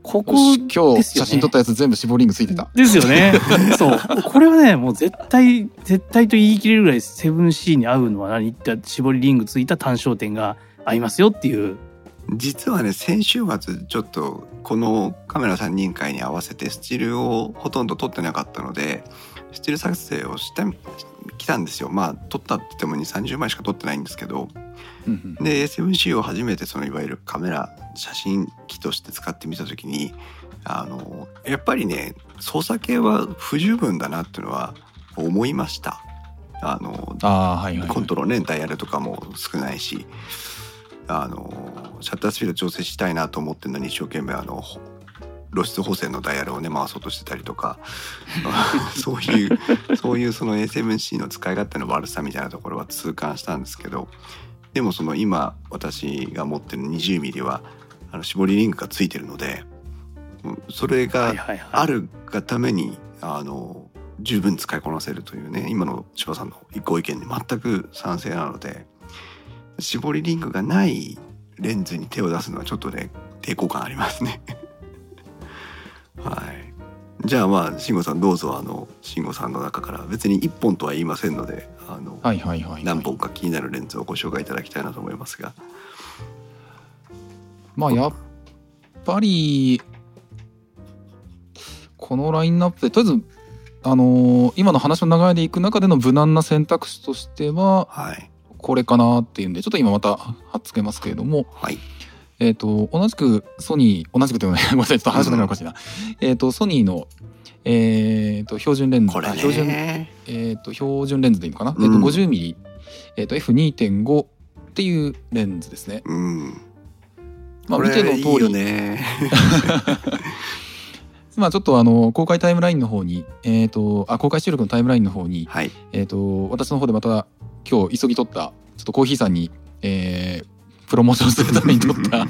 [0.05, 2.69] ここ、ね、今日写真撮ったやつ全部絞りングついてた。
[2.75, 3.33] ですよね。
[3.75, 3.99] そう。
[4.23, 8.49] これはね、もう絶対、絶対と言い切れるぐらいセブンシーに合うのは何？
[8.49, 11.75] って絞りリングついた単焦点が合いますよっていう。
[12.35, 19.03] 実はね、先週末ちょっとこのカメラ3人会に合わせてスチールをほとんど撮ってなかったので、
[19.53, 20.63] スチール作成をして
[21.39, 21.89] きたんですよ。
[21.89, 24.49] まあ、撮ったって言っても2、30枚しか撮ってないんですけど、
[25.41, 30.13] で SM-C を初めてそのいわゆるカメラ写真機として使ってみた時に
[30.63, 34.73] あのやっぱりね操作系は不十分だなっていうのは
[35.15, 36.01] 思いました。
[36.61, 40.05] あのあ、はいはい、コントロールねダイヤルとかも少ないし
[41.07, 44.63] あのシャッタースピード調整したいなと思ってるのに一生懸命あの
[45.53, 47.79] 露出補正のダイヤルをね回そうとしてたりとか
[49.01, 49.59] そういう
[49.95, 54.07] そういうその ASMC の使い勝手の悪さみたいなところは痛感したんですけど
[54.75, 57.61] でもその今私が持ってる 20mm は
[58.11, 59.63] あの絞りリングがついてるので
[60.69, 61.33] それが
[61.71, 68.85] あるがために、あの十分使いこなせるというね今の千葉さんのご意見に全く賛成なので
[69.79, 71.17] 絞りリングがない
[71.57, 73.09] レンズに手を出すのはちょっとね
[73.41, 74.41] 抵抗感ありますね。
[76.21, 76.64] はい
[77.25, 85.53] じゃあまあ慎吾さんどうぞあの慎吾さんの中から別に1本とは言いませんのであの、はいはいはい、はい、何本か気になるレンズをご紹介いただきたいなと思いますが。
[87.75, 88.13] まあやっ
[89.03, 89.81] ぱり
[91.97, 93.23] このラインナップでとりあえず
[93.83, 101.77] あのー、今の話の流れでいく中での無難な選択肢としては、はい、これかなっていうんでちょっと今またはっつけますけれども、はい、
[102.39, 107.07] えっ、ー、と同じくソニー同じくというのは ごめんなさいちょっと話がおかしいな、うん、えっ、とソニーの
[107.67, 112.55] えー、と標準レンズ、ね、標準えー、と標準レンズでいいのかな、うん、えー、と 50mm、
[113.17, 114.27] えー、と F2.5 っ
[114.75, 116.03] ていうレンズですね。
[116.05, 116.61] うん、
[117.67, 118.53] まあ見ての通り。
[118.53, 119.03] ね。
[121.37, 127.27] まあちょっとあの公開タイムラインの方に、えっ、ー、とあ公開収録のタイムラインの方に、はい、えっ、と私の方でまた
[127.69, 130.47] 今日急ぎ取ったちょっとコーヒーさんに、えー、
[130.87, 132.25] プロモーションするために撮った。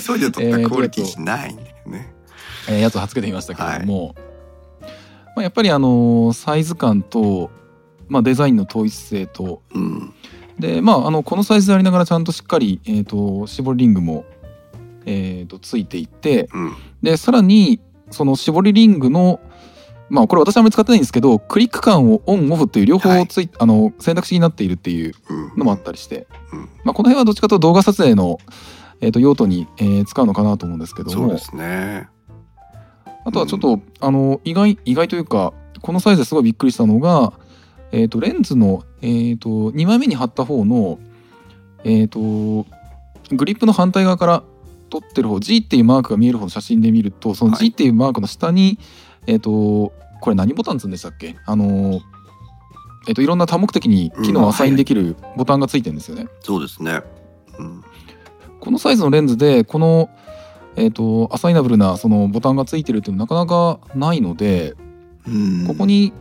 [0.00, 2.12] 急いで撮ったクオリティじゃないんだよね。
[2.68, 4.14] えー、やつをはつけてみましたけれども、はい、
[4.84, 4.92] ま
[5.38, 7.50] あ、やっぱりあのサイズ感と、
[8.08, 10.14] まあ、デザインの統一性と、うん、
[10.58, 14.24] でまああのこのサイズでありながらちゃんとしっかり、えーと、絞りリングも、
[15.04, 19.40] えーと、ついていて、うん、でさらにその絞りリングの
[20.08, 25.14] まあこれ私はあまり使ってないんですけどクリック感をオンオフっていう両方つい、はい、あの選択肢になっているっていう
[25.56, 28.38] のもあったりして、うん、まあ、この辺はどっちかというと動画撮影の、
[29.00, 31.12] えー、と用途に、えー、使うのかなと思うんですけども。
[31.12, 32.08] そうですね。
[33.24, 35.52] あとはちょっと、うん、あの意外意外というか
[35.82, 37.32] このサイズですごいびっくりしたのが、
[37.92, 40.98] えーと、レンズの、えーと、2枚目に貼った方の、
[41.84, 42.66] えーと、
[43.34, 44.42] グリップの反対側から
[44.90, 48.78] 撮ってる方 G っていうマークが見える方の写真で見るとその G っていうマークの下に、はい、
[49.26, 51.36] えっ、とこれ何ボタンつんでしたっけ？
[51.46, 52.00] あの
[53.08, 56.22] えっ、といろんな多目的に機能をアサインできるボタンがついてるんですよね。
[56.22, 57.00] うんはい、そうですね、
[57.58, 57.84] うん、
[58.60, 60.08] このサイズのレンズでこの
[60.76, 64.74] えっ、とアサイナブルなそのボタンがついてるっていうのなかなかないので
[65.26, 65.66] うん。
[65.66, 66.12] ここに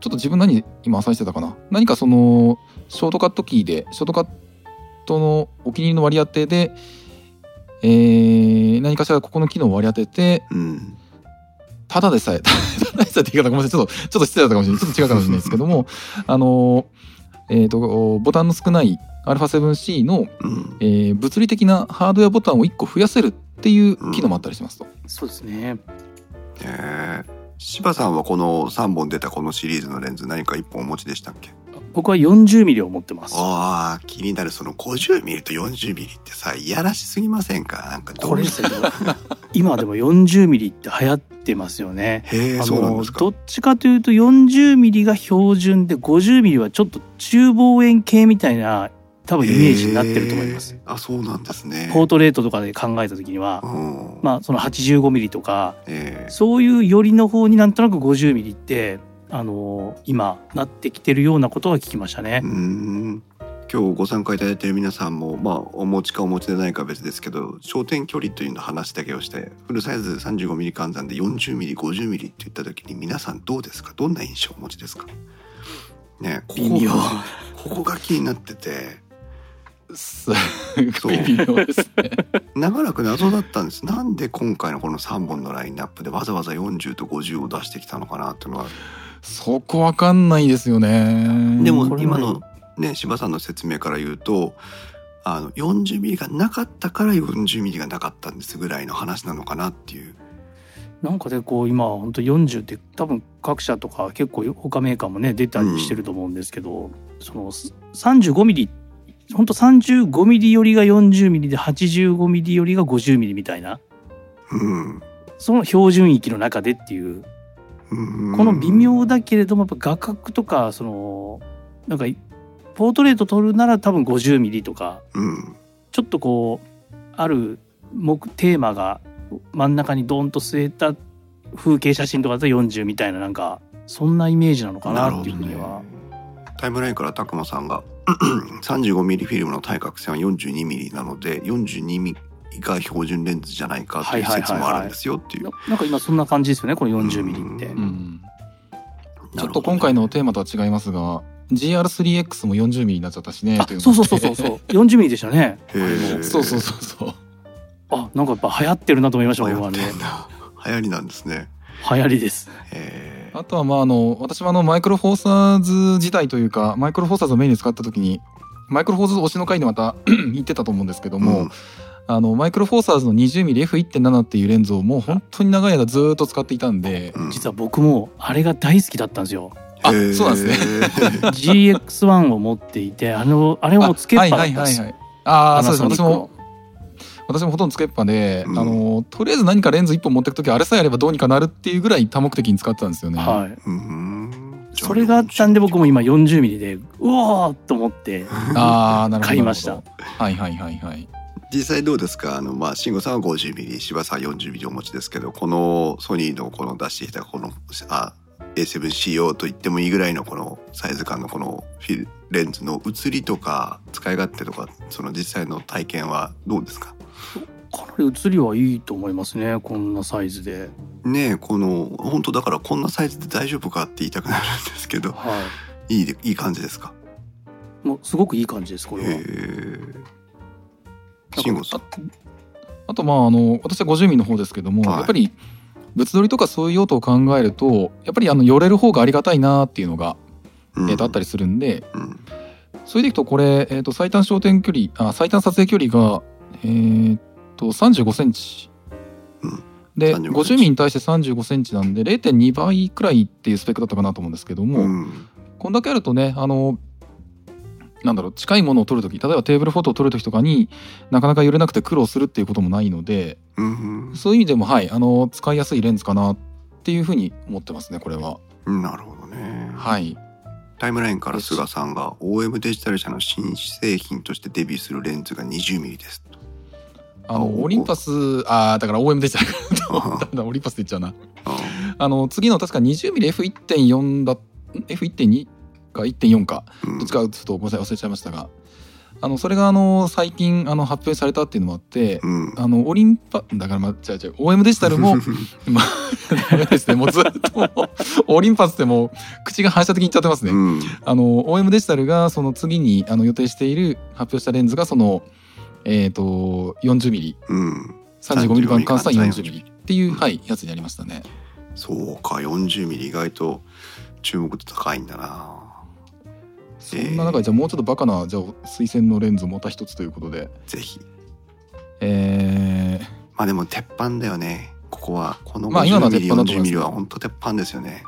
[0.00, 1.56] ちょっと自分何今アサインしてたかな？
[1.70, 4.28] 何かそのショートカットキーでショートカッ
[5.06, 6.72] トのお気に入りの割り当てで、
[7.82, 10.96] えー何かしらここの機能を割り当ててうん
[11.90, 12.50] ただでさえ た
[12.96, 13.70] だでさえって言い方ごめんなさい。
[13.70, 14.80] ちょっとちょっと失礼だったかもしれない。
[14.80, 15.86] ちょっと違うかもしれないですけども
[16.26, 16.86] あの
[17.48, 20.76] えっ、とボタンの少ない α7C の、うん。
[20.80, 24.86] えー物理的なハードウェアボタンを1個増やせるっていう機能もあったりしますと。
[25.06, 25.78] そうですね。
[26.62, 27.30] えー。
[27.58, 31.50] 柴さんはこの3本出たこのシリーズのレンズ何か1本お持ちでしたっけ？
[31.92, 33.34] 僕は40ミリを持ってます。
[33.36, 37.88] ああ気になるその50ミリと40ミリってさいやらしすぎませんか？
[37.90, 38.30] なんかどう？
[38.30, 38.68] これですね。
[39.52, 42.24] 今でも40ミリって流行ってますよね。
[42.60, 48.90] あそうなんですかのどっちかというと40ミリが標準で50ミリはちょっと中望遠鏡みたいな
[49.26, 50.76] 多分イメージになってると思います。
[50.86, 58.98] あそうなんですねポートレートとかで考えた時には、うんまあその85ミリとかえーそういう寄りの方になんとなく50ミリって
[59.30, 62.46] あの今なってきてるようなことは聞きましたねう。
[62.46, 63.22] ん
[63.72, 73.92] 今日ご参加いただいている皆さんもまあお持ちかお持ちでないかは別ですけど焦点距離というの話だけをしてフルサイズ 35mm 換算で 40mm50mm って言った時に皆さんどうですか？
[73.96, 75.06] どんな印象をお持ちですか？
[76.20, 76.90] ねここ微妙。
[77.62, 78.98] ここが気になってて
[79.94, 80.30] す
[81.02, 82.10] ごい微妙ですね。
[82.56, 88.66] 長らく謎だったんですなんで今回のこの3本のラインナップでわざわざ40と50を出してきたのかなっていうのは
[89.22, 91.62] そこわかんないですよね。
[91.62, 92.40] でも今の
[92.78, 94.54] ね柴さんの説明から言うと
[95.24, 100.14] あの40ミリがなかったから40ミリがなかったんですぐらいの話なのかなっていう。
[101.02, 106.90] なんかでこう今本当40って多分各社とか結構他メーカーもね出たりしてると思うんですけど、
[107.20, 108.68] その35ミリ
[109.32, 113.80] 本当35ミリよりが40ミリで85ミリよりが50ミリみたいな
[114.52, 115.02] うん
[115.38, 117.24] その標準域の中でっていううん
[117.90, 121.40] この微妙だけれどもやっぱ画角とかその
[121.88, 122.06] なんか
[122.74, 125.56] ポートレート撮るなら多分50ミリとかうん。
[125.92, 127.58] ちょっとこうある
[127.92, 129.00] 目テーマが
[129.52, 130.94] 真ん中にドンと据えた
[131.56, 135.82] 風景写真とかだと40みたいななんかそんなイメージなのかなっていうふうには、
[136.58, 137.82] タイムラインから拓磨さんが
[138.62, 142.14] 35mm フィルムの対角線は 42mm なので 42mm
[142.58, 145.44] が標準レンズじゃないかという説もあるんですよっていう。
[145.44, 145.50] な。
[145.68, 148.20] なんか今そんな感じですよねこの40ミリって、ううん、
[149.36, 151.22] ちょっと今回のテーマとは違いますが
[151.52, 154.56] GR3X も 40mm になっちゃったしねあといそうそうそうそうそう。
[154.68, 155.58] 40ミリでしたね。
[156.22, 157.14] そうそうそうそう。
[157.90, 159.78] あなんかやっぱ流行ってるなと思いました流僕はね。
[159.78, 160.28] 行ってんだ。
[160.66, 161.48] 流行りなんですね。
[161.90, 162.48] 流行りです。
[162.72, 168.20] へあとはまああの私もあのマイクロフォーサーズ自体というかマイクロフォーサーズをメインに使った時に
[168.68, 171.48] マイクロフォーサーズ推しの回でまた 言ってたと思うんですけどーも、
[172.10, 177.30] あのマイクロフォーサーズの 20mmF1.7 っていうレンズをもう本当に長い間ずーっと使っていたんで、うん。
[177.30, 179.52] 実は僕もあれが大好きだったんですよ。
[179.82, 180.86] あそうなんですね。
[181.28, 184.88] GX1 を持っていてあのあれもつけっぱだったんですよ。
[184.88, 184.94] い
[185.24, 186.30] ああそうです私も
[187.28, 188.58] 私もほとんどつけっぱで、うん。
[188.58, 193.20] あのとりあえず何かレンズ1本持ってく時あれさえあればどうにかなるっていうぐらい多目的に使ってたんですよね。
[193.20, 193.56] はい。
[193.66, 194.68] うん。
[194.74, 198.24] それがあったんで僕も今40ミリでうおーっと思って。
[199.22, 200.24] 買いましたなるほど。
[200.24, 201.08] はいはいはいはい。
[201.52, 202.36] 実際どうですか？
[202.36, 207.50] あのまあ慎吾さんは 50mm 柴さんは 40mm お持ちですけどこのソニーのこの出してきたこの
[207.88, 208.14] あ
[208.54, 216.94] A7CO と言ってもいいぐらいのこのサイズ感のこのフィルレンズの写りとか使い勝手とかその実際の体験はどうですか？
[217.72, 220.70] かなり写りはいいと思いますねこんなサイズで。
[221.04, 225.42] ねえこの本当だからこんなサイズで大丈夫かって言いたくなるんですけどは
[225.88, 226.02] い。
[226.02, 226.92] いでいい感じですか？
[227.84, 229.20] いもうすごくいい感じですこれは
[231.36, 231.82] 慎吾さん。
[232.86, 234.98] あとまああの私は 50mm の方ですけども、はい。
[234.98, 235.30] やっぱり
[235.94, 240.16] 物撮りとかそういう用途を考えるとやっぱりあの寄れる方がありがたいなっていうのが、
[240.76, 240.90] うん。
[240.90, 242.20] えーとあったりするんでうん。
[242.84, 246.22] それでいくとこれ、えー、と最短焦点距離あ最短撮影距離が
[246.62, 247.18] えー、
[247.56, 248.70] と35センチ、
[249.42, 249.62] うん。
[249.96, 250.64] で35センチ。
[250.64, 255.28] 50mm に対して35センチなんで0.2倍くらいっていうスペックだったかなと思うんですけども、うん。
[255.58, 256.78] こんだけあるとねあの
[258.04, 260.68] なんだろう近いものを撮るとき例えばテーブルフォトを撮るときとかに
[261.10, 266.36] なかなか揺れなくて苦労するっていうこともないのでうんそういう意味でもはいあの使いやすいレンズかなっ
[266.82, 268.38] ていうふうに思ってますねこれは。
[268.66, 269.70] うんなるほどね。
[269.76, 270.16] はい。
[270.78, 276.22] タイムラインから菅さんが OM デジタル社の新製品としてデビューするレンズが 20mm です。
[276.22, 276.38] と。
[277.28, 278.10] あのオリンパス
[278.46, 281.14] あーだから OM でしたダメだオリンパスって言っちゃうな。
[281.98, 284.36] あの次の確か 20mmF1.4 だ
[284.72, 285.46] F1.2
[285.92, 286.64] か1.4か。
[286.86, 286.98] うん。
[286.98, 288.48] どっちかちょっとごめんなさい忘れちゃいましたが。
[289.22, 292.54] あのそれがあの最近あの発表されたっていうのもあって、うん。
[292.56, 295.16] あのオリンパだからまあ違う違う OM デジタルも
[295.68, 296.94] まあですね。
[296.94, 297.90] もうずっと
[298.28, 299.10] オリンパスってもう
[299.44, 300.52] 口が反射的に言っちゃってますね。
[300.52, 300.80] うん。
[301.04, 305.22] あの OM デジタルがその次にあの予定している発表したレンズがその
[305.84, 307.94] えっ、と 40mm うん。
[308.20, 311.22] 35ミリ版換算 40mm 40ミリっていう、はい、やつになりましたね。
[311.74, 313.62] そうか40ミリ意外と
[314.22, 315.59] 注目度高いんだな
[316.96, 321.00] そんな中でじゃあもうちょっとバカなじゃあ水線のレンズをまた一つということで、ぜひ。
[322.00, 323.04] えー、
[323.36, 324.72] まあでも鉄板だよね。
[324.90, 325.38] ここは。
[325.44, 326.64] このまあ今のは50ミリ40鉄板だと思います。
[326.64, 328.02] ミリは本当鉄板ですよね。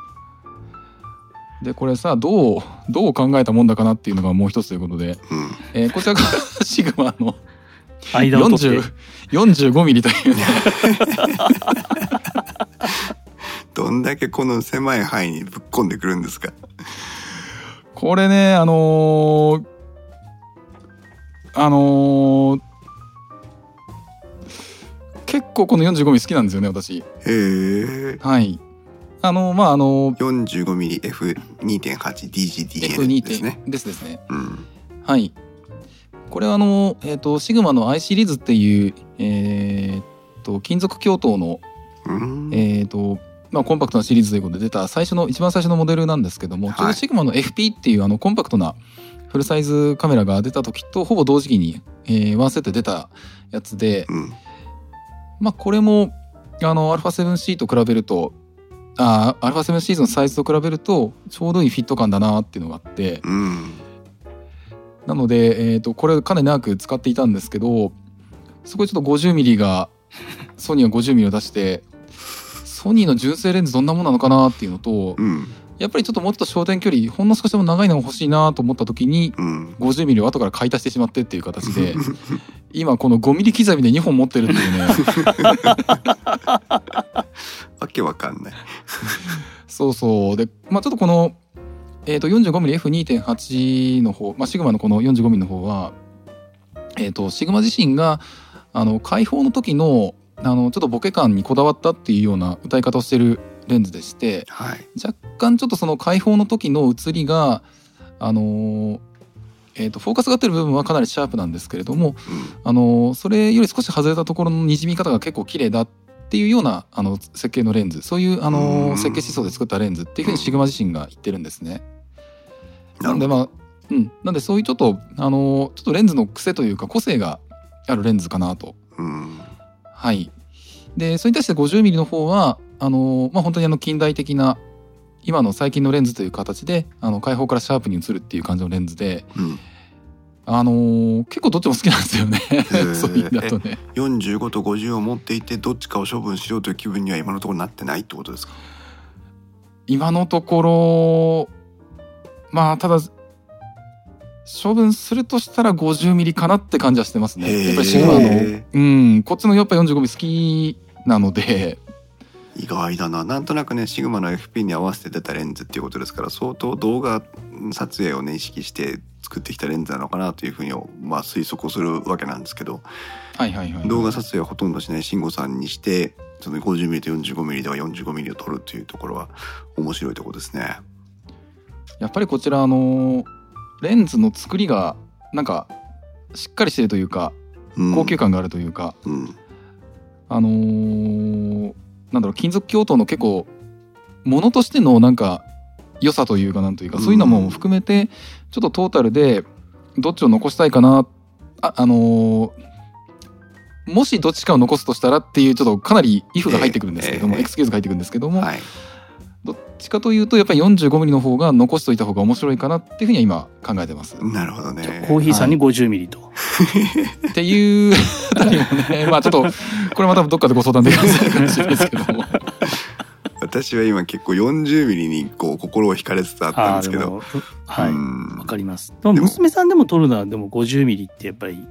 [1.61, 5.51] でこれさどうどう考えたもんだかなっていうのがもう一つということで、うん。
[5.73, 6.19] えーこちらが
[6.63, 7.35] シグマの
[8.13, 8.67] 間を取って。
[9.29, 10.35] 40 45ミリという。
[10.35, 10.43] ね
[13.73, 16.53] どんだけこの狭い範囲にぶっ込んでくるんですか
[18.03, 19.65] これねあのー
[21.53, 22.61] あのー
[25.25, 26.97] 結構この45ミリ好きなんですよね私。
[26.97, 28.59] へえはい。
[29.21, 33.61] あのまああの 45mm F2.8DGDN ですね。
[33.65, 33.71] F2.
[33.71, 34.19] ですですね。
[34.29, 34.65] うん。
[35.05, 35.31] はい。
[36.29, 40.01] これはあの、えっ、と、シグマの I シリーズっていう、えっ、
[40.43, 41.61] と、金属鏡頭の、
[42.05, 42.11] う
[42.49, 42.53] ん。
[42.53, 43.17] えっ、と、
[43.53, 46.77] まあ、コンパクトなシリーズということで出た最初の、一番最初のモデルなんですけども、はい。
[46.77, 48.75] ちょうどシグマの FP っていうあの、コンパクトな
[49.29, 53.09] フルサイズカメラが出た時とほぼ同時期に、えーワンセットで出た
[53.51, 54.33] やつで、うん。
[55.39, 56.11] まあ、これも、
[56.61, 58.33] あの、α7C と比べると、
[58.97, 63.73] あー α7 シリーズのサイズと比べると、ちょうどいいフィット感だなっていうのがあって、うん。
[65.05, 67.91] なので、えー、とこれかなり長く使っていたんですけど
[68.63, 69.89] そこでちょっと 50mm が
[70.57, 71.83] ソニーが 50mm を出して
[72.83, 75.47] ソニーの純正レンズどんなものなのかなっていうのとうん。
[75.79, 79.75] やっぱりちょっともっと焦点距離ほんの少しでも長いのが欲しいなと思った時にうん。
[79.79, 81.95] 50mm を後から買い足してしまってっていう形で
[82.73, 84.79] 今この 5mm 刻みで2本持ってるっていうね。
[87.79, 88.53] わけわかんない。
[89.67, 90.37] そうそう。
[90.37, 91.31] でまあちょっとこの、
[92.05, 95.93] えー、と 45mmF2.8 の方、まあ、シグマのこの 45mm の方は、
[96.97, 98.19] えー、とシグマ自身が
[98.73, 104.87] あの開放の時のあのちょっとボケ感にこだわったっていうような歌い方をしてるレンズでしてはい。
[105.03, 107.63] 若干ちょっとその開放の時の写りが
[108.19, 108.99] あのー
[109.75, 112.15] えー、とフォーカスが合ってる部分はかなりシャープなんですけれども、
[112.63, 115.87] あのーそれより少し外れたところのにじみ方が結構綺麗だっ
[116.29, 118.97] ていうようなあの設計のレンズそういうあのーうん。
[118.97, 121.81] 設計思想で作ったレンズっていうふうにシグマ自身が言ってるんですね。
[123.01, 123.49] なんでまあ
[123.89, 124.11] うん。
[124.23, 127.39] なんでそういうちょっとあのーちょっとレンズの癖というか個性が
[127.87, 128.75] あるレンズかなと。
[128.97, 129.39] うん
[130.03, 130.31] はい。
[130.97, 134.57] で、それに対して 50mm の方は、あの、まあ、本当にあの近代的な、
[135.23, 139.59] 今の最近のレンズという形で、あの、開放からシャープに映るっていう感じのレンズで、うん
[140.45, 142.37] あのー結構どっちも好きなんですよね。
[142.49, 143.77] ー そういう意味だとね。
[143.95, 148.51] 45と50を持っていてどっちかを処分しようという気分には今のところなってないってことですか？
[149.87, 151.49] 今のところ、
[152.51, 152.99] まあ、ただ、
[154.61, 157.67] 処分するとしたら 50mm かなって感じはしてますね。
[157.67, 161.79] やっぱりシグマの、へうん、こっちのやっぱ 45mm 好きなので、
[162.55, 167.23] 意外だななんとなくねシグマの FP に合わせて出たレンズっていうことですから相当動画
[167.73, 172.81] 撮影をね意識して作ってきたレンズなのかなというふうにまあ推測をするわけなんですけど
[173.37, 173.87] はいはいはい。
[173.87, 179.29] 動画撮影はほとんどしない慎吾さんにしてその 50mm と 45mm では 45mm を撮るというところは
[179.77, 180.77] 面白いところですね。
[181.99, 183.23] やっぱりこちらあの
[183.83, 184.95] レンズの作りが
[185.33, 185.67] なんか
[186.33, 187.31] しっかりしてるというか
[187.75, 187.95] うん。
[187.95, 189.35] 高級感があるというか、うん。
[190.29, 191.73] あのー
[192.11, 193.47] なんだろう金属鏡頭の結構
[194.23, 195.43] ものとしてのなんか
[196.01, 197.03] 良さというかなんというか、うん。
[197.03, 198.07] そういうのも含めて
[198.51, 199.43] ちょっとトータルで
[199.97, 201.05] どっちを残したいかな
[201.61, 202.51] ああのー
[203.85, 207.41] もしどっちかを残すとしたらっていうちょっとかなりイフが入ってくるんですけれども、ええ。
[207.41, 208.59] エクスキューズが入ってくるんですけども、はい
[209.43, 214.15] どっちかというとやっぱり 45mm の方が残しといた方が面白いかなっていうふうには今考えてます。
[214.23, 215.05] なるほどね。
[215.07, 216.31] コーヒーさんに50ミリと。
[217.29, 217.93] っていう
[218.31, 219.45] あたりもね まあちょっと
[219.95, 222.23] これまたどっかでご相談できますかもしれないですけども
[223.41, 227.21] 私は今結構 40mm にこう心を惹かれつつあったんですけど。
[227.65, 227.89] はい。
[227.89, 228.93] うんわかります。
[229.01, 231.67] でも娘さんでも撮るのはでも50ミリってやっぱりいい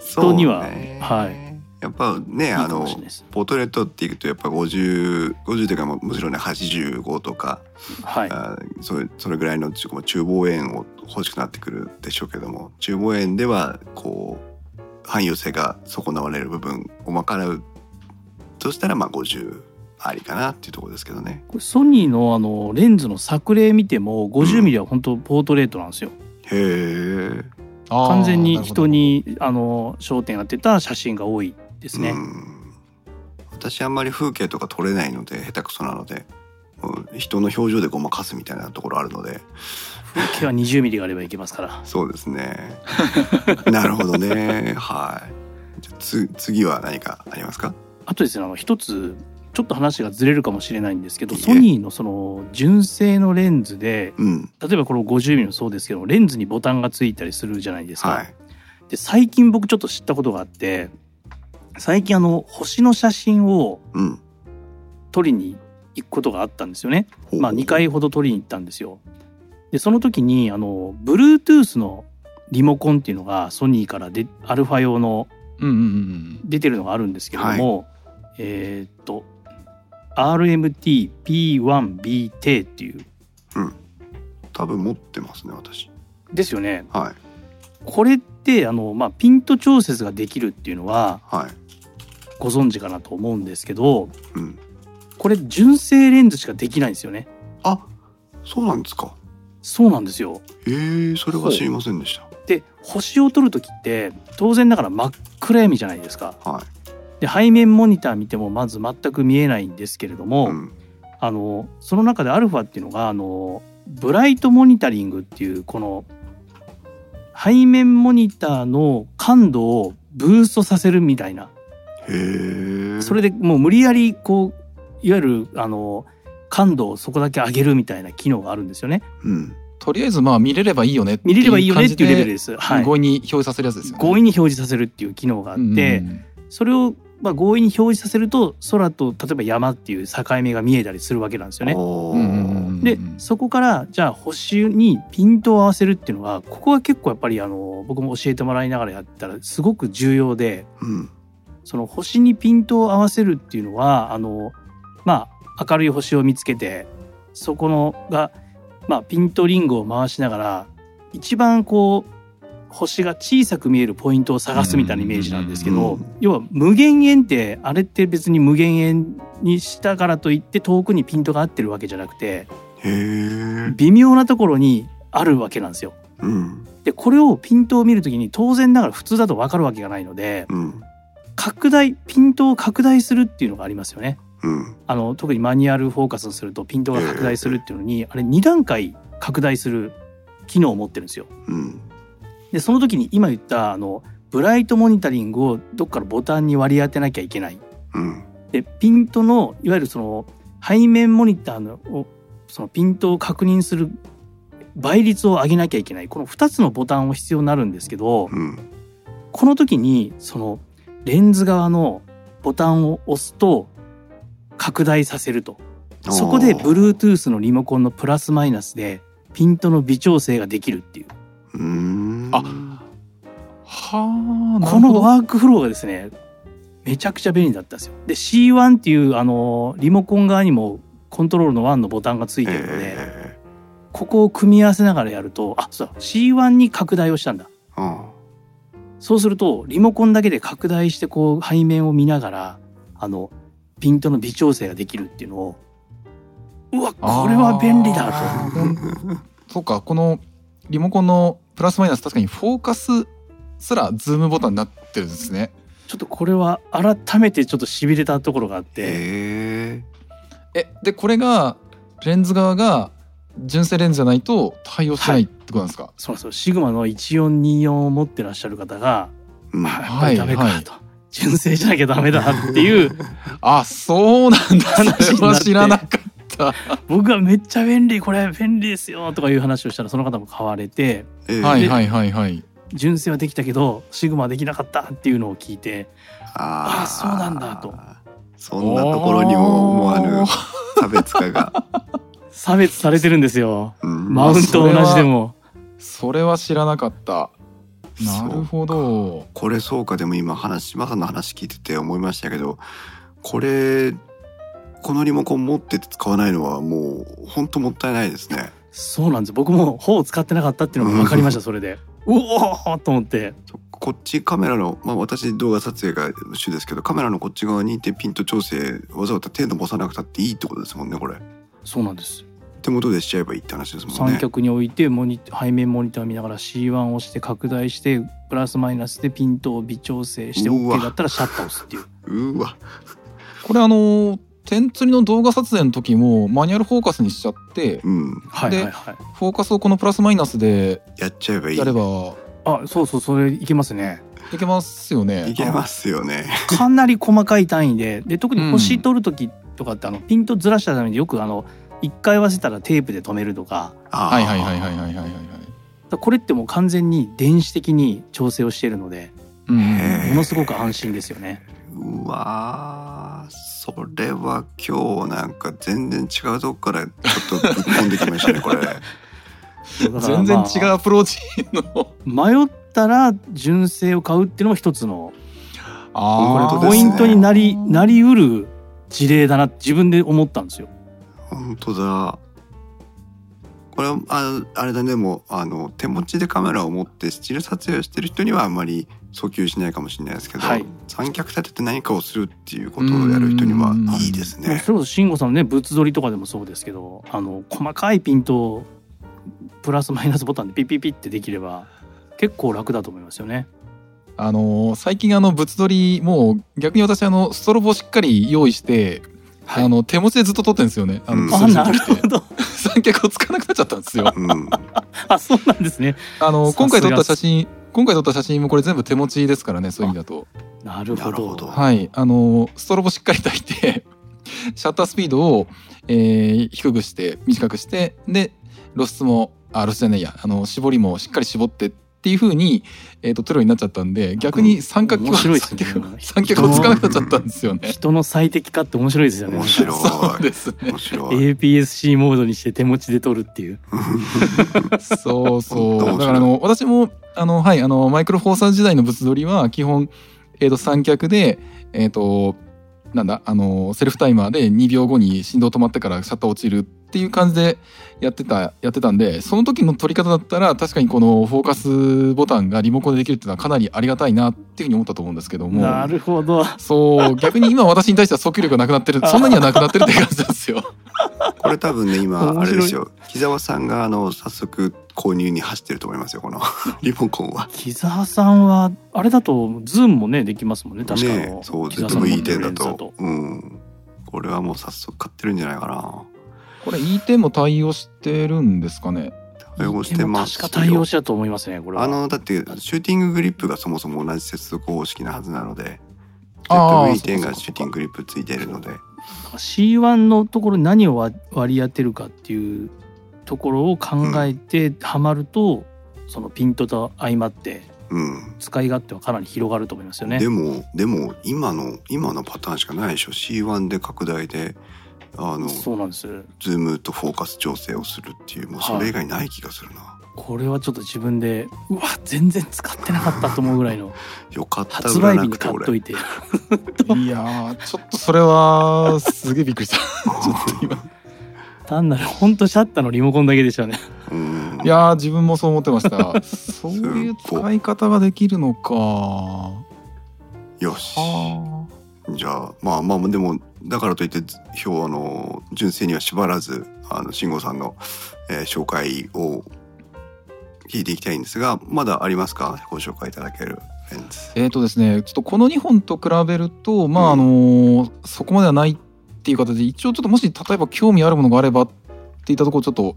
[0.00, 1.47] 人にはそうねはい
[1.80, 2.86] やっぱねあの。
[3.30, 7.60] ポートレートっていくとやっぱ5050というかももちろんね85とか、
[8.02, 8.30] はい。
[8.30, 14.38] あそれそれぐらいの中中望遠を欲しくなってくるでしょうけども中望遠ではこ
[14.76, 17.62] う汎用性が損なわれる部分を賄う
[18.58, 19.62] としたらまあ50
[20.00, 21.44] ありかなっていうところですけどね。
[21.48, 26.10] これソニーのあのレンズの作例見ても50ミリは本当ポートレートなんですよ。
[26.46, 27.58] へえ。
[27.88, 32.10] 完全に人にあの焦点当てた写真が多いですね。
[32.10, 32.74] うん。
[33.52, 36.26] 私あんまり風景とか撮れないので下手くそなので
[37.16, 39.40] 人の表情でごまかすみたいなところあるので。
[40.14, 41.80] 風景は20ミリがあればいけますから。
[41.84, 42.56] そうですね。
[43.70, 44.74] なるほどね。
[44.76, 45.22] は
[45.80, 45.82] い。
[45.82, 47.74] じゃあつ次は何かありますか？
[48.06, 49.16] あとですねあの一つ
[49.52, 54.50] ちょっと話がずれるかもしれないんですけどソニーのその純正のレンズでうん。
[54.60, 58.10] 例えばこの50ミリもそうですけどレンズにボタンがついたりするじゃないですか。
[58.10, 58.34] はい。
[58.88, 60.88] で最近僕ちょっと知ったことがあって
[61.78, 64.20] 最近あの星の写真をうん。
[65.10, 65.56] 撮りに
[65.94, 67.06] 行くことがあったんですよね。
[67.30, 68.98] ほうまあ2回ほど撮りに行ったんですよ。
[69.70, 72.04] でその時にあの Bluetooth の
[72.50, 75.28] リモコンっていうのがソニーからでアルファ用の
[75.60, 77.86] うんうんうん出てるのがあるんですけれども、
[78.38, 79.24] えーっと
[80.16, 83.04] RMT-P1BT っていう。
[84.52, 85.88] 多分持ってますね私。
[86.32, 86.84] ですよね。
[86.90, 87.14] はい。
[87.84, 91.50] これってあの、まあ、ピント調節ができるっていうのははい
[92.38, 94.58] ご存知かなと思うんですけどうん
[95.18, 97.26] これ純正レンズしかできないんですよね。
[97.64, 97.80] あ
[98.44, 99.14] そうなんですか
[99.62, 100.40] そうなんですよ。
[100.66, 106.34] へえそれは知りませんでしたで星を撮る時って当然ながら真っ暗闇じゃないですか。
[106.44, 106.78] はい
[107.20, 110.72] で背面モニター見てもまず全く見えないんですけれども、うん
[111.20, 116.04] あのその中でアルファっていうのがあのブライトモニタリングっていうこの
[117.36, 121.50] 背面モニターの感度をブーストさせるみたいな
[123.02, 126.06] それでもう無理やりこういわゆるあの
[126.48, 129.02] 感度をそこだけ上げるみたいな機能があるんですよね。
[129.24, 132.56] うんとりあえずまあ見れればいいよねって見れればいいよねっていうレベルでです。
[132.56, 132.84] はい。
[132.84, 134.02] 強引に表示させるやつですよね。
[134.02, 136.02] 強引に表示させるっていう機能があって、
[136.48, 141.74] それをまあ強引に表示させると空と例えば山っていう境目が見えたりするわけなんですよね。
[142.82, 151.10] でそこからじゃあ星にピントを合わせるっていうのがここが結構やっぱりあの僕も教えてもらいながらやったらすごく重要でうん
[151.68, 154.52] その星にピントを合わせるっていうのはあの
[155.04, 156.86] まあ明るい星を見つけて
[157.34, 158.32] そこのが、
[158.88, 160.66] まあ、ピントリングを回しながら
[161.12, 172.48] 一番こう星が小さく見えるポイントを探すみたいなイメージなんですけど要は無限円ってあれって別に無限円にしたからといって遠くにピントが合ってるわけじゃなくて
[173.76, 175.92] 微妙なところにあるわけなんですよ。
[176.20, 176.66] うん。
[176.84, 180.82] でこれをピントを見るときに当然ながら普通だと分かるわけがないのでうん
[181.38, 184.18] 拡大ピントを拡大するっていうのがありますよね。
[184.42, 189.92] うんあの特にマニュアルフォーカスをするとピントが拡大するっていうのに、あれ2段階拡大する
[190.48, 191.26] 機能を持ってるんですよ。
[191.46, 191.80] うん
[192.50, 197.58] でその時に今言ったあのブライトモニタリングをどっかのボタンに割り当てなきゃいけない。
[197.94, 200.26] うんでピントのいわゆるその
[200.66, 202.06] 背面モニターのを
[202.48, 203.90] そのピントを確認する
[204.74, 208.58] 倍率を上げなきゃいけないこの2つのボタンを必要になるんですけどうん
[209.30, 210.58] この時にその
[211.04, 212.02] レンズ側の
[212.42, 213.68] ボタンを押すと
[214.56, 215.58] 拡大させると。
[216.10, 221.06] そこで Bluetooth のリモコンのプラスマイナスでピントの微調整ができるっていう。
[221.54, 222.42] うあ
[223.64, 226.10] はあなこるほどのワークフローがですね
[226.84, 227.94] めちゃくちゃ便利だったんですよ。
[228.06, 230.80] で C1 っていうあのリモコン側にも
[231.10, 233.38] コントロールの1のボタンがついてるので、え
[233.92, 237.48] ここを組み合わせながらやるとあそうだ C1 に拡大をしたんだ。
[237.48, 238.07] えあ
[239.00, 242.58] そうするとリモコンだけで拡大してこう背面を見ながら
[242.96, 243.30] あの
[243.80, 245.56] ピントの微調整ができるっていうのを
[246.72, 248.58] うわこれは便利だと。
[249.52, 250.18] そうかこの
[250.68, 253.06] リモコンのプラスマイナス確かにフォーカス
[253.58, 255.50] すらズームボタンになってるんですね。
[255.86, 259.84] ちょっとこれは改めてちょっと痺れたところがあって、え
[260.54, 261.56] えでこれが
[262.04, 262.90] レンズ側が
[263.46, 269.08] 純正レンズじゃないと対応してないってことなんですか、そうなんですよシグマの1424を持ってらっしゃる方が
[269.52, 270.64] うんまあやっぱりダメかはいはい。
[270.64, 270.72] と、
[271.10, 272.90] 純正じゃなきゃダメだっていう。
[273.40, 274.66] あそうなんだ。
[274.66, 275.88] 話にな知らなかっ
[276.36, 276.54] た。
[276.86, 278.00] 僕がめっちゃ便利。
[278.00, 281.06] これ便利ですよとかいう話をしたらその方も買われて。
[281.28, 281.40] ええ。
[281.40, 282.44] ではいはいはいはい。
[282.74, 285.88] 純正はできたけどシグマはできなかったっていうのを聞いて
[286.34, 286.82] あー。
[286.82, 287.74] あそうなんだと。
[288.36, 290.24] そんなところにも思わぬ
[290.80, 291.52] 差別化が、
[292.38, 293.74] 差別されてるんですよ。
[293.82, 294.14] うん。
[294.14, 295.34] マウント同じでも。
[295.76, 297.30] それは知らなかった。
[298.00, 299.26] なるほど。
[299.34, 299.96] これそうか。
[299.96, 302.60] でも今話島さんの話聞いてて思いましたけど
[303.22, 303.92] これ
[304.84, 308.52] このリモコン持ってて使わないのはもう本当もったいないですね。
[308.70, 309.32] そうなんです。
[309.32, 311.76] 僕も頬を使ってなかったっていうのが分かりましたそれで。
[312.06, 313.34] うおーと思って。
[313.72, 321.16] こっちカメラの、まあ、私動画撮影が主ですけどカメラのこっち側にいてピント調整わざわざ手伸ばさなくたっていいってことですもんねこれ。
[321.64, 322.27] そうなんです
[322.62, 324.12] 手元でしちゃえばいいって話ですもんね。
[324.12, 332.34] 三脚に置いてモニ背面モニター見ながら C1 を押して拡大してプラスマイナスでピントを微調整して OK だったらシャッターを押すっていう。
[332.34, 332.56] うわ。
[333.44, 338.22] これあの点釣りの動画撮影の時もマニュアルフォーカスにしちゃってうん。
[338.28, 338.94] はいはいはい。
[339.14, 341.58] フォーカスをこのプラスマイナスでやっちゃえばいい。
[341.58, 342.14] やれば
[342.44, 344.02] あそうそうそれいけますね。
[344.32, 345.28] いけますよね。
[345.30, 346.26] いけますよね。
[346.48, 351.44] かなり細かい単位でで特に星取る時とかってあのピントずらしたためによくあの
[351.82, 354.98] 一回忘れたらテープで止めるとかはいはいはいはいはい
[355.96, 359.10] これってもう完全に電子的に調整をしているので、
[359.46, 359.56] うん、
[360.10, 361.42] ものすごく安心ですよね。
[361.74, 366.90] うわそれは今日なんか全然違うとこからちょ
[367.38, 368.58] っとぶっ込んできましたね これ。
[370.00, 371.18] 全然違うアプローチ
[371.52, 375.12] の迷ったら純正を買うっていうのも一つの
[375.94, 378.46] あこれポイントになりなりうる
[378.88, 380.68] 事例だな自分で思ったんですよ。
[381.30, 382.18] 本当だ。
[383.70, 384.96] これはああれだね。
[384.96, 390.64] もうあの手持ちでカメラを持ってスチール撮影をしてる人にはあんまり訴求しないかもしれないですけど、はい。
[390.88, 394.58] 三脚立てて何かをするっていうことをやる人にはいいですね。
[394.58, 398.66] それこそ慎吾さんのね物撮りとかでもそうですけどあの細かいピントを
[399.62, 401.68] プラスマイナスボタンでピッピッピッってできれば
[402.16, 403.46] 結構楽だと思いますよね。
[404.16, 409.02] あのー最近あの物撮りもう逆に私あのストロボをしっかり用意して、
[409.48, 411.00] はいあの手持ちでずっと撮ってるんですよね。
[411.06, 412.22] あのうんあなるほど。
[412.38, 414.12] 三脚を使わなくなっちゃったんですよ。
[414.14, 414.50] うん、
[415.08, 415.96] あそうなんですね。
[416.20, 420.26] あの今回撮った写真今回撮った写真もこれ全部手持ちですからねそういう意味だと。
[420.64, 421.10] なるほど。
[421.10, 423.86] なるほどはいあのストロボしっかり炊いて
[424.54, 425.46] シャッタースピードを、
[425.86, 428.32] えー低くして短くしてで
[428.74, 432.62] 露出もあ露出じゃないやあの絞りもしっかり絞ってっていう風に、
[433.02, 437.68] えー、と撮るようになっちゃったんで逆に三角面白いですね三脚三脚を使わなくなっちゃったんですよね。
[437.68, 439.36] 人の最適化って面白いですよね。
[439.36, 440.56] 面白いそうですね。
[440.62, 441.16] 面白い。
[441.32, 443.58] APS-C モードにして手持ちで撮るっていう。
[444.80, 445.98] そうそう。
[445.98, 449.90] だからあの私もあのはいあのマイクロフォーサー時代の物撮りは基本
[450.40, 451.38] えっ、と三脚で
[451.72, 452.36] えっ、と
[452.94, 457.58] なんだあのセルフタイマーで2秒後に振動止まってからシャッター落ちるっていう感じで
[458.00, 465.60] やってたやってたんでその時の撮り方だったら確かにこのフォーカスボタンがリモコンでできるっていうのはかなりありがたいなっていうふうに思ったと思うんですけども。
[465.60, 466.44] なるほど。
[466.56, 470.62] そう逆に今私に対しては訴求力がなくなってるそんなにはなくなってるって感じなんですよ。
[471.38, 476.40] これ多分ね今あれですよ木澤さんがあの早速購入に走ってると思いますよこの
[476.82, 477.48] リモコンは。
[477.52, 482.94] 木澤さんはあれだとズームもねできますもんね確かあの、ねそう木澤さんの持って ZV-E10 だるレンズだと。
[482.98, 483.60] うん
[484.10, 486.02] これはもう早速買ってるんじゃないかな。
[486.70, 489.12] これ E10 も対応してるんですかね？
[489.56, 490.34] 対応してます。
[490.36, 491.84] よ確か対応したと思いますねこれは。
[491.84, 495.80] あのだってシューティンググリップがそもそも同じ接続方式なはずなので
[496.48, 498.70] あー ZV-10 そうかそうかがシューティンググリップついているので。
[499.36, 502.70] C1 のところに何を割割り当てるかっていう
[503.24, 505.64] ところを考えてはまると、
[506.08, 508.34] そのピントと相まってうん。
[508.38, 510.18] 使い勝手はかなり広がると思いますよね。
[510.18, 510.28] で。
[510.28, 513.12] もでも今の今のパターンしかないでしょ。
[513.12, 514.56] C1 で拡大で
[515.16, 516.06] あのそうなんです。
[516.40, 523.92] ズームとフォーカス調整をするっていうもうそれ以外ない気がするな、これはちょっと自分でうわ全然使ってなかったと思うぐらいの
[524.32, 525.92] よかった発売日に買っといて。
[525.94, 527.66] いやー。
[527.66, 529.76] ちょっとそれはすげえびっくりした。
[530.20, 530.76] ちょっと今
[531.66, 533.78] 単なる本当シャッターのリモコンだけでしたね。
[534.10, 534.60] うん。
[534.64, 536.20] いやー自分もそう思ってました。
[536.22, 538.72] そういう使い方ができるのか。
[540.58, 540.94] よし。
[540.96, 541.66] は
[542.10, 544.18] じゃあまあまあでもだからといって
[544.64, 547.76] 今日あの純正には縛らずあの慎吾さんの、
[548.30, 549.42] えー紹介を
[550.68, 552.62] 聞いていきたいんですがまだありますか？
[552.70, 553.58] ご紹介いただける
[553.90, 554.32] レンズ。
[554.34, 558.76] えーとですねちょっとこの2本と比べるとまああのーそこまではないっ
[559.22, 561.68] ていう形で一応ちょっともし例えば興味あるものがあればっ
[562.24, 562.94] ていったところちょっと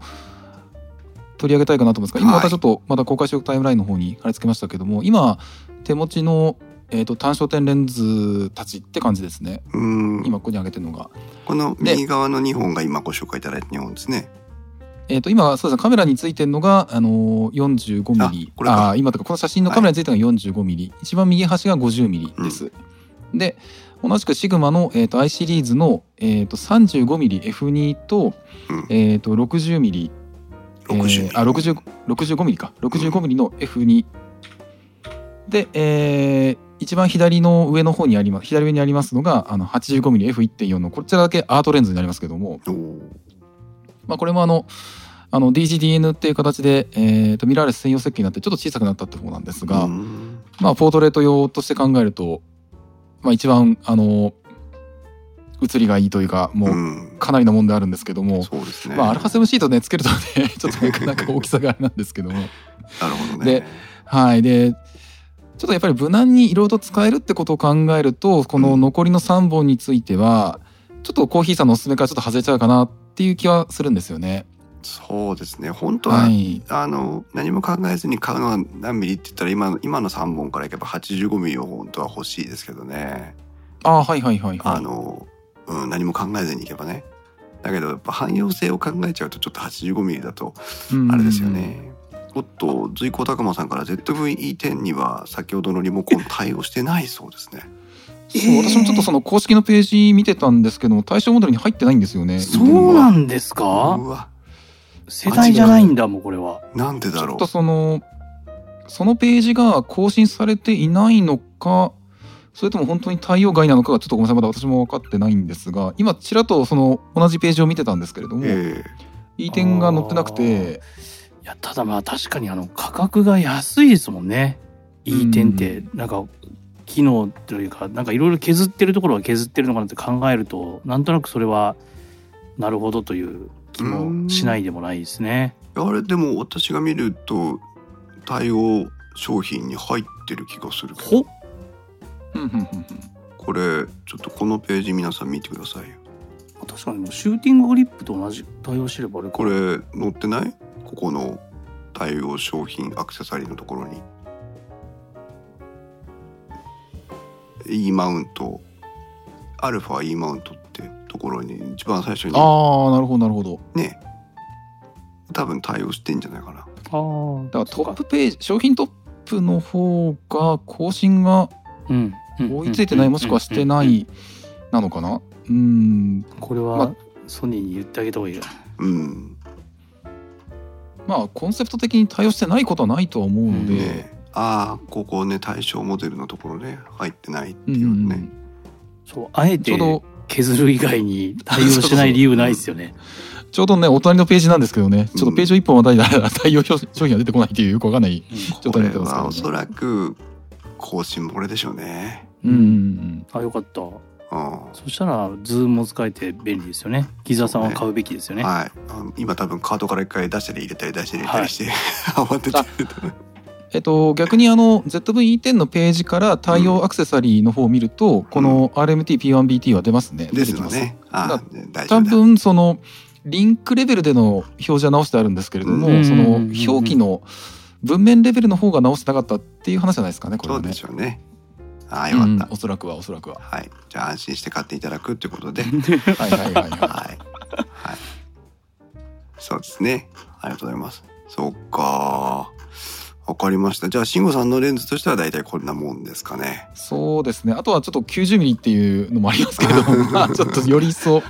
[1.38, 5.38] 取り上げたいかなと思うんですが今またちょっとまた公開収録タイムラインの方に貼り付けましたけども今
[5.84, 6.56] 手持ちの、
[6.92, 9.62] えー、と単焦点レンズたちって感じですね。
[9.72, 10.22] うん。
[10.26, 11.08] 今ここに上げてるのが。
[11.46, 14.28] この右側の2本が今ご紹介いただいた2本ですね。
[15.08, 18.52] えー、と今そうですねカメラについてるのが、あのー、45ミリ。
[18.52, 18.90] あこれか。
[18.90, 22.70] あー今とかこの写真のカメラについてるのが45ミリ、一番右端が50ミリです。
[23.32, 23.56] で
[24.02, 28.34] 同じくシグマの、えー、と I シリーズの、えー、と35ミリ F2 と,、
[28.68, 28.86] うん。
[28.90, 30.10] えー、と60ミリ。
[30.84, 32.72] 60ミリえーあ60 65ミリか。
[32.82, 34.04] 65ミリの F2
[35.48, 42.60] で、えー一番左の上の方にあります左上にありますのがあの85ミリ F1.4 のこちらだけアートレンズになりますけども、
[44.06, 44.66] まあ、これもあの
[45.30, 50.40] あの DGDN っていう形で、えー、とミラーレス専用設計になってちょっと小さくなったって方なんですが、うん。
[50.60, 52.42] まあ、ポートレート用として考えると、
[53.22, 54.34] まあ、一番あの
[55.62, 57.16] 写りがいいというかもううん。
[57.18, 58.96] かなりのもんであるんですけども、そうですね。
[58.96, 62.34] まあアルファ7シートねつけるとね ちょっとなかなか大きさがあれなんですけども。
[62.34, 62.48] なる
[63.14, 63.60] ほどね。
[63.60, 63.64] で
[64.04, 64.74] はいで
[65.62, 70.58] ちょっとやっぱり無難にいろいろと使えるってことを考えるとこの残りの3本については
[71.04, 74.44] ちょっとコーヒーさんのおすすめからちょっと外れちゃうかなっていう気はするんですよね。
[74.82, 75.70] そうですね。
[75.70, 83.36] 本当は、はい、あの何も考えずに買うのは何ミリって言ったら今の今の3本からいけば85ミリを本当は欲しいですけどね。
[83.84, 84.74] あーはいはいはいはい。
[84.76, 85.28] あの、
[85.68, 87.04] うん、何も考えずにいけばね。
[87.62, 90.54] だけどやっぱ汎用性を考えちゃうとちょっと85ミリだと
[91.12, 91.92] あれですよね。
[92.34, 97.62] おっと随光拓磨さんから ZVE10 には先ほどのリモコン対応してないそうですね。
[98.28, 102.40] そう私もちょっとその公式のページ見てたんですけども対象モデルに入ってないんですよね。
[102.40, 103.96] そうなんですか？
[104.00, 104.28] うわ
[105.08, 107.46] 世代じゃないんだもんこれはなんでだろうちょっと。
[107.46, 108.00] その
[108.88, 111.92] そのページが更新されていないのか
[112.54, 118.84] それとも本当に対応外なのかがちょっとごめんなさいまだ私も分かってないんですが今ちらっとその同じページを見てたんですけれども、え
[119.38, 120.82] いい点が載ってなくて
[121.42, 124.58] いやただまあ確かにあの価格が安いですもんね。
[125.04, 126.24] E 点ってなんか
[126.86, 131.74] 機能というかなんかいろいろ削ってるところは削ってるのかなって考えるとなんとなくそれは
[132.58, 135.56] なるほどという気もしないでもないですね。
[135.76, 137.58] えあれでも私が見ると
[138.24, 138.86] 対応
[139.16, 141.22] 商品に入ってる気がするけど。
[141.22, 141.26] ほ
[142.34, 142.66] うんうんうんうん。
[143.36, 143.60] これ
[144.06, 145.96] ちょっとこのページ皆さん見てくださいよ。
[146.64, 149.36] 確かにシューティンググリップと同じ対応してればあれか。
[149.36, 150.54] これ載ってない？
[150.94, 151.40] ここの
[151.94, 154.00] 対応商品アクセサリーのところに
[157.66, 158.60] E マウント
[159.58, 163.60] アルファ E マウントってところに一番最初にああなるほどなるほど。
[163.74, 163.98] ね
[165.32, 166.60] 多分対応してんじゃないかな。
[166.60, 168.90] あーだからトップページ商品トッ
[169.24, 171.48] プの方が更新が
[171.88, 174.06] うん追いついてないもしくはしてない
[174.72, 175.22] なのかな？
[175.48, 176.24] うん。
[176.40, 176.94] これは、ま
[177.26, 178.42] ソニーに言ってあげた方がいいよ。
[178.78, 179.31] うん
[181.06, 188.28] まあコンセプト的に対応してないことはないとは思うので、ねああここね対象モデルのところね入ってないってうんいうね、
[189.04, 192.94] そうあえてちょうど削る以外に対応しない理由ないですよね。
[193.52, 195.10] ちょうどねお隣のページなんですけどね。
[195.14, 198.02] ちょっとページを一本またいだら対応商品が出てこないっていうよくわかん。
[198.04, 198.24] ない
[198.62, 199.22] 状これ態になってますけどね。
[199.22, 200.16] はおそらく
[200.78, 202.26] 更新漏れでしょうね。
[202.42, 203.26] うんうんうん。
[203.32, 203.82] あよかった。
[203.82, 203.90] うん
[204.72, 208.70] そしたらズームも使えて便利ですよね木澤さんは買うべきですよねは
[209.18, 211.70] い、今多分カートから一回出したり入れたり出したり入れたりして、
[212.14, 212.58] 慌てて
[213.74, 220.26] えっと、逆にあの ZV-E10 のページから対応アクセサリーの方を見ると、この RMT-P1BT は出ますね。
[220.26, 220.76] です出てきます。
[220.76, 220.98] よね。
[221.10, 222.00] あだあ大丈多。
[222.02, 222.78] 分その
[223.24, 227.22] リンクレベルでの表示は直してあるんですけれども、うんその表記の
[227.82, 230.76] 文面レベルの方が直してなかったっていう話じゃないですかねこれはねそうで。
[230.76, 231.20] しょうね。
[231.92, 232.32] ああよかった。
[232.46, 233.38] うんおそらくはおそらくは。
[233.40, 233.70] はい。
[233.90, 237.18] じゃあ安心して買っていただくということで、 はいはいはいはい ははい。
[239.38, 240.08] そうですね。
[240.40, 241.04] ありがとうございます。
[241.28, 242.50] そっか。
[243.26, 243.88] わかりました。
[243.88, 246.68] じゃあ慎吾さんのレンズとしては大体こんなもんですかね。
[246.74, 246.76] い。
[246.76, 247.52] そうですね。
[247.52, 251.22] あとはちょっと90ミリっていうのもありますけれども、 まあちょっとより一層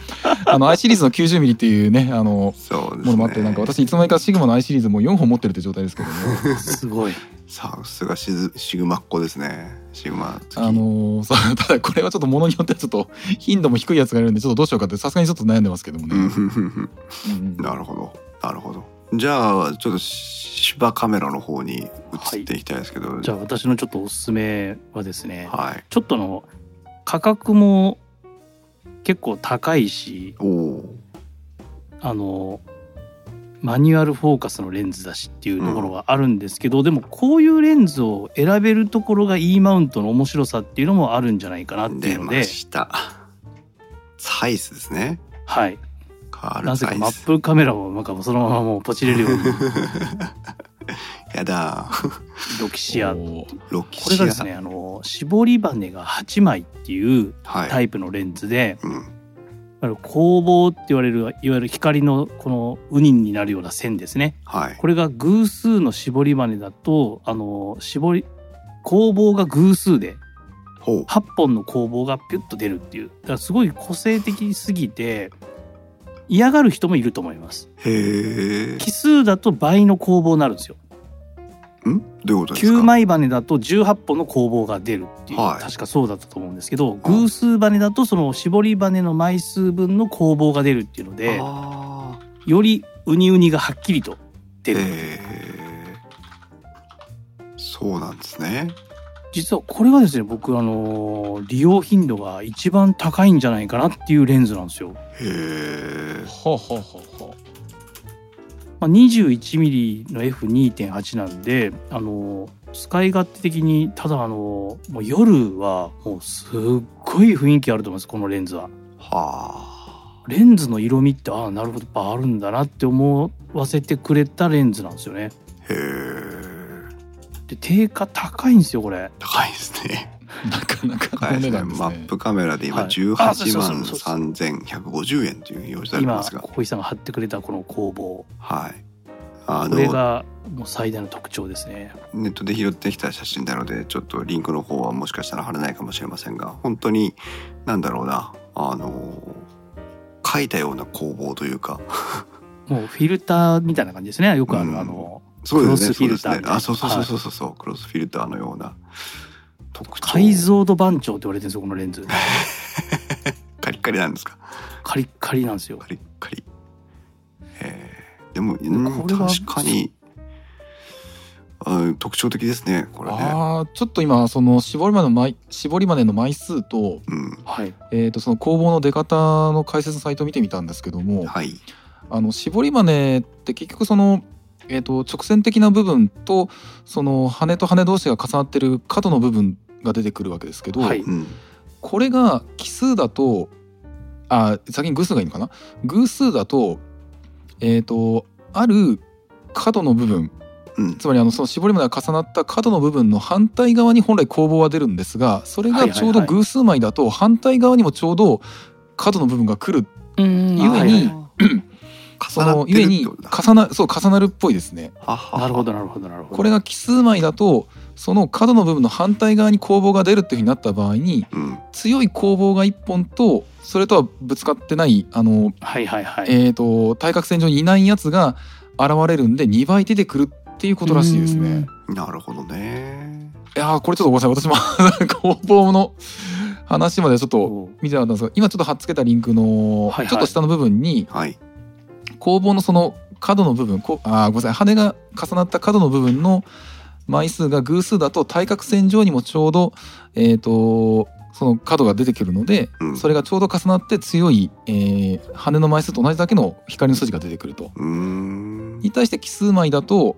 [0.46, 3.04] あの i シリーズの90ミリっていうねあのそうですね。
[3.04, 6.58] ものもあってなんか私いつの間にかシグマの i シリーズもう4本持ってるって状態ですけども。
[6.58, 7.12] すごい
[7.46, 9.76] さすがシズシグマっ子ですね。
[9.92, 10.40] シグマ。
[10.54, 16.30] あのーそうただこれはちょっと物によってはちょっと頻度も低いやつがいるんでちょっとどうしようかってさすがにちょっと悩んでますけどもね。
[17.58, 18.12] なるほど。
[18.42, 19.01] なるほど。
[19.14, 21.90] じゃあちょっと芝カメラの方に
[22.34, 23.20] 移っていきたいですけど。
[23.20, 25.84] じゃあ私のちょっとおすすめはですねはい。
[25.90, 26.44] ちょっとあの
[27.04, 27.98] 価格も
[29.04, 30.34] 結構高いし
[32.00, 32.60] あの
[33.60, 42.90] マニュアルフォーカスのレンズだしっていうところがあるんですけど、でもこういうレンズを選べるところが E マウントの面白さっていうのもあるんじゃないかなってい出まうのでした。
[44.18, 45.20] サイズですね。
[45.46, 45.78] はい
[46.64, 46.86] なぜ。
[46.86, 49.38] かマップカメラをなんかそのままもうポチれるように
[51.34, 51.88] やだ。
[52.60, 53.14] ロキシア
[53.70, 54.04] ロキシア。
[54.04, 57.70] これがですねあの絞り羽が8枚っていうはい。
[57.70, 58.92] タイプのレンズで、うん。
[58.92, 59.02] いわ
[59.82, 64.76] ゆる光棒って言われるいわゆる光のこのウニになるような線ですねはい。
[64.76, 68.24] これが偶数の絞り羽だとあの絞り
[68.84, 70.16] 光棒が偶数で
[70.80, 71.02] ほう。
[71.04, 75.30] 8本の光棒がピュッと出るっていうだからすごい個性的すぎて
[76.28, 77.68] 嫌がる人もいると思います。
[77.82, 80.76] 奇数だと倍の光棒になるんですよ
[81.88, 82.00] ん？
[82.24, 94.16] どういうことですか？9枚羽だと18本の光棒が出るっていう、はい確かそうだったと思うんですけど偶数羽だとその絞り羽の枚数分の光棒が出るっていうのであよりウニウニがはっきりとあ。
[94.62, 94.80] 出る。
[97.56, 98.68] そうなんですね。
[99.32, 104.94] 実はこれがですね僕あの利用頻度が一番高いんじゃないかなっていうレンズなんですよ。
[105.20, 106.82] へえはあ、はあは
[107.20, 107.34] あは
[108.80, 116.50] まあ、21mm の F2.8 なんであの使い勝手的にただあのもう夜はもうすっ
[117.04, 118.68] ごい雰囲気あると思いますこのレンズは。
[118.98, 125.30] はレンズの色味ってああなるほどやっぱあるんだなって思わせてくれたレンズなんですよね。
[125.68, 125.76] あへ
[126.38, 126.41] え
[127.52, 129.10] で定価高いんですよこれ。
[129.18, 130.18] 高いですね。
[130.44, 130.48] あ。
[130.48, 131.62] なかなか高いですね。
[131.62, 131.62] ね。
[131.62, 132.86] マップカメラで今はい。
[132.86, 134.16] あそう18そう万そうそう。
[134.32, 138.24] 3150円という表示されて今ますが小井さんが貼ってくれたこの工房。
[138.38, 138.84] はい。
[139.46, 140.24] あこれのが
[140.56, 141.92] もう最大の特徴ですね。
[142.14, 147.14] ネットで拾ってきた写真なのでちょっとリンクの方はもしかしたら貼れないかもしれませんが本当に
[147.66, 148.32] なんだろうな。
[148.54, 149.22] あの
[150.24, 151.80] 書いたような工房というか。
[152.68, 154.34] もうフィルターみたいな感じですね。
[154.36, 154.78] よくある、うん。
[154.78, 158.74] あのそうですねクロスフィルターそうですねあそうそうそうそうそうそう、クロスフィルターのような
[159.72, 160.06] 特徴。
[160.12, 162.06] 解像度番長って言われてるんですよこのレンズ。
[163.60, 164.36] カリッカリなんですか？
[164.82, 165.78] カリッカリなんですよ。
[165.78, 166.42] カリッカリ。
[167.60, 169.92] えーでも、うんこれは確かに
[171.64, 173.18] あ特徴的ですねこれね。
[173.20, 177.38] ああちょっと今その絞りマネの枚絞りマネの枚数と,、うん。
[177.44, 177.74] はい。
[177.92, 181.54] えー、とその工房の出方の解説サイトを見てみたんですけどもはい。
[182.10, 184.24] あの絞りマネって結局その、
[184.68, 186.48] えー、と直線的な部分と
[186.84, 191.00] その羽と羽同士が重なってる角の部分が出てくるわけですけど、はい。
[191.00, 191.26] うん。
[191.80, 193.48] これが奇数だと
[194.28, 195.50] あ先に偶数がいいのかな？
[195.84, 196.78] 偶数だと
[197.60, 199.00] えっ、とある
[199.52, 200.30] 角の部分
[200.78, 200.96] うん。
[200.96, 208.40] つまりあのその絞りまでが重なった角の部分の反対側に本来攻防は出るんですがそれがちょうど偶数枚だと反対側にもちょうど
[208.96, 209.86] 角の部分が来る
[210.16, 210.56] うん。
[210.58, 211.71] ゆえにそ重なっ
[212.28, 213.30] てのゆえにるってことだ。
[213.42, 214.92] 重なそう重なるっぽいですね。
[215.00, 215.40] ははは。
[215.40, 216.36] なるほどなるほどなるほど。
[216.36, 221.58] これが奇数枚だとその角の部分の反対側に攻防が出るっていうふうになった場合にうん。
[221.72, 228.36] 強い攻防が1本とそれとはぶつかってないあの、はいはいはい、えー、と対角線上にいないやつが
[228.78, 231.66] 現れるんで2倍出てくるっていうことらしいですね。
[231.88, 233.30] なるほどね。
[233.56, 234.48] いやーこれちょっとごめんなさい。
[234.48, 234.54] 私も
[235.20, 235.94] 工房の
[236.66, 240.08] 話までちょっとお見てなかったんですが今ちょっと貼っつけたリンクのはいはい。
[240.08, 241.38] ちょっと下の部分にはい
[242.22, 246.44] 工房のその角の部分こあごめんなさい羽が重なった角の部分の
[247.08, 249.72] 枚数が偶数だと対角線上にもちょうど
[250.14, 257.72] えっ、とその角が出てくるので、うんそれがちょうど重なって強い、えー羽の枚数と同じだけの光の筋が出てくると。
[257.76, 260.14] に対して奇数枚だと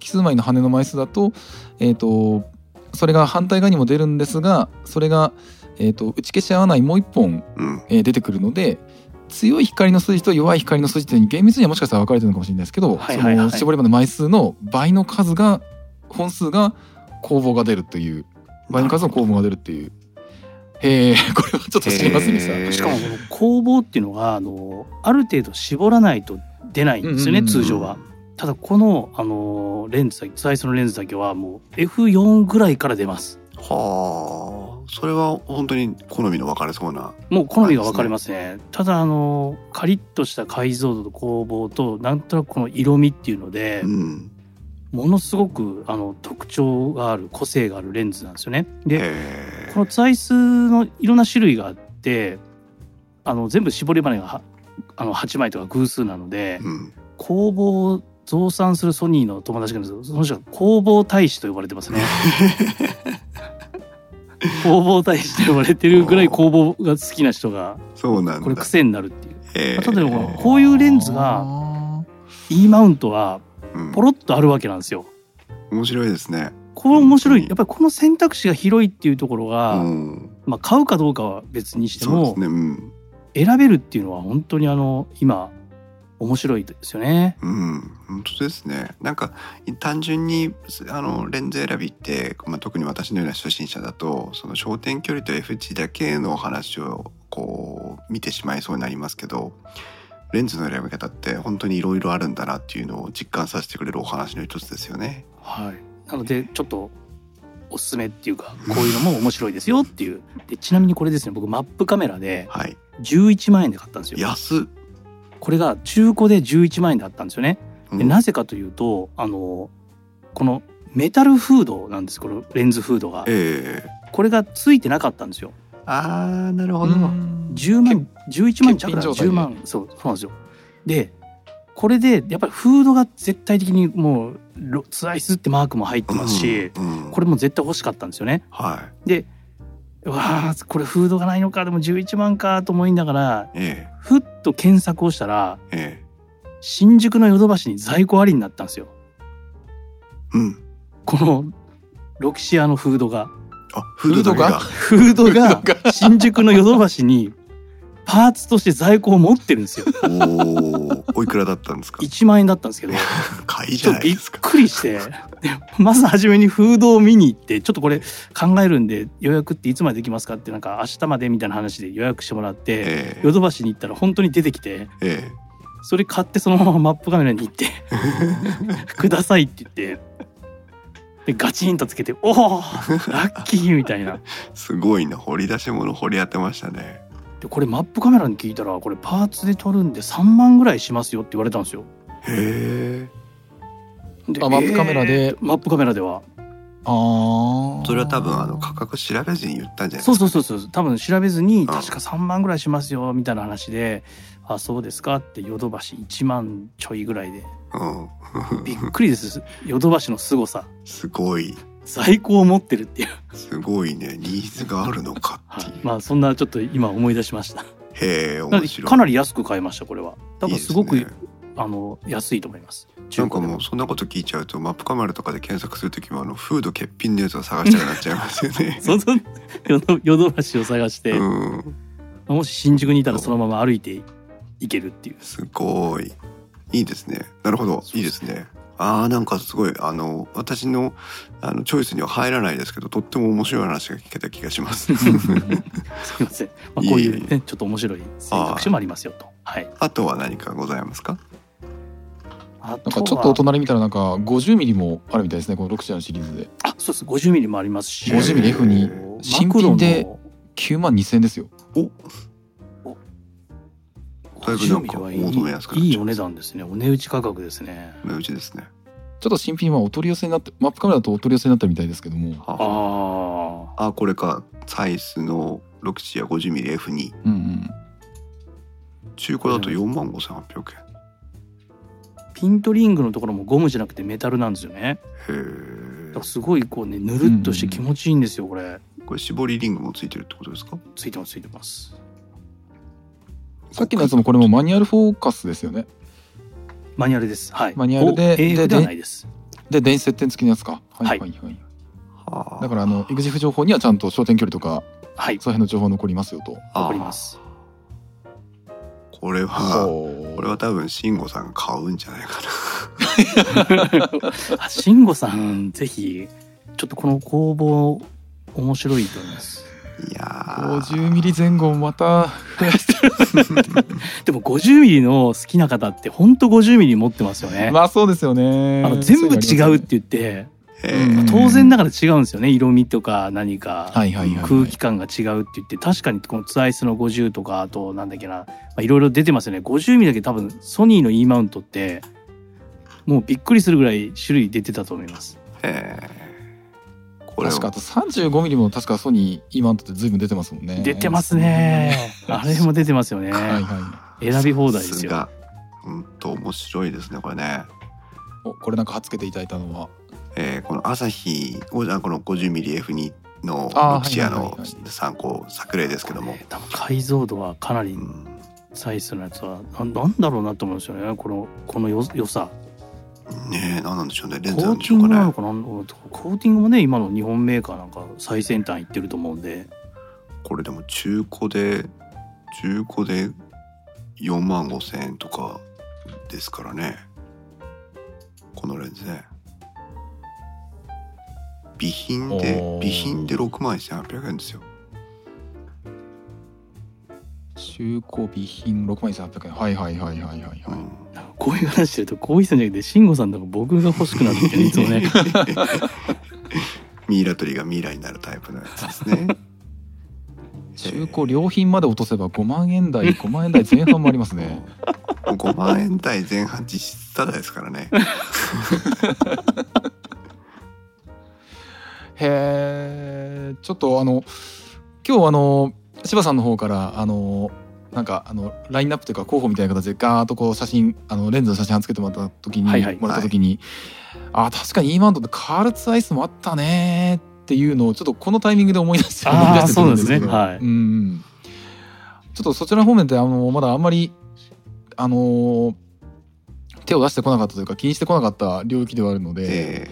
[0.00, 1.32] 奇数枚の羽の枚数だと,、
[1.78, 2.50] えー、と
[2.94, 5.32] それが反対側にも出るんですがそれが、
[5.78, 8.78] えー、と打ち消し合わないもう一本、うんえー出てくるので
[9.34, 15.60] 強い光の筋と弱い光の筋っていうのに厳密にはもしかしたら分かれてるのかもしれないですけど、はいはいはいその絞り場の枚数の倍の数が
[16.08, 16.74] 本数が
[17.22, 18.24] 攻防が出るという
[18.70, 19.92] 倍の数の攻防が出るっていう。
[20.80, 22.72] へえ これはちょっと知りませんでした。
[22.72, 26.38] しかもこの工房っていうのがあのある程度絞らないと
[26.72, 27.96] 出ないんですよね、うんうんうん通常は。
[28.36, 33.40] ただこのあのレンズだけ最初のレンズだけはもう F4 ぐらいから出ます。
[33.68, 38.58] はあそれは本当に好みの分かれそうなもう好みが分かれますね。
[38.70, 44.30] ただあのカリッとした解像度と工房となんとなくこの色味っていうので、うん
[44.92, 48.64] ものすごくあの特徴がある個性があるレンズなんですよね。
[48.86, 52.38] でへこの材質のいろんな種類があって
[53.24, 54.40] あの全部絞り羽がは
[54.94, 62.00] あの8枚とか偶数なのでえうん工房を増産するソニーの友達がいるんですけどその人は工房大使と呼ばれてますね。
[64.62, 69.34] 工房大使と呼ばれてるぐらい工房が好きな人がそうなんだこれ癖になるっていう。
[69.54, 72.02] へえ例えばこのこういうレンズがあ
[72.50, 73.40] E マウントは
[73.74, 75.06] うんポロッとあるわけなんですよ。
[75.70, 76.52] 面白いですね。
[76.74, 77.42] これ面白い。
[77.42, 80.30] やっぱりこの選択肢が広いっていうところが、うん。
[80.44, 82.46] まあ、買うかどうかは別にしてもそうですね。
[82.46, 82.92] うん。
[83.34, 85.50] 選べるっていうのは本当にあの今
[86.24, 87.36] 面白いですよね。
[87.42, 88.94] うん、本当ですね。
[89.00, 89.32] なんか
[89.78, 90.54] 単純に
[90.88, 99.52] あのレンズ選びって、まあ、特に私のような初心者だとその焦点距離と F 値だけの話をこう見てしまいそうになりますけど
[100.32, 105.26] レンズの選び方って本当にいろいろあるんだなっていうのを実感させてくれるお話の一つですよね。
[105.40, 106.90] はい、なのでちょっと
[107.70, 112.76] おすすめっていうかこういうのも面白いですよっていうでちなみにこれですね僕マップカメラではい。
[113.00, 114.20] 11万円で買ったんですよ。
[114.20, 114.83] 安っ。
[115.44, 117.58] これが中古で11万円であったんですよね。
[117.92, 119.68] うんでなぜかというとあの
[120.32, 120.62] この
[120.94, 125.52] メタルフードなんですこのレンズフードがええこれがついてなかったんですよ。
[125.84, 126.94] ああなるーほど。
[126.94, 130.30] うん10万11万じゃから欠品状態で10万そうそうなんですよ。
[130.86, 131.12] で
[131.74, 138.42] これでやっぱりフードが絶対的にもうロツアイスってマークも入ってますし、うんうんこれも絶対欲しかったんですよね。
[138.50, 139.24] はでう
[140.10, 143.88] わあこれフードがないのかでも11万かと思いながらいえ。
[144.00, 146.04] ふっと検索をしたらええ。
[146.60, 148.88] 新宿のヨドバシに在庫ありになったんですよ。
[150.34, 150.58] えうん。
[151.04, 151.44] この
[152.18, 153.28] ロキシアのフードが。
[153.74, 155.62] あフードがフードが。
[155.90, 157.32] 新宿のヨドバシに
[158.06, 159.86] パーツとして在庫を持ってるんですよ。
[160.02, 162.94] おおおいくらだったんですか？1万円だったんですけど。
[163.46, 164.38] 買いじゃないですか？
[164.40, 165.00] くりして、で
[165.78, 168.00] まず初めにフードを見に行って、ちょっとこれ
[168.38, 172.84] 考えるんで予約っていつまでできますかってなんか明日までみたいな話で予約してもらって、え
[173.18, 173.20] え。
[173.24, 175.30] ヨドバシに行ったら本当に出てきて、え
[175.82, 177.66] それ買ってそのままマップカメラに行って、
[178.96, 180.00] くださいって言って、
[181.26, 184.14] でガチンとつけて、おおラッキーみたいな。
[184.14, 184.20] え
[184.54, 185.16] すごいな。
[185.16, 187.00] 掘り出し物掘り当てましたね
[187.44, 191.84] でこれマップカメラに聞いたらこれパーツで撮るんで3万ぐらいしますよって言われたんですよ。
[192.26, 193.06] へ
[194.26, 195.26] えであマップカメラで。
[195.26, 196.22] えーマップカメラでは。
[196.86, 197.84] あー。
[197.84, 201.66] それは多分あの価格調べずに言ったんじゃないですかそうそうそうそう多分調べずにん。
[201.66, 204.04] 確か3万ぐらいしますよみたいな話で
[204.48, 207.44] 「あそうですか」ってヨドバシ1万ちょいぐらいで。
[207.74, 208.64] うん。
[208.64, 209.42] びっくりです。
[209.66, 210.64] ヨドバシの凄さ。
[210.86, 211.54] すごい
[211.84, 214.16] 在庫を持ってるっていう、すごいね。
[214.18, 217.64] ニーズがあるのかっていう、 まあそんなちょっと今思い出しました。
[217.94, 218.88] へえ面白い。
[218.88, 220.14] かなり安く買いましたこれは。
[220.40, 221.06] 多分すごくね。
[221.56, 222.88] あの安いと思います。
[223.16, 228.78] なんかもうそんなこと聞いちゃうとマップカメラとかで検索するときもあのフード欠品のやつを探したくなっちゃいますよね。
[228.82, 229.20] その
[229.68, 231.74] ヨドヨドバシを探して、うん。
[232.26, 234.02] もし新宿にいたらそのまま歩いて
[234.58, 235.16] いけるっていう。
[235.20, 236.12] すごい。
[236.72, 237.26] いいですね。
[237.44, 237.84] なるほど。
[237.94, 240.92] いいですねあーなんかすごいあの私の
[241.40, 244.94] あのチョイスには入らないですけどとっても面白い話が聞けた気がします。
[244.96, 245.20] すいま
[246.30, 249.26] せん、まあ、こういうねちょっと面白い選択肢もありますよと。
[249.44, 249.70] はい。
[249.78, 251.18] あとは何かございますか？
[252.60, 256.48] あなんかちょっとお隣見たらなんか50ミリもあるみたいですねこのロクシアのシリーズで。
[256.62, 257.04] あそうです。
[257.04, 258.10] 50ミリもありますし。
[258.10, 258.90] 50ミリ F に
[259.20, 260.06] 新品で
[260.56, 261.48] 9万2000円ですよ。
[261.76, 261.90] お
[264.46, 266.62] だいぶなん50ミかやすくなっちゃういいお値段ですね。
[266.64, 267.94] お値打ち価格ですね。
[268.04, 268.64] 目打ちですね。
[269.20, 272.34] ちょっと新品はお取り寄せになってマップカメラだとお取り寄せになったみたいですけども。
[272.46, 273.86] はあ。
[273.88, 277.70] あこれかサイスのロクシア 50mmF2 うんうん。
[279.16, 280.62] 中古だと4万5800円。
[280.62, 280.84] ー
[282.34, 284.80] ピントリングのところもゴムじゃなくてメタルなんですよね。
[284.80, 285.00] へだか
[285.30, 288.80] えらすごいこうねぬるっとして気持ちいいんですよこれ。
[289.06, 290.76] これ絞りリングもついてるってことですか？
[290.96, 291.94] ついてますついてます
[293.74, 295.86] さっきのやつもこれもマニュアルフォーカスですよね。
[296.96, 297.52] マニュアルです。
[297.52, 297.74] はい。
[297.74, 299.26] マニュアルででではないです。
[299.68, 300.80] で電子接点付きのやつか。
[300.92, 301.58] はいははいいはい。
[302.24, 302.62] はあ。
[302.62, 304.84] だからあの EXIF 情報にはちゃんと焦点距離とか
[305.16, 305.40] はい。
[305.40, 306.52] その辺の情報残りますよと。
[306.52, 307.40] わかります。
[309.10, 312.40] これはほこれは多分慎吾さん買うんじゃないか
[314.60, 316.28] あ慎吾さんぜひ
[316.76, 318.00] ちょっとこの工房
[318.54, 319.64] 面白いと思います。
[319.64, 319.73] な
[320.10, 320.80] いやー。
[320.80, 322.94] 50ミリ前後をまた増やして
[324.24, 328.82] でも50ミリの好きな方って本当50ミリ持ってますよね、まあそうですよね。
[328.84, 330.46] あの全部違うって言って。
[330.82, 331.20] へうん。
[331.20, 332.50] え当然ながら違うんですよね。
[332.50, 333.92] 色味とか何か。
[333.94, 335.76] 空気感が違うって言って。
[335.76, 338.34] 確かにこのツアイスの50とかあとなんだっけな。
[338.34, 338.46] ま
[338.78, 339.60] あいろいろ出てますよね。
[339.60, 342.02] 50ミリだけ多分ソニーの E マウントって
[343.06, 345.38] もうびっくりするぐらい種類出てたと思います。
[345.62, 346.23] へえ
[347.36, 350.82] これ確かあと35ミリも確かソニー E マウントって随分出てますもんね。
[350.84, 352.12] 出てますね。
[352.28, 353.32] あれも出てますよね。
[353.32, 355.28] はいは選び放題ですよ。
[355.86, 357.62] うんと面白いですねこれね。
[358.44, 359.88] いおこれなんか貼っつけていただいたのは。
[360.36, 363.12] えーこの朝日この 50mmF2
[363.44, 368.26] のロクシアの参考作例ですけども、多分解像度はかなりうん。
[368.74, 371.16] サイズのやつはななんだろうなと思うんですよね。
[371.16, 372.48] このこのよ良さ
[373.48, 374.38] ねえ何なんでしょうね。
[374.40, 375.94] レンコズなんーティングなでしょうかねのか。
[375.94, 379.66] なコーティングもね今の日本メーカーなんか最先端いってると思うんで。
[380.42, 381.86] これでも中古で
[382.60, 383.30] 中古で
[384.20, 385.58] 4万5千円とか
[386.28, 386.96] ですからね。
[388.54, 389.24] このレンズね。
[391.78, 394.60] 備品で備品で6万1800円ですよ
[397.56, 399.52] 中古備品6万1800円。
[399.52, 400.90] はいはいはいはいはいはい、うん。
[401.38, 404.64] こういう話してるとこういう人じゃなくて慎吾さんとか僕が欲しくなってきてね。
[404.64, 405.02] いつもね
[407.08, 409.36] ミイラ取りがミイラになるタイプのやつですね。
[410.76, 414.64] 中古良品まで落とせば5万円台 5万円台前半もありますね。
[415.24, 417.88] 5万円台前半実質ただですからね。
[422.16, 424.24] へえちょっとあの
[425.06, 425.72] 今日あの
[426.04, 427.50] 柴さんの方からあの
[427.92, 433.60] なんかあのラインナップというか候補みたいな形でガーッとこう写真あのレンズの写真つけてもらった時に、はいはいもらった時に、
[434.32, 439.32] あ確かに E マウントってカールツアイスもあったねっていうのをちょっとこのタイミングで思い出して出
[439.66, 440.18] してくるんですけど。
[440.18, 440.26] そうですね。
[440.26, 440.56] はい。
[440.58, 441.24] うん
[442.34, 444.12] ちょっとそちら方面ってあのまだあんまり
[444.96, 445.76] あの
[446.84, 449.90] 手を出してこなかったというか気にしてこなかった領域ではあるので、え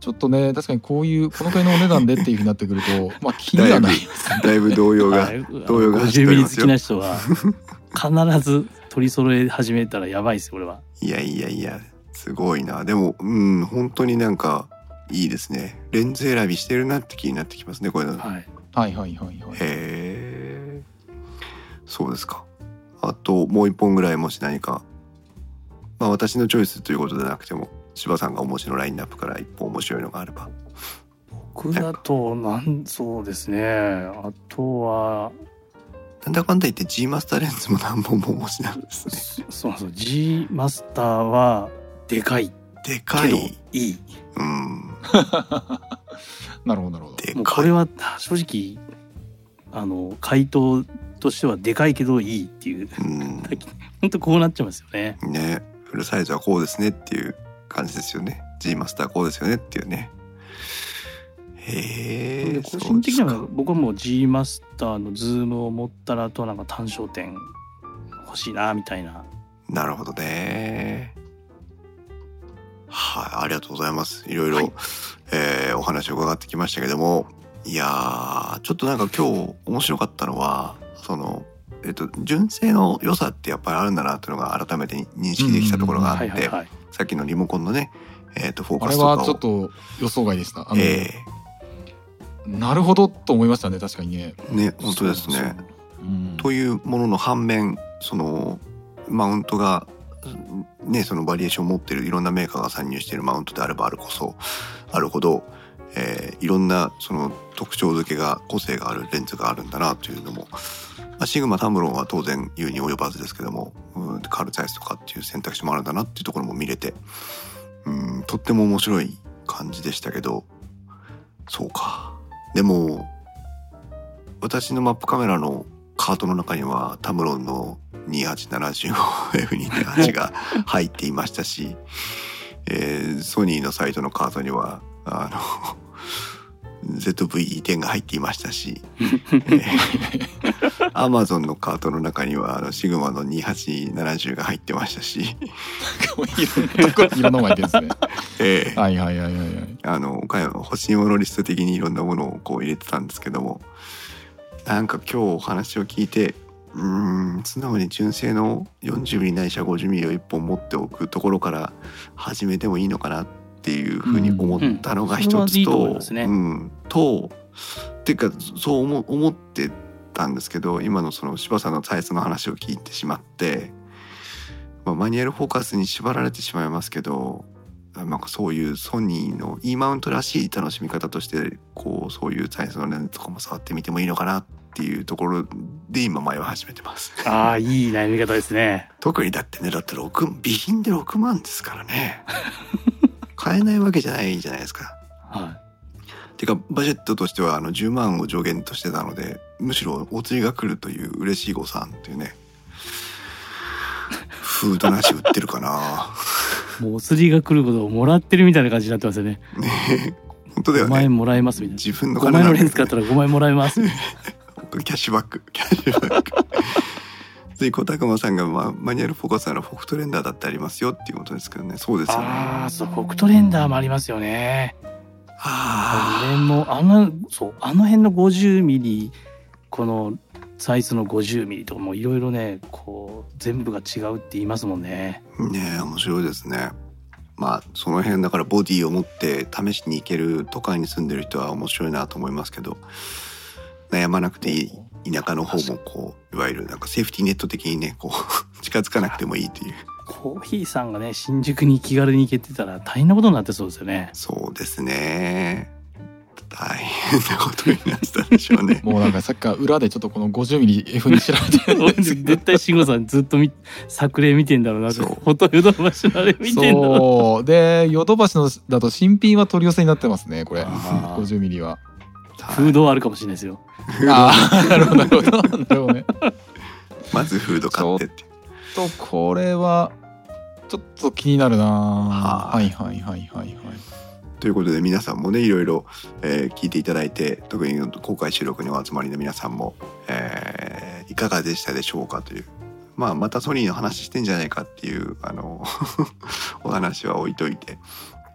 [0.00, 7.18] ちょっとね確かにこういうこのくらいのお値段でっていうふうになってくると まあ気にはなりますーだいぶ動揺がはい動揺が走って50ミリ好おりますよきな人は
[7.94, 10.80] 必ず取り揃え始めたらやばいですよ俺は。
[11.00, 11.80] いやいやいや
[12.12, 12.84] すごいな。
[12.84, 14.68] でもうん本当になんか
[15.10, 15.80] いいですね。
[15.92, 18.18] レンズ選びしてるなって気になってきますねこれの。
[18.18, 18.48] はい。
[18.74, 19.32] はいはいはいはい。
[19.32, 20.82] へえ
[21.86, 22.44] そうですか。
[23.00, 24.82] あともう一本ぐらいもし何か。
[25.98, 30.48] まあ私のチョイスということでなくても柴さんがお持ちのラインナップから一本面白いのがあれば。
[31.54, 33.60] 僕だとなんそうですね。
[33.62, 35.32] あとは
[36.24, 39.44] なんだかんだ言って G マスターレンズも何本もお持ちなんですね。
[39.48, 41.68] そそうそう G マスターは
[42.08, 42.52] でかい。
[42.84, 43.90] でかけどいい。
[43.90, 43.98] い
[44.36, 44.96] うん。
[46.64, 47.44] なるほどなるほどでかい。
[47.44, 47.86] これは
[48.18, 48.78] 正直
[49.72, 50.84] あの回答
[51.20, 52.88] としてはでかいけどいいっていう。
[53.00, 53.42] うん。
[54.00, 55.18] 本当こうなっちゃいますよね。
[55.22, 55.62] ね。
[55.84, 57.34] フルサイズはこうですねっていう
[57.70, 58.42] 感じですよね。
[58.60, 60.10] G マスターこうですよねっていうね。
[61.54, 67.34] へえで個人的には僕はもう G マスターのズームを持ったらあとはなんか単焦点
[68.26, 69.24] 欲しいなみたいな。
[69.68, 71.14] なるほどね。
[72.88, 74.28] はいありがとうございます。
[74.28, 74.72] いろいろ、はい。
[75.32, 77.26] えーお話を伺ってきましたけども。
[77.64, 81.44] いやーちょっとなんか今日面白かったのはその
[81.84, 87.90] えっと純正の良さってやっぱりあるんだなっていうのが改めて認識できたところがあって、はいはいはいさっきのリモコンのね、
[88.36, 89.16] えっとフォーあれカスとかを。
[89.18, 90.70] はちょっと予想外でした。
[90.70, 91.10] あの、え
[92.46, 95.56] なるほどと思いましたね確かにね、ーね本当ですね。
[96.00, 98.58] うん、というものの反面その
[99.08, 99.86] マウントが
[100.84, 104.34] ねそのバリエーションを持ってるいろんなメーカーが参入しているマウントであればあるこそ
[104.90, 105.44] あるほど、
[105.96, 110.58] えーいろんなその特徴付けが個性があるレンズがあるんだなというのも、ま
[111.20, 116.94] あ、シグマタムロンは当然言うに及ばずですけどもうんカール・ザイスとかっていう選択肢もあるんだなっていうところも見れて
[117.84, 120.44] うんとっても面白い感じでしたけど
[121.48, 122.14] そうか。
[122.54, 123.06] でも
[124.40, 130.32] 私のマップカメラのカートの中にはタムロンの 2875F2.8 が
[130.66, 131.76] 入っていましたし、
[132.66, 134.80] えーソニーのサイトのカートには
[135.10, 135.76] あの
[136.98, 138.80] ZV-10 が入っていましたし、
[140.94, 145.24] アマゾンのカートの中にはあのシグマの2870が入ってましたし、い
[146.80, 147.88] ろんなところにいろんなのがいてですね。
[148.38, 149.78] えーはいはいはいはいはい。
[149.82, 153.60] あの岡山欲しいものリスト的にいろんなものをこう入れてたんですけども。
[154.66, 156.34] なんか今日お話を聞いて
[156.74, 161.72] うーん素直に純正の 40mm ないしは 50mm を1本持っておくところから
[162.14, 163.26] 始めてもいいのかなっ
[163.62, 166.70] ていうふうに思ったのが一つとうん。
[166.88, 167.30] と
[168.00, 169.70] っていうかそう思思って
[170.12, 173.72] たんですけど今のその柴さんのサイズの話を聞いてしまって、
[174.84, 177.44] まあ、マニュアルフォーカスに縛られてしまいますけど
[177.94, 185.46] なんかそういうソニーの E マウントらしい楽しみ方としてこうそういうサイズのレンズとかも触ってみてもいいのかなっていうところ
[185.88, 187.12] で今迷い始めてます。
[187.28, 188.90] ああいい悩み方ですね。
[189.00, 192.24] 特にだってねだって6備品で6万ですからね
[193.40, 194.94] 買えないわけじゃないじゃないですか。
[195.30, 195.58] は
[196.36, 202.34] てかバジェットとしてはあの10万を上限としてたのでむしろお釣りが来るという嬉しい誤算っていうね。
[204.42, 206.12] フードなし売ってるかな。
[206.80, 209.40] いもうお釣りが来ることをもらってるみたいな感じになってますよね。
[209.56, 210.14] ね
[210.54, 213.80] 本当だよ5万もらえますみたい自分のな5万円のレンズか買ったら5万円もらえます。
[213.82, 215.42] キャッシュバック。
[215.52, 216.32] キャッシュバック
[217.60, 221.76] で小高間さんが、まあ、マニュアルフォーカスならフォクトレンダーだってありますよっていうことですけどね。
[221.76, 222.24] そうですよね。
[222.26, 224.74] ああそうフォクトレンダーもありますよね。
[225.42, 229.12] ああれもあのそうあの辺の50ミリ
[229.70, 230.18] この
[230.58, 235.22] サイズの50ミリとかもいろいろねこう全部が違うって言いますもんね。
[235.38, 236.70] あねえ面白いですね。
[237.36, 242.76] まあその辺だからボディを持って試しに行ける都会に住んでる人は面白いなと思いますけど
[243.90, 244.72] 悩まなくていい
[245.04, 248.12] 田舎の方もこういわゆるなんかセーフティーネット的にねこう
[248.62, 249.74] 近づかなくてもいいという。
[250.06, 254.10] コーヒーさんがね新宿に気軽に行けてたら大変なことになってそうですよね。
[254.12, 255.80] そうですね。
[256.50, 258.80] 大変なことになってたでしょうね。
[258.84, 262.26] もうなんかさっきから裏でちょっとこの 50mm F に調べてるんですけど。
[262.34, 263.52] 絶対慎吾さんずっとみ
[263.88, 264.90] 作例見てんだろうな。
[264.90, 265.06] そう。
[265.06, 267.44] フォトヨドバシのあれ見てんだろそう。
[267.44, 270.62] でヨドバシのだと新品は取り寄せになってますねこれ。
[270.62, 271.16] あー。
[271.16, 271.78] 50mm は
[272.50, 273.60] うフードはあるかもしれないですよ。
[274.08, 275.30] ああなるほどなるほど。
[275.30, 276.04] なるほどね。
[277.12, 278.04] まずフード買って。
[278.04, 278.24] って
[278.74, 279.92] とこれは
[280.68, 281.64] ちょっと気になるな。
[281.64, 283.56] ははいはいはいはいはい。
[284.38, 285.84] ということで皆さんもねいろいろ、
[286.22, 289.74] えー聞いていただいて特に公開収録にお集まりの皆さんも、
[290.08, 292.44] えーいかがでしたでしょうかという。
[292.96, 295.64] まあまたソニーの話してんじゃないかっていうあの
[296.62, 297.78] お話は置いといて、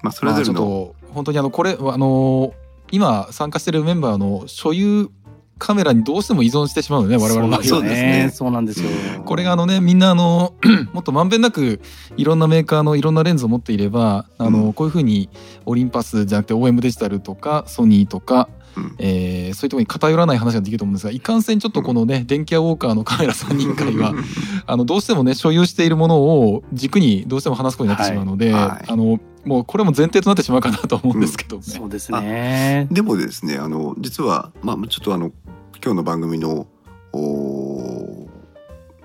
[0.02, 2.54] まあ、それまあちょっぞれの、と本当にあのこれあの
[2.92, 5.10] 今参加してるメンバーの所有
[5.58, 8.30] カメラにどうしても依存してしまうのね我々のそうですね。
[8.34, 8.90] そうなんですよ。
[9.24, 10.54] これがあのねみんなあの
[10.92, 11.80] もっとまんべんなく
[12.18, 14.74] いろんなメーカーのいろんなレンズを持っていればあの、うん。
[14.74, 15.30] こういうふうに
[15.66, 18.96] オリンパスじゃなくて OM デジタルとかソニーとか、うん。
[19.00, 24.14] えーそういうところに偏らない話ができると思うんですがいかんせんちょっとこのね、電気屋ウォーカーのカメラ3人会は
[24.68, 28.62] あのどうしてもね所有しているものを軸にどうしても話すことになってしまうので、はい。
[28.64, 28.86] はい。
[28.88, 31.64] あのもうこれも前提となってしまうかなと思うんですけどね。
[31.64, 32.88] そうですね。
[32.92, 35.32] でもですねあの実はまあちょっとあの
[35.84, 36.68] 今日の番組の
[37.14, 38.28] お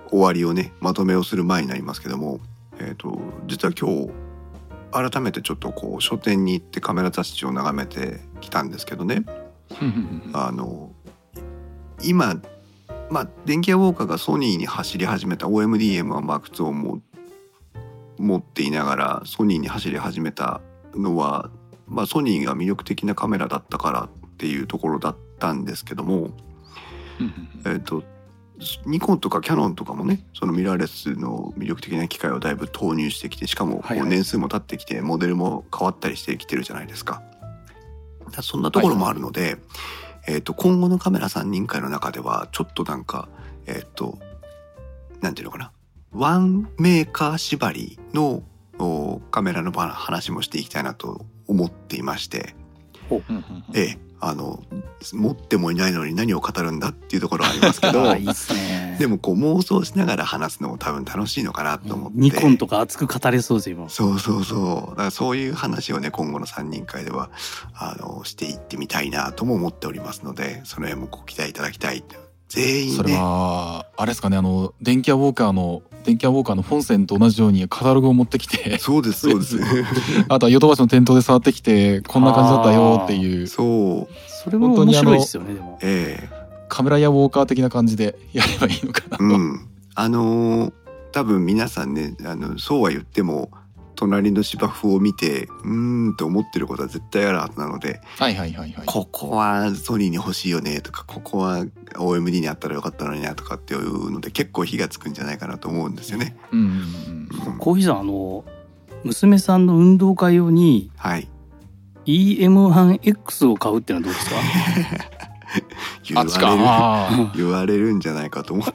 [0.09, 2.39] 終わりをねまとめをする前になりますけども、
[2.79, 9.23] えー、と実は今日改めてちょっとこう書店に行ってカメラ雑誌を眺めてきたんですけどね
[10.33, 10.91] あの
[12.03, 12.41] 今
[13.09, 17.01] まあ電気屋ウォーカーがソニーに走り始めた OMDM は Mark II をも
[18.21, 20.61] 持っていながらソニーに走り始めた
[20.93, 21.49] のは、
[21.87, 26.29] まあ、ソニーが魅力的なカメラだったからっていうところだったんですけども、
[27.65, 28.03] えー、と
[28.85, 37.23] ニコンとかキャノンとかもねそのミラーレスの魅力的な機械をだいぶ投入してきてしかも年数も経ってきてモデルも変わったりしてきてるじゃないですか。
[38.25, 39.57] だからそんなところもあるので、
[40.27, 43.27] えー、と今後のカメラ3人会の中ではちょっとなんか
[43.65, 44.19] えっ、と
[45.21, 45.71] なんていうのかな
[46.13, 48.43] ワンメーカー縛りの
[48.79, 52.55] おカメラの話もしていきたいなと思っていまして、
[53.73, 54.63] ええ、あの
[55.13, 58.03] 持ってもいないのに何を語るんだっていうところはありますけど。
[58.09, 58.97] あいいっすね。
[58.99, 62.17] でもこう妄想しながら話すのも多分楽しいのかなと思って。
[62.19, 63.89] ニコンとか熱く語れそうですよ今。
[63.89, 64.89] そうそうそう。
[64.91, 67.29] だからそういう話をね今後の3人会では
[67.73, 72.03] あのしていってみたいなとも思っておりますのでその辺もご期待いただきたい
[72.51, 79.57] 全員それねはあれですかねあの電気屋ウォーカーの電気屋ウォーカーの本線と同じようにカタログを持ってきてそうですそうです。
[80.27, 83.47] あとはヨドバシの店頭で触ってきてこんな感じだったよっていう。
[83.47, 84.13] そう。
[84.27, 85.77] それも面白いですよねでも。
[85.81, 86.29] ええ。
[86.67, 89.23] カメラ屋ウォーカー的な感じでやればいいのかなと。
[89.23, 90.73] うん、あのー
[91.11, 93.51] 多分皆さんねあのそうは言っても
[94.01, 98.85] 隣の芝生を見てうーんと思ってることは絶対あるはずなのではいはいはいはい。
[98.87, 101.65] ここはソニーに欲しいよねとかここは
[101.95, 106.35] OMD にあったらよかったのになとかっていうので結構火がつくんじゃないかなと思うんですよね。
[106.51, 108.43] うんうんうんうんコーヒーさんあの
[109.03, 111.27] 娘さんの運動会用にはい
[112.05, 114.35] EM1X を買うってのはどうですか？
[116.07, 117.09] 言わあっちか。
[117.11, 118.73] れる言われるんじゃないかと思った。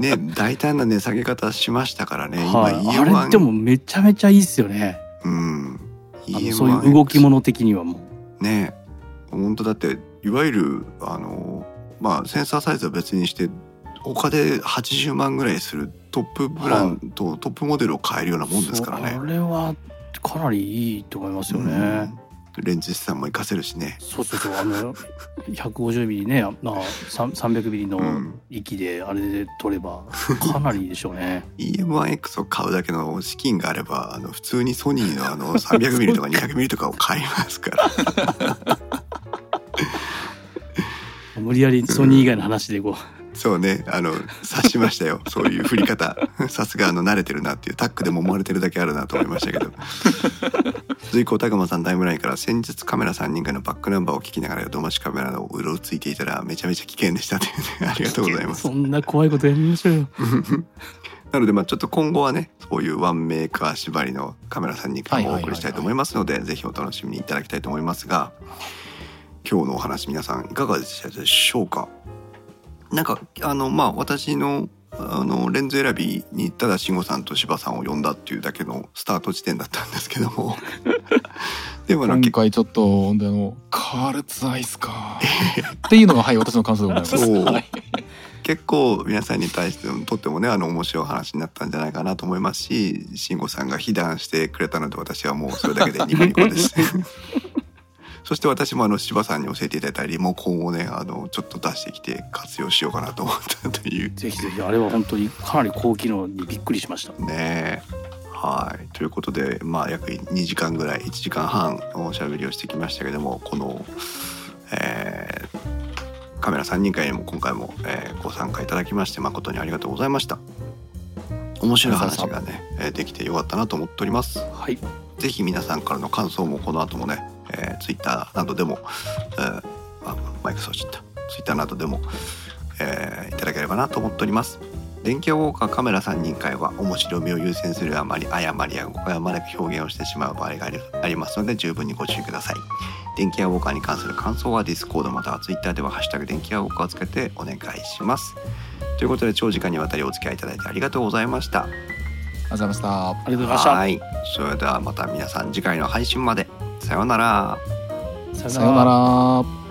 [0.00, 2.46] ね大胆な値下げ方しましたからね。
[2.46, 4.98] 今はい、あ EM1 れでもめちゃめちゃいいっすよね。
[5.24, 5.80] うん。
[6.34, 8.00] あのそういう動き EM1X 物的にはも
[8.40, 8.44] う。
[8.44, 8.74] ね。
[9.30, 11.66] 本当だっていわゆるあの
[12.00, 13.48] まあセンサーサイズは別にして
[14.02, 19.12] 他で80万ぐらいするトップブランド、トップモデルを買えるようなもんですからね。
[19.12, 19.24] そう。
[19.24, 19.74] あれは
[20.22, 22.21] かなりいいと思いますよね、うん
[22.60, 23.96] レンズ資産も活かせるしね。
[24.00, 24.94] そうそうそうあの
[25.50, 26.74] 150ミリねな
[27.08, 30.04] さん300ミリのうん息であれで撮れば
[30.52, 37.90] かなりいいでしょうね EM1X を買うだけの資金があればあの普通にソニーのあの300ミリとか 200ミリとかを買いますから。
[41.40, 42.94] 無理やりソニー以外の話でこ
[43.34, 43.84] そうね。
[43.88, 45.20] あの察しましたよ。
[45.28, 46.16] そういう振り方。
[46.48, 49.72] さすがあの慣れてるなっていうタックでも思われてるだけあるなと思いましたけど。
[51.10, 57.52] 随行高間さんタイムラインから先日カメラ3人がのバックナンバーを聞きながらドマシカメラのうろついていたらめちゃめちゃ危険でしたという
[57.82, 57.88] ね。
[57.88, 58.58] ありがとうございます。
[58.60, 60.08] うそんな怖いことやめましょうよ。
[61.32, 68.32] なのでまあちょっと今後はねそういうワンメーカー縛りのカメラ3人からもお送りしたいと思いますのでぜひお楽しみにいただきたいと思いますが
[69.50, 71.88] 今日のお話皆さんいかがでしたでしょうか？
[72.92, 80.54] なんかあのまあ私のあのレンズ選びにただ慎吾さんと柴さんを呼んだっていうだけのスタート地点だったんですけども
[81.88, 85.18] でもあの今結回ちょっとあのカールツアイスか？
[85.86, 87.72] っていうのがはい私の感想でございます。
[88.42, 96.74] 結構皆さんに対してとってもねあの面白い話になったんじゃないかなと思いますし慎吾さんが被弾してくれたので私はもうそれだけでニコニコです。
[98.24, 104.12] そして私もあの柴さんに教えていただいたリモコンをねあのちょっと出してきて活用しようかなと思ったという。
[104.14, 107.12] ぜひぜひあれは本当にかなり高機能にびっくりしました。
[107.24, 107.82] ね
[108.32, 108.88] はい。
[108.96, 113.84] ということでまあ約2時間ぐらい1時間半おしゃべりをしてきましたけどもこの、
[114.72, 115.82] えー
[116.40, 120.38] カメラ3人会にも今回も、えーご参加いただきまして誠にありがとうございました。
[121.60, 124.40] 面白い話がね、えーできてよかったなと思っております。
[124.40, 124.76] はい。
[125.18, 127.22] ぜひ皆さんからの感想もこの後もね、
[127.58, 128.78] えー、ツイッターなどでも、
[129.32, 129.62] えー
[130.04, 130.98] あマイクそうちった
[131.30, 132.00] ツイッターなどでも、
[132.80, 134.58] えーいただければなと思っております。
[135.02, 142.56] 電気屋ウォーカーカメラ3人会は面白みを優先するあまり誤りや誤解を招く表現をしてしまう場合がありありますので十分にご注意ください。
[143.16, 148.34] 電気屋ウォーカーに関する感想はディスコードまたはツイッターでは「ハッシュタグ電気屋ウォーカー」をつけてお願いします。
[148.98, 151.64] ということで長時間にわたりお付き合いいただいてありがとうございました。
[151.64, 151.78] ありが
[152.48, 153.08] とうございました。
[153.10, 153.70] ありがとうございました。
[153.70, 154.00] はい。
[154.36, 156.46] それではまた皆さん次回の配信まで
[156.92, 157.58] さようなら。
[158.34, 159.61] ささようなら